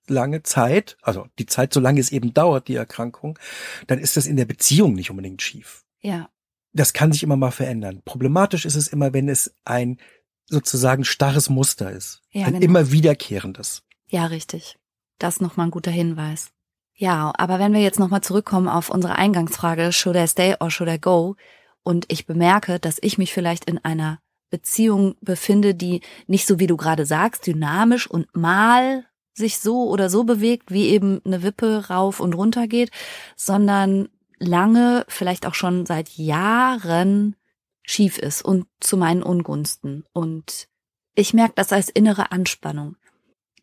lange 0.07 0.43
Zeit, 0.43 0.97
also 1.01 1.27
die 1.39 1.45
Zeit, 1.45 1.73
solange 1.73 1.99
es 1.99 2.11
eben 2.11 2.33
dauert, 2.33 2.67
die 2.67 2.75
Erkrankung, 2.75 3.39
dann 3.87 3.99
ist 3.99 4.17
das 4.17 4.25
in 4.25 4.35
der 4.35 4.45
Beziehung 4.45 4.93
nicht 4.93 5.11
unbedingt 5.11 5.41
schief. 5.41 5.85
Ja. 6.01 6.29
Das 6.73 6.93
kann 6.93 7.11
sich 7.11 7.23
immer 7.23 7.37
mal 7.37 7.51
verändern. 7.51 8.01
Problematisch 8.03 8.65
ist 8.65 8.75
es 8.75 8.87
immer, 8.87 9.13
wenn 9.13 9.29
es 9.29 9.55
ein 9.63 9.97
sozusagen 10.45 11.05
starres 11.05 11.49
Muster 11.49 11.91
ist. 11.91 12.21
Ja, 12.31 12.47
ein 12.47 12.53
genau. 12.53 12.65
immer 12.65 12.91
wiederkehrendes. 12.91 13.83
Ja, 14.07 14.25
richtig. 14.25 14.77
Das 15.19 15.39
nochmal 15.39 15.67
ein 15.67 15.71
guter 15.71 15.91
Hinweis. 15.91 16.51
Ja, 16.95 17.33
aber 17.37 17.59
wenn 17.59 17.73
wir 17.73 17.81
jetzt 17.81 17.99
nochmal 17.99 18.21
zurückkommen 18.21 18.67
auf 18.67 18.89
unsere 18.89 19.15
Eingangsfrage, 19.15 19.91
should 19.91 20.15
I 20.15 20.27
stay 20.27 20.55
or 20.59 20.69
should 20.69 20.89
I 20.89 20.99
go? 20.99 21.35
Und 21.83 22.05
ich 22.09 22.25
bemerke, 22.25 22.79
dass 22.79 22.97
ich 23.01 23.17
mich 23.17 23.33
vielleicht 23.33 23.65
in 23.65 23.83
einer 23.83 24.19
Beziehung 24.49 25.15
befinde, 25.21 25.73
die 25.73 26.01
nicht 26.27 26.45
so 26.45 26.59
wie 26.59 26.67
du 26.67 26.77
gerade 26.77 27.05
sagst, 27.05 27.47
dynamisch 27.47 28.07
und 28.07 28.35
mal 28.35 29.05
sich 29.33 29.57
so 29.57 29.89
oder 29.89 30.09
so 30.09 30.23
bewegt, 30.23 30.71
wie 30.71 30.89
eben 30.89 31.21
eine 31.25 31.41
Wippe 31.41 31.87
rauf 31.89 32.19
und 32.19 32.33
runter 32.33 32.67
geht, 32.67 32.91
sondern 33.35 34.09
lange, 34.43 35.05
vielleicht 35.07 35.45
auch 35.45 35.53
schon 35.53 35.85
seit 35.85 36.09
Jahren 36.09 37.35
schief 37.83 38.17
ist 38.17 38.43
und 38.43 38.67
zu 38.79 38.97
meinen 38.97 39.23
Ungunsten. 39.23 40.05
Und 40.13 40.67
ich 41.15 41.33
merke 41.33 41.53
das 41.55 41.73
als 41.73 41.89
innere 41.89 42.31
Anspannung. 42.31 42.95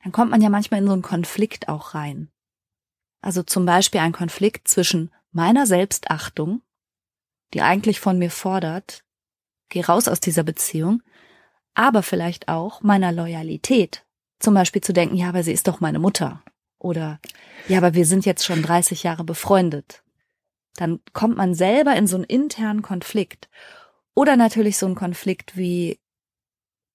Dann 0.02 0.12
kommt 0.12 0.30
man 0.30 0.40
ja 0.40 0.48
manchmal 0.48 0.80
in 0.80 0.86
so 0.86 0.92
einen 0.92 1.02
Konflikt 1.02 1.68
auch 1.68 1.94
rein. 1.94 2.30
Also 3.22 3.42
zum 3.42 3.66
Beispiel 3.66 4.00
ein 4.00 4.12
Konflikt 4.12 4.68
zwischen 4.68 5.12
meiner 5.30 5.66
Selbstachtung, 5.66 6.62
die 7.52 7.62
eigentlich 7.62 8.00
von 8.00 8.18
mir 8.18 8.30
fordert, 8.30 9.04
geh 9.68 9.82
raus 9.82 10.08
aus 10.08 10.20
dieser 10.20 10.42
Beziehung, 10.42 11.02
aber 11.74 12.02
vielleicht 12.02 12.48
auch 12.48 12.82
meiner 12.82 13.12
Loyalität. 13.12 14.04
Zum 14.38 14.54
Beispiel 14.54 14.82
zu 14.82 14.92
denken, 14.92 15.16
ja, 15.16 15.28
aber 15.28 15.42
sie 15.42 15.52
ist 15.52 15.68
doch 15.68 15.80
meine 15.80 15.98
Mutter. 15.98 16.42
Oder, 16.78 17.20
ja, 17.68 17.76
aber 17.76 17.92
wir 17.92 18.06
sind 18.06 18.24
jetzt 18.24 18.44
schon 18.44 18.62
30 18.62 19.02
Jahre 19.02 19.22
befreundet. 19.22 20.02
Dann 20.76 21.00
kommt 21.12 21.36
man 21.36 21.54
selber 21.54 21.96
in 21.96 22.06
so 22.06 22.16
einen 22.16 22.24
internen 22.24 22.82
Konflikt. 22.82 23.48
Oder 24.14 24.36
natürlich 24.36 24.76
so 24.78 24.86
ein 24.86 24.94
Konflikt 24.94 25.56
wie 25.56 25.98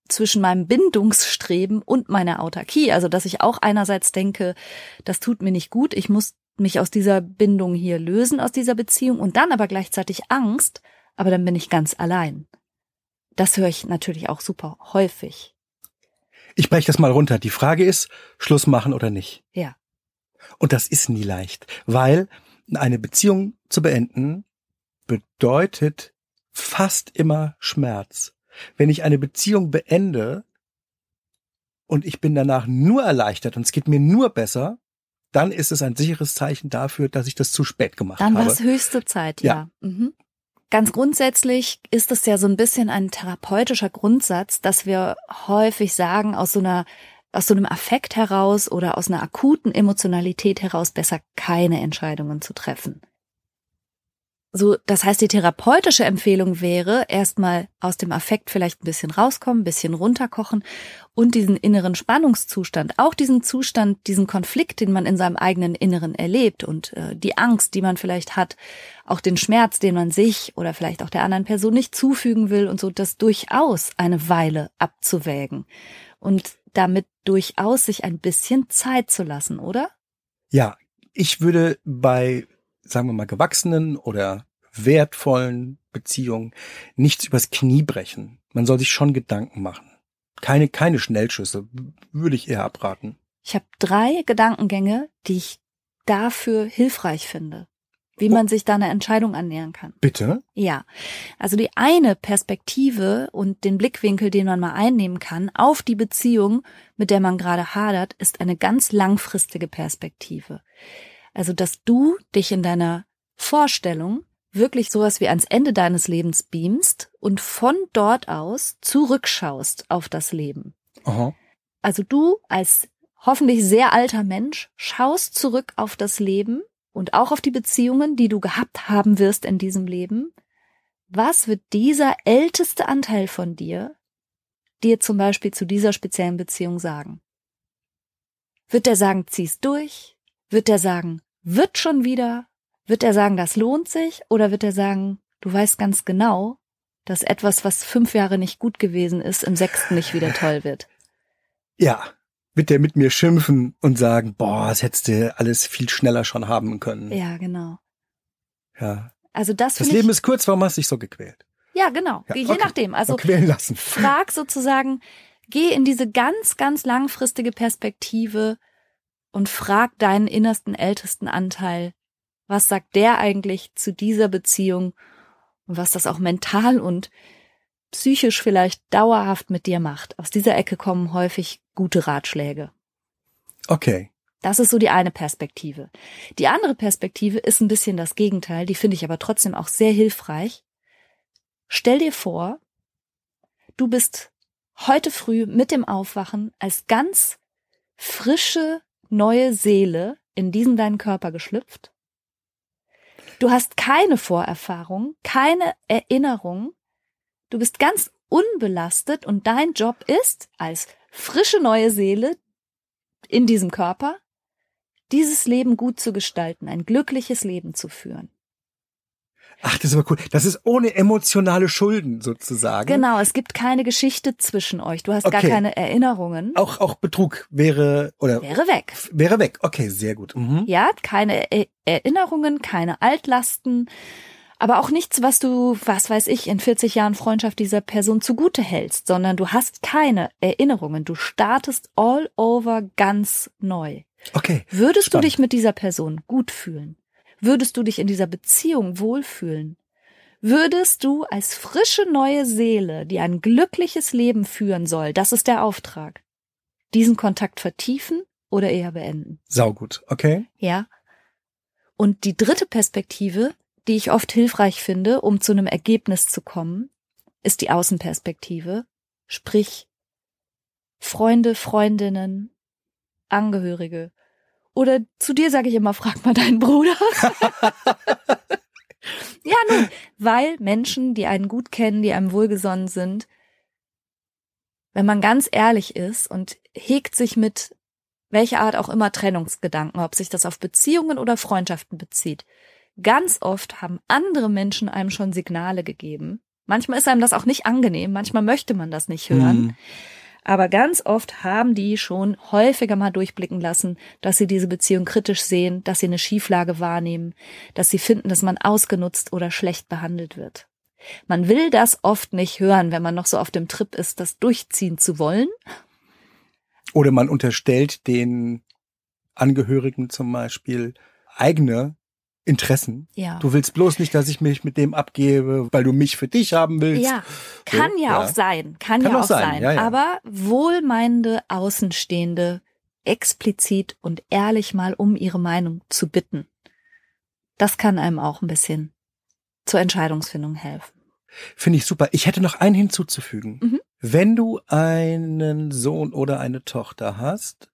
zwischen 0.07 0.41
meinem 0.41 0.67
Bindungsstreben 0.67 1.81
und 1.81 2.09
meiner 2.09 2.41
Autarkie. 2.41 2.91
Also, 2.91 3.07
dass 3.07 3.25
ich 3.25 3.41
auch 3.41 3.57
einerseits 3.59 4.11
denke, 4.11 4.55
das 5.03 5.19
tut 5.19 5.41
mir 5.41 5.51
nicht 5.51 5.69
gut, 5.69 5.93
ich 5.93 6.09
muss 6.09 6.35
mich 6.57 6.79
aus 6.79 6.91
dieser 6.91 7.21
Bindung 7.21 7.73
hier 7.73 7.99
lösen, 7.99 8.39
aus 8.39 8.51
dieser 8.51 8.75
Beziehung 8.75 9.19
und 9.19 9.35
dann 9.35 9.51
aber 9.51 9.67
gleichzeitig 9.67 10.21
Angst, 10.29 10.81
aber 11.15 11.29
dann 11.29 11.43
bin 11.43 11.55
ich 11.55 11.69
ganz 11.69 11.95
allein. 11.97 12.47
Das 13.35 13.57
höre 13.57 13.67
ich 13.67 13.85
natürlich 13.85 14.29
auch 14.29 14.39
super 14.39 14.77
häufig. 14.93 15.53
Ich 16.55 16.69
breche 16.69 16.87
das 16.87 16.99
mal 16.99 17.11
runter. 17.11 17.37
Die 17.37 17.49
Frage 17.49 17.83
ist, 17.83 18.09
Schluss 18.37 18.65
machen 18.67 18.93
oder 18.93 19.09
nicht. 19.09 19.43
Ja. 19.51 19.75
Und 20.57 20.71
das 20.71 20.87
ist 20.87 21.09
nie 21.09 21.23
leicht, 21.23 21.67
weil 21.85 22.29
eine 22.73 22.99
Beziehung 22.99 23.57
zu 23.69 23.81
beenden 23.81 24.45
bedeutet 25.07 26.13
fast 26.51 27.11
immer 27.15 27.55
Schmerz. 27.59 28.33
Wenn 28.77 28.89
ich 28.89 29.03
eine 29.03 29.17
Beziehung 29.17 29.71
beende 29.71 30.45
und 31.87 32.05
ich 32.05 32.21
bin 32.21 32.33
danach 32.33 32.67
nur 32.67 33.03
erleichtert 33.03 33.57
und 33.57 33.65
es 33.65 33.71
geht 33.71 33.87
mir 33.87 33.99
nur 33.99 34.29
besser, 34.29 34.79
dann 35.31 35.51
ist 35.51 35.71
es 35.71 35.81
ein 35.81 35.95
sicheres 35.95 36.33
Zeichen 36.33 36.69
dafür, 36.69 37.09
dass 37.09 37.27
ich 37.27 37.35
das 37.35 37.51
zu 37.51 37.63
spät 37.65 37.97
gemacht 37.97 38.21
Dann 38.21 38.35
war 38.35 38.43
habe. 38.43 38.53
es 38.53 38.61
höchste 38.61 39.03
Zeit, 39.03 39.41
ja. 39.41 39.69
Mhm. 39.81 40.13
Ganz 40.71 40.91
grundsätzlich 40.91 41.79
ist 41.91 42.11
es 42.11 42.25
ja 42.25 42.37
so 42.37 42.47
ein 42.47 42.57
bisschen 42.57 42.89
ein 42.89 43.11
therapeutischer 43.11 43.89
Grundsatz, 43.89 44.61
dass 44.61 44.85
wir 44.85 45.15
häufig 45.47 45.93
sagen, 45.93 46.35
aus 46.35 46.53
so 46.53 46.59
einer 46.59 46.85
aus 47.35 47.47
so 47.47 47.53
einem 47.53 47.65
Affekt 47.65 48.15
heraus 48.15 48.71
oder 48.71 48.97
aus 48.97 49.09
einer 49.09 49.21
akuten 49.21 49.73
Emotionalität 49.73 50.61
heraus 50.61 50.91
besser 50.91 51.19
keine 51.35 51.81
Entscheidungen 51.81 52.41
zu 52.41 52.53
treffen. 52.53 53.01
So, 54.57 54.77
das 54.85 55.03
heißt, 55.03 55.19
die 55.19 55.27
therapeutische 55.27 56.05
Empfehlung 56.05 56.61
wäre, 56.61 57.07
erstmal 57.09 57.67
aus 57.81 57.97
dem 57.97 58.13
Affekt 58.13 58.49
vielleicht 58.49 58.81
ein 58.81 58.85
bisschen 58.85 59.11
rauskommen, 59.11 59.61
ein 59.61 59.65
bisschen 59.65 59.93
runterkochen 59.93 60.63
und 61.13 61.35
diesen 61.35 61.57
inneren 61.57 61.93
Spannungszustand, 61.93 62.93
auch 62.95 63.13
diesen 63.13 63.43
Zustand, 63.43 64.07
diesen 64.07 64.27
Konflikt, 64.27 64.79
den 64.79 64.93
man 64.93 65.05
in 65.05 65.17
seinem 65.17 65.35
eigenen 65.35 65.75
Inneren 65.75 66.15
erlebt 66.15 66.63
und 66.63 66.93
äh, 66.93 67.17
die 67.17 67.37
Angst, 67.37 67.73
die 67.73 67.81
man 67.81 67.97
vielleicht 67.97 68.37
hat, 68.37 68.55
auch 69.03 69.19
den 69.19 69.35
Schmerz, 69.35 69.79
den 69.79 69.93
man 69.93 70.09
sich 70.09 70.53
oder 70.55 70.73
vielleicht 70.73 71.03
auch 71.03 71.09
der 71.09 71.23
anderen 71.23 71.43
Person 71.43 71.73
nicht 71.73 71.93
zufügen 71.93 72.49
will 72.49 72.69
und 72.69 72.79
so, 72.79 72.89
das 72.89 73.17
durchaus 73.17 73.89
eine 73.97 74.29
Weile 74.29 74.71
abzuwägen 74.79 75.65
und 76.19 76.57
damit 76.73 77.07
durchaus 77.23 77.85
sich 77.85 78.03
ein 78.03 78.19
bisschen 78.19 78.69
Zeit 78.69 79.09
zu 79.09 79.23
lassen, 79.23 79.59
oder? 79.59 79.89
Ja, 80.49 80.77
ich 81.13 81.41
würde 81.41 81.79
bei, 81.83 82.47
sagen 82.81 83.07
wir 83.07 83.13
mal, 83.13 83.25
gewachsenen 83.25 83.97
oder 83.97 84.45
wertvollen 84.73 85.79
Beziehungen 85.91 86.53
nichts 86.95 87.25
übers 87.25 87.49
Knie 87.49 87.83
brechen. 87.83 88.39
Man 88.53 88.65
soll 88.65 88.79
sich 88.79 88.91
schon 88.91 89.13
Gedanken 89.13 89.61
machen. 89.61 89.89
Keine, 90.41 90.67
keine 90.67 90.99
Schnellschüsse, 90.99 91.67
würde 92.11 92.35
ich 92.35 92.49
eher 92.49 92.63
abraten. 92.63 93.17
Ich 93.43 93.55
habe 93.55 93.65
drei 93.79 94.23
Gedankengänge, 94.25 95.09
die 95.27 95.37
ich 95.37 95.59
dafür 96.05 96.65
hilfreich 96.65 97.27
finde, 97.27 97.67
wie 98.17 98.29
man 98.29 98.47
sich 98.47 98.63
da 98.63 98.75
eine 98.75 98.89
Entscheidung 98.89 99.35
annähern 99.35 99.73
kann. 99.73 99.93
Bitte? 99.99 100.41
Ja, 100.53 100.85
also 101.37 101.57
die 101.57 101.69
eine 101.75 102.15
Perspektive 102.15 103.29
und 103.31 103.63
den 103.63 103.77
Blickwinkel, 103.77 104.29
den 104.29 104.45
man 104.45 104.59
mal 104.59 104.73
einnehmen 104.73 105.19
kann 105.19 105.51
auf 105.53 105.81
die 105.81 105.95
Beziehung, 105.95 106.63
mit 106.95 107.09
der 107.09 107.19
man 107.19 107.37
gerade 107.37 107.75
hadert, 107.75 108.13
ist 108.13 108.39
eine 108.39 108.55
ganz 108.55 108.91
langfristige 108.91 109.67
Perspektive. 109.67 110.61
Also, 111.33 111.51
dass 111.51 111.83
du 111.83 112.15
dich 112.33 112.51
in 112.51 112.63
deiner 112.63 113.05
Vorstellung 113.35 114.23
wirklich 114.55 114.89
sowas 114.89 115.19
wie 115.19 115.27
ans 115.27 115.45
Ende 115.45 115.73
deines 115.73 116.07
Lebens 116.07 116.43
beamst 116.43 117.11
und 117.19 117.41
von 117.41 117.75
dort 117.91 118.29
aus 118.29 118.77
zurückschaust 118.79 119.85
auf 119.89 120.07
das 120.07 120.31
Leben. 120.31 120.73
Aha. 121.03 121.35
Also 121.81 122.03
du 122.03 122.37
als 122.47 122.87
hoffentlich 123.25 123.63
sehr 123.63 123.93
alter 123.93 124.23
Mensch 124.23 124.69
schaust 124.75 125.35
zurück 125.35 125.73
auf 125.75 125.95
das 125.95 126.19
Leben 126.19 126.63
und 126.95 127.13
auch 127.13 127.33
auf 127.33 127.41
die 127.41 127.51
Beziehungen, 127.51 128.15
die 128.15 128.29
du 128.29 128.39
gehabt 128.39 128.87
haben 128.87 129.19
wirst 129.19 129.43
in 129.43 129.57
diesem 129.57 129.85
Leben. 129.85 130.33
Was 131.09 131.47
wird 131.47 131.61
dieser 131.73 132.15
älteste 132.23 132.87
Anteil 132.87 133.27
von 133.27 133.55
dir 133.55 133.95
dir 134.81 134.99
zum 134.99 135.17
Beispiel 135.17 135.51
zu 135.51 135.65
dieser 135.65 135.91
speziellen 135.91 136.37
Beziehung 136.37 136.79
sagen? 136.79 137.21
Wird 138.69 138.87
er 138.87 138.95
sagen, 138.95 139.25
zieh's 139.27 139.59
durch? 139.59 140.17
Wird 140.49 140.69
er 140.69 140.79
sagen, 140.79 141.21
wird 141.43 141.77
schon 141.77 142.05
wieder? 142.05 142.47
Wird 142.85 143.03
er 143.03 143.13
sagen, 143.13 143.35
das 143.35 143.57
lohnt 143.57 143.89
sich? 143.89 144.21
Oder 144.29 144.51
wird 144.51 144.63
er 144.63 144.71
sagen, 144.71 145.19
du 145.41 145.51
weißt 145.51 145.77
ganz 145.77 146.05
genau, 146.05 146.59
dass 147.03 147.23
etwas, 147.23 147.65
was 147.65 147.83
fünf 147.83 148.13
Jahre 148.13 148.37
nicht 148.37 148.57
gut 148.57 148.79
gewesen 148.79 149.21
ist, 149.21 149.43
im 149.43 149.57
sechsten 149.57 149.95
nicht 149.95 150.13
wieder 150.13 150.33
toll 150.33 150.63
wird? 150.63 150.87
Ja. 151.77 152.05
Wird 152.55 152.69
der 152.69 152.79
mit 152.79 152.95
mir 152.95 153.09
schimpfen 153.11 153.75
und 153.81 153.97
sagen, 153.97 154.33
boah, 154.35 154.69
das 154.69 154.81
hättest 154.81 155.07
du 155.09 155.37
alles 155.37 155.67
viel 155.67 155.89
schneller 155.89 156.23
schon 156.23 156.47
haben 156.47 156.79
können. 156.79 157.11
Ja, 157.11 157.37
genau. 157.37 157.77
Ja. 158.79 159.11
Also 159.33 159.53
das, 159.53 159.75
Das 159.75 159.91
Leben 159.91 160.09
ist 160.09 160.21
kurz, 160.21 160.47
warum 160.47 160.63
hast 160.63 160.77
du 160.77 160.81
dich 160.81 160.87
so 160.87 160.97
gequält? 160.97 161.45
ja, 161.73 161.89
genau. 161.89 162.23
Ja, 162.29 162.35
Je 162.35 162.45
okay. 162.47 162.57
nachdem. 162.61 162.95
Also 162.95 163.17
quälen 163.17 163.45
lassen. 163.47 163.75
frag 163.75 164.31
sozusagen, 164.31 165.01
geh 165.49 165.73
in 165.73 165.83
diese 165.83 166.09
ganz, 166.09 166.55
ganz 166.55 166.85
langfristige 166.85 167.51
Perspektive 167.51 168.57
und 169.31 169.49
frag 169.49 169.91
deinen 169.99 170.27
innersten, 170.27 170.73
ältesten 170.73 171.27
Anteil, 171.27 171.91
was 172.47 172.69
sagt 172.69 172.95
der 172.95 173.17
eigentlich 173.17 173.75
zu 173.75 173.91
dieser 173.91 174.29
Beziehung 174.29 174.93
und 175.67 175.75
was 175.75 175.91
das 175.91 176.07
auch 176.07 176.19
mental 176.19 176.79
und 176.79 177.09
psychisch 177.91 178.41
vielleicht 178.41 178.81
dauerhaft 178.89 179.49
mit 179.49 179.65
dir 179.65 179.79
macht. 179.79 180.17
Aus 180.19 180.29
dieser 180.29 180.55
Ecke 180.55 180.77
kommen 180.77 181.13
häufig 181.13 181.61
gute 181.75 182.07
Ratschläge. 182.07 182.71
Okay. 183.67 184.11
Das 184.41 184.59
ist 184.59 184.69
so 184.69 184.77
die 184.77 184.89
eine 184.89 185.11
Perspektive. 185.11 185.89
Die 186.37 186.47
andere 186.47 186.75
Perspektive 186.75 187.39
ist 187.39 187.61
ein 187.61 187.67
bisschen 187.67 187.97
das 187.97 188.15
Gegenteil, 188.15 188.65
die 188.65 188.75
finde 188.75 188.95
ich 188.95 189.03
aber 189.03 189.17
trotzdem 189.17 189.55
auch 189.55 189.67
sehr 189.67 189.91
hilfreich. 189.91 190.63
Stell 191.67 191.97
dir 191.97 192.11
vor, 192.11 192.59
du 193.75 193.87
bist 193.87 194.31
heute 194.77 195.09
früh 195.09 195.45
mit 195.47 195.71
dem 195.71 195.83
Aufwachen 195.83 196.53
als 196.59 196.85
ganz 196.85 197.39
frische 197.95 198.81
neue 199.09 199.53
Seele 199.53 200.17
in 200.35 200.51
diesen 200.51 200.77
deinen 200.77 200.97
Körper 200.97 201.31
geschlüpft. 201.31 201.91
Du 203.39 203.49
hast 203.51 203.77
keine 203.77 204.17
Vorerfahrung, 204.17 205.15
keine 205.23 205.73
Erinnerung. 205.87 206.73
Du 207.49 207.59
bist 207.59 207.79
ganz 207.79 208.11
unbelastet 208.29 209.25
und 209.25 209.47
dein 209.47 209.73
Job 209.73 209.97
ist, 210.07 210.49
als 210.57 210.87
frische 211.11 211.61
neue 211.61 211.91
Seele 211.91 212.35
in 213.27 213.45
diesem 213.45 213.71
Körper, 213.71 214.17
dieses 215.11 215.45
Leben 215.45 215.77
gut 215.77 215.99
zu 215.99 216.11
gestalten, 216.13 216.67
ein 216.67 216.85
glückliches 216.85 217.43
Leben 217.43 217.73
zu 217.73 217.87
führen. 217.87 218.29
Ach, 219.61 219.77
das 219.77 219.91
ist 219.91 219.97
aber 219.97 220.11
cool. 220.11 220.17
Das 220.31 220.43
ist 220.43 220.59
ohne 220.65 220.95
emotionale 220.95 221.69
Schulden 221.69 222.19
sozusagen. 222.19 222.87
Genau, 222.87 223.19
es 223.19 223.31
gibt 223.31 223.53
keine 223.53 223.83
Geschichte 223.85 224.35
zwischen 224.37 224.81
euch. 224.81 225.01
Du 225.03 225.13
hast 225.13 225.23
gar 225.23 225.35
Okay. 225.39 225.49
keine 225.49 225.77
Erinnerungen. 225.77 226.51
Auch 226.55 226.81
auch 226.81 226.95
Betrug 226.95 227.47
wäre 227.51 228.13
oder 228.19 228.41
Wäre 228.41 228.67
weg. 228.67 228.93
wäre 229.11 229.39
weg. 229.39 229.59
Okay, 229.61 229.87
sehr 229.89 230.13
gut. 230.13 230.35
Mhm. 230.35 230.65
Ja, 230.67 230.89
keine 231.03 231.51
E- 231.53 231.69
Erinnerungen, 231.85 232.61
keine 232.61 233.01
Altlasten, 233.01 233.89
aber 234.57 234.79
auch 234.79 234.89
nichts, 234.89 235.21
was 235.21 235.39
du, 235.39 235.77
was 235.85 236.09
weiß 236.09 236.27
ich, 236.27 236.47
in 236.47 236.59
40 236.59 236.95
Jahren 236.95 237.15
Freundschaft 237.15 237.59
dieser 237.59 237.81
Person 237.81 238.21
zugute 238.21 238.61
hältst, 238.61 239.07
sondern 239.07 239.35
du 239.35 239.49
hast 239.49 239.81
keine 239.81 240.29
Erinnerungen. 240.39 241.03
Du 241.03 241.15
startest 241.15 241.89
all 241.95 242.29
over 242.37 242.83
ganz 242.95 243.51
neu. 243.59 244.03
Okay. 244.33 244.65
Würdest 244.69 245.07
Spannend. 245.07 245.23
du 245.23 245.27
dich 245.27 245.39
mit 245.39 245.51
dieser 245.51 245.73
Person 245.73 246.21
gut 246.27 246.51
fühlen? 246.51 246.97
Würdest 247.39 247.77
du 247.77 247.83
dich 247.83 247.99
in 247.99 248.07
dieser 248.07 248.27
Beziehung 248.27 248.99
wohlfühlen? 248.99 249.77
Würdest 250.41 251.03
du 251.03 251.23
als 251.23 251.55
frische 251.55 252.09
neue 252.11 252.45
Seele, 252.45 253.05
die 253.05 253.19
ein 253.19 253.41
glückliches 253.41 254.13
Leben 254.13 254.45
führen 254.45 254.85
soll, 254.85 255.11
das 255.11 255.31
ist 255.31 255.47
der 255.47 255.63
Auftrag, 255.63 256.21
diesen 256.93 257.17
Kontakt 257.17 257.59
vertiefen 257.59 258.23
oder 258.49 258.69
eher 258.69 258.91
beenden? 258.91 259.39
Saugut. 259.47 260.03
Okay. 260.07 260.45
Ja. 260.57 260.87
Und 261.97 262.25
die 262.25 262.37
dritte 262.37 262.65
Perspektive, 262.65 263.53
die 263.87 263.95
ich 263.95 264.11
oft 264.11 264.31
hilfreich 264.31 264.81
finde, 264.81 265.21
um 265.21 265.41
zu 265.41 265.51
einem 265.51 265.67
Ergebnis 265.67 266.27
zu 266.27 266.41
kommen, 266.41 266.89
ist 267.43 267.61
die 267.61 267.69
Außenperspektive. 267.69 268.85
Sprich, 269.27 269.87
Freunde, 270.99 271.55
Freundinnen, 271.55 272.55
Angehörige. 273.29 274.11
Oder 274.73 275.01
zu 275.19 275.33
dir 275.33 275.49
sage 275.51 275.69
ich 275.69 275.75
immer, 275.75 275.93
frag 275.93 276.25
mal 276.25 276.33
deinen 276.33 276.59
Bruder. 276.59 276.95
ja, 279.43 279.55
nun, 279.69 279.89
weil 280.17 280.57
Menschen, 280.59 281.13
die 281.13 281.27
einen 281.27 281.47
gut 281.47 281.71
kennen, 281.71 282.01
die 282.01 282.13
einem 282.13 282.31
wohlgesonnen 282.31 282.87
sind, 282.87 283.27
wenn 284.93 285.05
man 285.05 285.21
ganz 285.21 285.47
ehrlich 285.51 285.95
ist 285.95 286.29
und 286.29 286.57
hegt 286.73 287.15
sich 287.15 287.37
mit 287.37 287.75
welcher 288.29 288.59
Art 288.59 288.75
auch 288.75 288.89
immer 288.89 289.11
Trennungsgedanken, 289.11 290.01
ob 290.01 290.15
sich 290.15 290.29
das 290.29 290.45
auf 290.45 290.59
Beziehungen 290.59 291.17
oder 291.17 291.37
Freundschaften 291.37 291.97
bezieht. 291.97 292.45
Ganz 293.01 293.39
oft 293.41 293.81
haben 293.81 293.99
andere 294.07 294.49
Menschen 294.49 294.89
einem 294.89 295.09
schon 295.09 295.33
Signale 295.33 295.83
gegeben. 295.83 296.41
Manchmal 296.65 296.97
ist 296.97 297.07
einem 297.07 297.21
das 297.21 297.33
auch 297.33 297.45
nicht 297.45 297.65
angenehm, 297.65 298.11
manchmal 298.11 298.41
möchte 298.41 298.73
man 298.73 298.89
das 298.89 299.07
nicht 299.07 299.29
hören. 299.29 299.61
Mhm. 299.61 299.75
Aber 300.47 300.69
ganz 300.69 301.01
oft 301.03 301.43
haben 301.43 301.73
die 301.73 301.97
schon 301.97 302.37
häufiger 302.51 302.95
mal 302.95 303.09
durchblicken 303.09 303.59
lassen, 303.59 303.97
dass 304.21 304.37
sie 304.37 304.45
diese 304.45 304.67
Beziehung 304.67 305.03
kritisch 305.03 305.41
sehen, 305.41 305.83
dass 305.83 305.99
sie 305.99 306.05
eine 306.05 306.19
Schieflage 306.19 306.79
wahrnehmen, 306.79 307.33
dass 307.73 307.89
sie 307.89 307.97
finden, 307.97 308.29
dass 308.29 308.43
man 308.43 308.59
ausgenutzt 308.59 309.33
oder 309.33 309.49
schlecht 309.49 309.89
behandelt 309.89 310.37
wird. 310.37 310.67
Man 311.27 311.47
will 311.47 311.71
das 311.71 311.99
oft 312.03 312.31
nicht 312.33 312.59
hören, 312.59 312.91
wenn 312.91 313.01
man 313.01 313.15
noch 313.15 313.25
so 313.25 313.39
auf 313.39 313.49
dem 313.49 313.67
Trip 313.67 313.95
ist, 313.95 314.19
das 314.19 314.37
durchziehen 314.37 314.99
zu 314.99 315.17
wollen. 315.17 315.47
Oder 316.93 317.11
man 317.11 317.27
unterstellt 317.27 318.05
den 318.05 318.61
Angehörigen 319.33 320.09
zum 320.09 320.31
Beispiel 320.31 320.93
eigene 321.35 321.95
Interessen. 322.45 323.07
Ja. 323.15 323.39
Du 323.39 323.53
willst 323.53 323.73
bloß 323.73 323.97
nicht, 323.99 324.13
dass 324.13 324.29
ich 324.29 324.39
mich 324.39 324.63
mit 324.63 324.77
dem 324.77 324.93
abgebe, 324.93 325.67
weil 325.71 325.83
du 325.83 325.91
mich 325.93 326.15
für 326.15 326.27
dich 326.27 326.53
haben 326.53 326.79
willst. 326.81 327.03
Ja, 327.03 327.23
kann 327.65 327.91
So, 327.95 328.03
ja, 328.03 328.09
ja. 328.11 328.23
auch 328.23 328.27
sein, 328.27 328.77
kann, 328.79 329.01
Kann 329.01 329.11
ja 329.13 329.19
auch 329.19 329.23
sein, 329.25 329.61
sein. 329.61 329.75
ja. 329.75 329.81
Aber 329.81 330.19
wohlmeinende 330.23 331.39
Außenstehende 331.47 332.61
explizit 333.03 333.97
und 334.01 334.23
ehrlich 334.29 334.73
mal 334.73 334.93
um 334.93 335.15
ihre 335.15 335.39
Meinung 335.39 335.81
zu 335.89 336.07
bitten, 336.09 336.47
das 337.57 337.77
kann 337.77 337.97
einem 337.99 338.19
auch 338.19 338.41
ein 338.41 338.47
bisschen 338.47 338.93
zur 339.65 339.79
Entscheidungsfindung 339.79 340.55
helfen. 340.55 340.93
Finde 341.55 341.77
ich 341.77 341.85
super. 341.85 342.09
Ich 342.11 342.27
hätte 342.27 342.41
noch 342.41 342.55
einen 342.55 342.75
hinzuzufügen. 342.75 343.59
Mhm. 343.61 343.81
Wenn 343.99 344.35
du 344.35 344.59
einen 344.67 345.71
Sohn 345.71 346.13
oder 346.13 346.39
eine 346.39 346.63
Tochter 346.63 347.17
hast, 347.17 347.69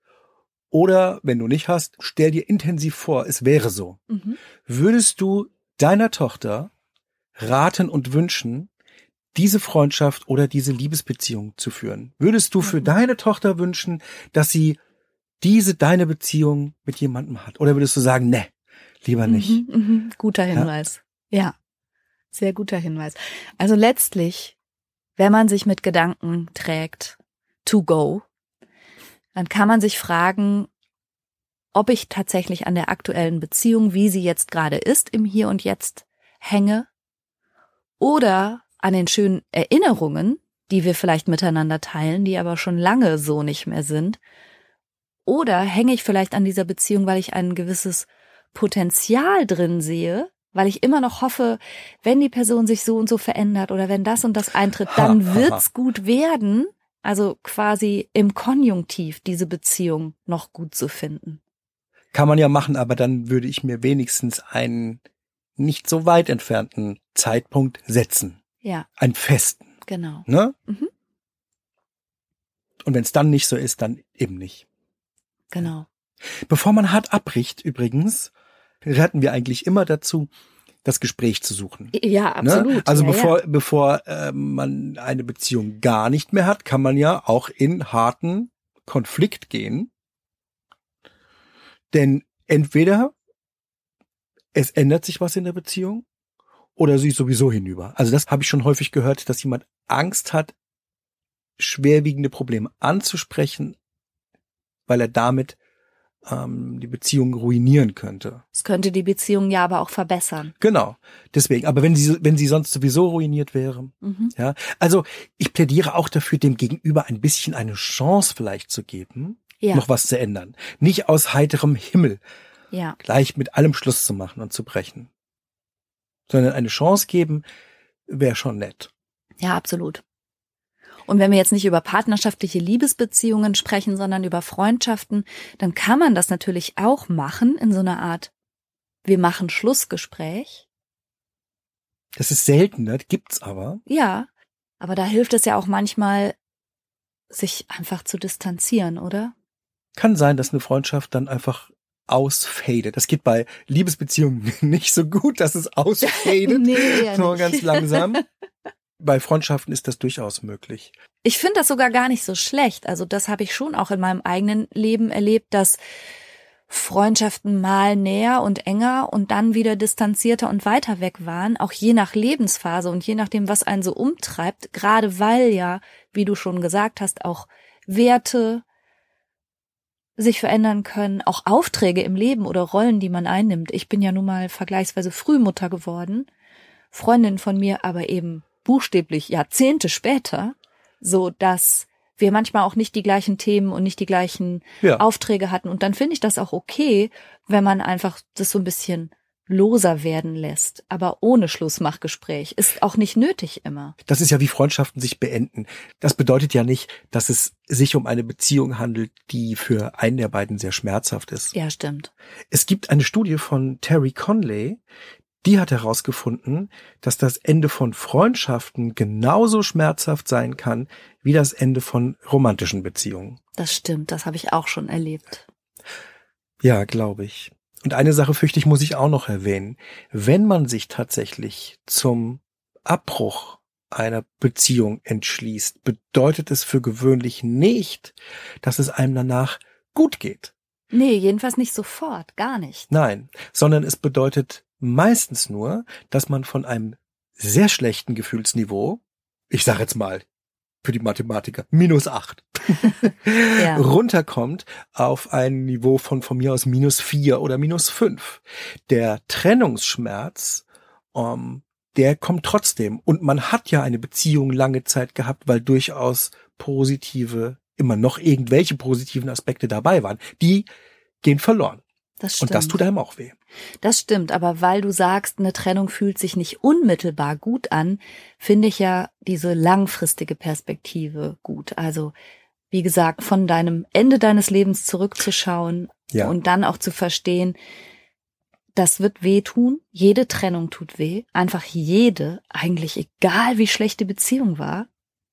oder 0.71 1.19
wenn 1.21 1.37
du 1.37 1.47
nicht 1.47 1.67
hast, 1.67 1.95
stell 1.99 2.31
dir 2.31 2.49
intensiv 2.49 2.95
vor, 2.95 3.27
es 3.27 3.45
wäre 3.45 3.69
so. 3.69 3.99
Mhm. 4.07 4.37
Würdest 4.65 5.21
du 5.21 5.47
deiner 5.77 6.09
Tochter 6.09 6.71
raten 7.35 7.89
und 7.89 8.13
wünschen, 8.13 8.69
diese 9.37 9.59
Freundschaft 9.59 10.27
oder 10.27 10.47
diese 10.47 10.71
Liebesbeziehung 10.71 11.53
zu 11.57 11.69
führen? 11.71 12.13
Würdest 12.17 12.55
du 12.55 12.61
für 12.61 12.79
Mhm. 12.79 12.85
deine 12.85 13.17
Tochter 13.17 13.59
wünschen, 13.59 14.01
dass 14.33 14.49
sie 14.49 14.79
diese 15.43 15.75
deine 15.75 16.05
Beziehung 16.07 16.73
mit 16.85 16.97
jemandem 16.97 17.45
hat? 17.45 17.59
Oder 17.59 17.75
würdest 17.75 17.95
du 17.95 18.01
sagen, 18.01 18.29
ne, 18.29 18.47
lieber 19.05 19.27
nicht? 19.27 19.49
Mhm, 19.49 19.75
mhm. 19.75 20.09
Guter 20.17 20.43
Hinweis. 20.43 21.01
Ja. 21.29 21.55
sehr 22.33 22.53
guter 22.53 22.77
Hinweis. 22.77 23.13
Also 23.57 23.75
letztlich, 23.75 24.57
wenn 25.17 25.33
man 25.33 25.49
sich 25.49 25.65
mit 25.65 25.83
Gedanken 25.83 26.47
trägt, 26.53 27.17
to 27.65 27.83
go, 27.83 28.21
dann 29.33 29.49
kann 29.49 29.67
man 29.67 29.81
sich 29.81 29.97
fragen, 29.97 30.67
ob 31.73 31.89
ich 31.89 32.09
tatsächlich 32.09 32.67
an 32.67 32.75
der 32.75 32.89
aktuellen 32.89 33.39
Beziehung, 33.39 33.93
wie 33.93 34.09
sie 34.09 34.23
jetzt 34.23 34.51
gerade 34.51 34.77
ist, 34.77 35.09
im 35.11 35.25
Hier 35.25 35.47
und 35.47 35.63
Jetzt 35.63 36.05
hänge 36.39 36.87
oder 37.99 38.63
an 38.79 38.93
den 38.93 39.07
schönen 39.07 39.43
Erinnerungen, 39.51 40.39
die 40.71 40.83
wir 40.83 40.95
vielleicht 40.95 41.27
miteinander 41.27 41.79
teilen, 41.79 42.25
die 42.25 42.37
aber 42.37 42.57
schon 42.57 42.77
lange 42.77 43.17
so 43.17 43.43
nicht 43.43 43.67
mehr 43.67 43.83
sind. 43.83 44.19
Oder 45.23 45.59
hänge 45.59 45.93
ich 45.93 46.03
vielleicht 46.03 46.33
an 46.33 46.43
dieser 46.43 46.65
Beziehung, 46.65 47.05
weil 47.05 47.19
ich 47.19 47.33
ein 47.33 47.53
gewisses 47.53 48.07
Potenzial 48.53 49.45
drin 49.45 49.81
sehe, 49.81 50.29
weil 50.51 50.67
ich 50.67 50.83
immer 50.83 50.99
noch 50.99 51.21
hoffe, 51.21 51.59
wenn 52.01 52.19
die 52.19 52.29
Person 52.29 52.67
sich 52.67 52.83
so 52.83 52.97
und 52.97 53.07
so 53.07 53.17
verändert 53.17 53.71
oder 53.71 53.87
wenn 53.87 54.03
das 54.03 54.25
und 54.25 54.33
das 54.33 54.55
eintritt, 54.55 54.89
dann 54.95 55.35
wird's 55.35 55.73
gut 55.73 56.05
werden. 56.05 56.65
Also 57.01 57.39
quasi 57.43 58.09
im 58.13 58.33
Konjunktiv 58.33 59.19
diese 59.21 59.47
Beziehung 59.47 60.13
noch 60.25 60.53
gut 60.53 60.75
zu 60.75 60.87
finden. 60.87 61.41
Kann 62.13 62.27
man 62.27 62.37
ja 62.37 62.49
machen, 62.49 62.75
aber 62.75 62.95
dann 62.95 63.29
würde 63.29 63.47
ich 63.47 63.63
mir 63.63 63.83
wenigstens 63.83 64.39
einen 64.39 64.99
nicht 65.55 65.89
so 65.89 66.05
weit 66.05 66.29
entfernten 66.29 66.99
Zeitpunkt 67.13 67.79
setzen. 67.85 68.41
Ja, 68.59 68.87
Einen 68.95 69.15
festen, 69.15 69.65
genau. 69.87 70.23
ne? 70.27 70.53
Mhm. 70.65 70.89
Und 72.85 72.93
wenn 72.93 73.03
es 73.03 73.11
dann 73.11 73.29
nicht 73.29 73.47
so 73.47 73.55
ist, 73.55 73.81
dann 73.81 74.01
eben 74.13 74.35
nicht. 74.35 74.67
Genau. 75.49 75.87
Bevor 76.47 76.73
man 76.73 76.91
hart 76.91 77.13
abbricht, 77.13 77.61
übrigens, 77.61 78.31
raten 78.85 79.21
wir 79.21 79.31
eigentlich 79.31 79.65
immer 79.65 79.85
dazu, 79.85 80.29
das 80.83 80.99
Gespräch 80.99 81.43
zu 81.43 81.53
suchen. 81.53 81.91
Ja, 82.03 82.33
absolut. 82.33 82.73
Ne? 82.73 82.83
Also 82.85 83.03
ja, 83.03 83.11
bevor, 83.11 83.39
Ja. 83.39 83.45
bevor 83.47 84.07
äh, 84.07 84.31
man 84.31 84.97
eine 84.97 85.23
Beziehung 85.23 85.79
gar 85.79 86.09
nicht 86.09 86.33
mehr 86.33 86.45
hat, 86.45 86.65
kann 86.65 86.81
man 86.81 86.97
ja 86.97 87.21
auch 87.27 87.49
in 87.49 87.91
harten 87.93 88.51
Konflikt 88.85 89.49
gehen. 89.49 89.91
Denn 91.93 92.23
entweder 92.47 93.13
es 94.53 94.71
ändert 94.71 95.05
sich 95.05 95.21
was 95.21 95.35
in 95.35 95.43
der 95.43 95.53
Beziehung 95.53 96.05
oder 96.73 96.97
sie 96.97 97.09
ist 97.09 97.17
sowieso 97.17 97.51
hinüber. 97.51 97.93
Also 97.97 98.11
das 98.11 98.27
habe 98.27 98.43
ich 98.43 98.49
schon 98.49 98.63
häufig 98.63 98.91
gehört, 98.91 99.29
dass 99.29 99.43
jemand 99.43 99.67
Angst 99.87 100.33
hat, 100.33 100.55
schwerwiegende 101.59 102.29
Probleme 102.29 102.71
anzusprechen, 102.79 103.77
weil 104.87 105.01
er 105.01 105.07
damit 105.07 105.57
ähm, 106.29 106.79
die 106.79 106.87
Beziehung 106.87 107.33
ruinieren 107.33 107.95
könnte. 107.95 108.43
Es 108.53 108.63
könnte 108.63 108.91
die 108.91 109.03
Beziehung 109.03 109.49
ja 109.49 109.63
aber 109.63 109.79
auch 109.81 109.89
verbessern. 109.89 110.53
Genau. 110.59 110.97
Deswegen. 111.33 111.65
Aber 111.65 111.81
wenn 111.81 111.95
sie, 111.95 112.17
wenn 112.21 112.37
sie 112.37 112.47
sonst 112.47 112.71
sowieso 112.71 113.07
ruiniert 113.07 113.53
wäre. 113.53 113.89
Mhm. 114.01 114.29
Ja. 114.37 114.53
Also, 114.79 115.03
ich 115.37 115.53
plädiere 115.53 115.95
auch 115.95 116.09
dafür, 116.09 116.37
dem 116.37 116.57
Gegenüber 116.57 117.07
ein 117.07 117.21
bisschen 117.21 117.53
eine 117.53 117.73
Chance 117.73 118.33
vielleicht 118.35 118.69
zu 118.69 118.83
geben, 118.83 119.39
Ja, 119.59 119.75
noch 119.75 119.89
was 119.89 120.03
zu 120.07 120.19
ändern. 120.19 120.55
Nicht 120.79 121.09
aus 121.09 121.33
heiterem 121.33 121.75
Himmel 121.75 122.19
ja, 122.69 122.95
gleich 122.99 123.35
mit 123.35 123.55
allem 123.55 123.73
Schluss 123.73 124.05
zu 124.05 124.13
machen 124.13 124.41
und 124.41 124.53
zu 124.53 124.63
brechen. 124.63 125.09
Sondern 126.31 126.53
eine 126.53 126.69
Chance 126.69 127.07
geben, 127.07 127.43
wäre 128.07 128.35
schon 128.35 128.57
nett. 128.57 128.93
ja, 129.39 129.55
absolut. 129.57 130.03
Und 131.05 131.19
wenn 131.19 131.31
wir 131.31 131.37
jetzt 131.37 131.51
nicht 131.51 131.65
über 131.65 131.81
partnerschaftliche 131.81 132.59
Liebesbeziehungen 132.59 133.55
sprechen, 133.55 133.97
sondern 133.97 134.23
über 134.23 134.41
Freundschaften, 134.41 135.25
dann 135.57 135.73
kann 135.73 135.99
man 135.99 136.15
das 136.15 136.29
natürlich 136.29 136.73
auch 136.77 137.09
machen 137.09 137.57
in 137.57 137.71
so 137.71 137.79
einer 137.79 138.01
Art, 138.01 138.31
wir 139.03 139.17
machen 139.17 139.49
Schlussgespräch. 139.49 140.67
Das 142.15 142.31
ist 142.31 142.45
selten, 142.45 142.83
ne? 142.83 142.97
gibt's 143.07 143.41
aber. 143.41 143.79
Ja, 143.85 144.27
aber 144.79 144.95
da 144.95 145.05
hilft 145.05 145.33
es 145.33 145.45
ja 145.45 145.55
auch 145.55 145.67
manchmal, 145.67 146.35
sich 147.29 147.65
einfach 147.69 148.03
zu 148.03 148.17
distanzieren, 148.17 148.97
oder? 148.97 149.33
Kann 149.95 150.15
sein, 150.15 150.37
dass 150.37 150.51
eine 150.51 150.59
Freundschaft 150.59 151.15
dann 151.15 151.27
einfach 151.27 151.71
ausfadet. 152.07 152.97
Das 152.97 153.07
geht 153.07 153.23
bei 153.23 153.45
Liebesbeziehungen 153.67 154.51
nicht 154.61 154.93
so 154.93 155.05
gut, 155.05 155.39
dass 155.39 155.55
es 155.55 155.67
ausfadet. 155.77 156.59
Nee, 156.59 157.03
eher 157.03 157.17
Nur 157.17 157.37
ganz 157.37 157.61
langsam. 157.61 158.17
Bei 159.03 159.19
Freundschaften 159.19 159.73
ist 159.73 159.87
das 159.87 159.97
durchaus 159.97 160.43
möglich. 160.43 160.91
Ich 161.23 161.37
finde 161.37 161.55
das 161.55 161.67
sogar 161.67 161.89
gar 161.89 162.07
nicht 162.07 162.23
so 162.23 162.35
schlecht. 162.35 162.87
Also 162.87 163.05
das 163.05 163.27
habe 163.27 163.43
ich 163.43 163.55
schon 163.55 163.75
auch 163.75 163.91
in 163.91 163.99
meinem 163.99 164.21
eigenen 164.21 164.67
Leben 164.73 165.11
erlebt, 165.11 165.53
dass 165.53 165.77
Freundschaften 166.67 167.59
mal 167.59 167.97
näher 167.97 168.41
und 168.41 168.65
enger 168.65 169.09
und 169.11 169.29
dann 169.31 169.53
wieder 169.53 169.75
distanzierter 169.75 170.49
und 170.49 170.65
weiter 170.65 171.01
weg 171.01 171.25
waren, 171.25 171.57
auch 171.57 171.73
je 171.73 171.91
nach 171.93 172.15
Lebensphase 172.15 172.89
und 172.89 173.05
je 173.05 173.15
nachdem, 173.15 173.49
was 173.49 173.63
einen 173.63 173.83
so 173.83 173.93
umtreibt, 173.93 174.71
gerade 174.71 175.19
weil 175.19 175.49
ja, 175.49 175.81
wie 176.13 176.23
du 176.23 176.33
schon 176.33 176.61
gesagt 176.61 177.01
hast, 177.01 177.25
auch 177.25 177.47
Werte 177.87 178.63
sich 180.15 180.39
verändern 180.39 180.83
können, 180.83 181.21
auch 181.21 181.45
Aufträge 181.45 182.03
im 182.03 182.15
Leben 182.15 182.45
oder 182.45 182.61
Rollen, 182.61 183.01
die 183.01 183.09
man 183.09 183.27
einnimmt. 183.27 183.71
Ich 183.71 183.89
bin 183.89 184.01
ja 184.01 184.13
nun 184.13 184.25
mal 184.25 184.47
vergleichsweise 184.47 185.11
früh 185.11 185.39
Mutter 185.39 185.69
geworden, 185.69 186.27
Freundin 186.89 187.37
von 187.37 187.57
mir 187.57 187.83
aber 187.83 188.09
eben 188.09 188.43
buchstäblich 188.63 189.29
Jahrzehnte 189.29 189.89
später, 189.89 190.55
so 190.99 191.29
dass 191.29 191.87
wir 192.17 192.31
manchmal 192.31 192.63
auch 192.63 192.75
nicht 192.75 192.95
die 192.95 193.03
gleichen 193.03 193.37
Themen 193.37 193.71
und 193.71 193.83
nicht 193.83 193.99
die 193.99 194.05
gleichen 194.05 194.63
ja. 194.81 194.99
Aufträge 194.99 195.51
hatten. 195.51 195.69
Und 195.69 195.83
dann 195.83 195.93
finde 195.93 196.13
ich 196.13 196.19
das 196.19 196.37
auch 196.37 196.53
okay, 196.53 197.09
wenn 197.47 197.63
man 197.63 197.81
einfach 197.81 198.21
das 198.35 198.51
so 198.51 198.59
ein 198.59 198.63
bisschen 198.63 199.09
loser 199.51 200.03
werden 200.03 200.33
lässt, 200.33 200.85
aber 200.87 201.17
ohne 201.21 201.47
Schlussmachgespräch. 201.47 202.53
Ist 202.53 202.81
auch 202.81 202.95
nicht 202.95 203.17
nötig 203.17 203.65
immer. 203.65 203.95
Das 204.05 204.21
ist 204.21 204.31
ja 204.31 204.39
wie 204.39 204.47
Freundschaften 204.47 205.01
sich 205.01 205.19
beenden. 205.19 205.67
Das 205.99 206.13
bedeutet 206.13 206.53
ja 206.53 206.63
nicht, 206.63 206.89
dass 207.11 207.29
es 207.29 207.53
sich 207.67 207.95
um 207.95 208.07
eine 208.07 208.23
Beziehung 208.23 208.79
handelt, 208.79 209.11
die 209.29 209.55
für 209.55 209.99
einen 209.99 210.17
der 210.17 210.29
beiden 210.29 210.57
sehr 210.57 210.71
schmerzhaft 210.71 211.31
ist. 211.31 211.53
Ja, 211.53 211.69
stimmt. 211.69 212.13
Es 212.49 212.65
gibt 212.65 212.89
eine 212.89 213.03
Studie 213.03 213.37
von 213.37 213.79
Terry 213.81 214.13
Conley, 214.13 214.79
die 215.45 215.59
hat 215.59 215.71
herausgefunden, 215.71 216.71
dass 217.01 217.17
das 217.17 217.37
Ende 217.37 217.69
von 217.69 217.93
Freundschaften 217.93 218.95
genauso 218.95 219.63
schmerzhaft 219.63 220.27
sein 220.27 220.57
kann 220.57 220.87
wie 221.23 221.33
das 221.33 221.53
Ende 221.53 221.81
von 221.81 222.17
romantischen 222.31 222.83
Beziehungen. 222.83 223.39
Das 223.55 223.75
stimmt, 223.75 224.11
das 224.11 224.25
habe 224.25 224.35
ich 224.35 224.53
auch 224.53 224.67
schon 224.67 224.87
erlebt. 224.87 225.47
Ja, 226.61 226.83
glaube 226.85 227.25
ich. 227.25 227.51
Und 227.83 227.93
eine 227.93 228.13
Sache 228.13 228.33
fürchte 228.35 228.59
ich, 228.59 228.67
muss 228.67 228.81
ich 228.81 228.95
auch 228.95 229.09
noch 229.09 229.27
erwähnen. 229.27 229.77
Wenn 230.11 230.45
man 230.45 230.67
sich 230.67 230.87
tatsächlich 230.87 231.79
zum 231.87 232.39
Abbruch 232.83 233.59
einer 233.89 234.23
Beziehung 234.39 235.01
entschließt, 235.03 235.83
bedeutet 235.83 236.51
es 236.51 236.63
für 236.63 236.81
gewöhnlich 236.81 237.43
nicht, 237.43 238.13
dass 238.61 238.79
es 238.79 238.89
einem 238.89 239.15
danach 239.15 239.59
gut 239.93 240.19
geht. 240.19 240.53
Nee, 240.91 241.15
jedenfalls 241.15 241.57
nicht 241.57 241.73
sofort, 241.73 242.35
gar 242.35 242.59
nicht. 242.59 242.91
Nein, 242.91 243.29
sondern 243.53 243.83
es 243.83 243.95
bedeutet 243.95 244.65
meistens 244.81 245.49
nur, 245.49 245.85
dass 246.09 246.29
man 246.29 246.43
von 246.43 246.65
einem 246.65 246.95
sehr 247.33 247.69
schlechten 247.69 248.15
Gefühlsniveau, 248.15 249.01
ich 249.49 249.63
sage 249.63 249.79
jetzt 249.79 249.95
mal 249.95 250.21
für 250.83 250.91
die 250.91 250.99
Mathematiker, 250.99 251.65
minus 251.69 252.07
acht, 252.07 252.43
ja. 253.25 253.77
runterkommt 253.77 254.65
auf 254.93 255.31
ein 255.31 255.65
Niveau 255.65 255.97
von 255.97 256.21
von 256.21 256.37
mir 256.37 256.53
aus 256.53 256.65
minus 256.65 256.99
vier 256.99 257.41
oder 257.41 257.57
minus 257.57 257.89
fünf. 257.89 258.41
Der 258.89 259.19
Trennungsschmerz, 259.27 260.65
ähm, 261.15 261.63
der 261.97 262.15
kommt 262.15 262.45
trotzdem. 262.45 262.99
Und 262.99 263.21
man 263.21 263.51
hat 263.51 263.69
ja 263.69 263.83
eine 263.83 263.99
Beziehung 263.99 264.51
lange 264.51 264.83
Zeit 264.83 265.13
gehabt, 265.13 265.43
weil 265.47 265.61
durchaus 265.61 266.31
positive, 266.57 267.57
immer 267.75 267.95
noch 267.95 268.17
irgendwelche 268.17 268.75
positiven 268.75 269.29
Aspekte 269.29 269.67
dabei 269.67 270.03
waren. 270.03 270.19
Die 270.41 270.65
gehen 271.21 271.39
verloren. 271.39 271.81
Das 272.21 272.35
stimmt. 272.35 272.51
Und 272.51 272.55
das 272.55 272.67
tut 272.67 272.83
einem 272.83 272.99
auch 272.99 273.17
weh. 273.17 273.31
Das 273.81 273.99
stimmt, 273.99 274.31
aber 274.31 274.61
weil 274.61 274.81
du 274.81 274.91
sagst, 274.91 275.39
eine 275.39 275.53
Trennung 275.53 275.89
fühlt 275.89 276.19
sich 276.19 276.35
nicht 276.35 276.63
unmittelbar 276.63 277.35
gut 277.35 277.71
an, 277.71 277.99
finde 278.37 278.67
ich 278.67 278.77
ja 278.77 279.09
diese 279.21 279.55
langfristige 279.55 280.35
Perspektive 280.35 281.39
gut. 281.41 281.79
Also, 281.79 282.13
wie 282.69 282.83
gesagt, 282.83 283.23
von 283.23 283.47
deinem 283.47 283.87
Ende 283.91 284.19
deines 284.19 284.51
Lebens 284.51 284.85
zurückzuschauen 284.85 285.89
ja. 286.11 286.29
und 286.29 286.45
dann 286.45 286.63
auch 286.63 286.77
zu 286.77 286.91
verstehen, 286.91 287.57
das 288.75 288.99
wird 288.99 289.23
wehtun. 289.23 289.81
Jede 289.89 290.27
Trennung 290.27 290.69
tut 290.69 290.99
weh. 290.99 291.23
Einfach 291.33 291.63
jede, 291.63 292.43
eigentlich 292.49 292.97
egal 292.97 293.57
wie 293.57 293.67
schlecht 293.67 293.99
die 293.99 294.05
Beziehung 294.05 294.59
war. 294.59 294.87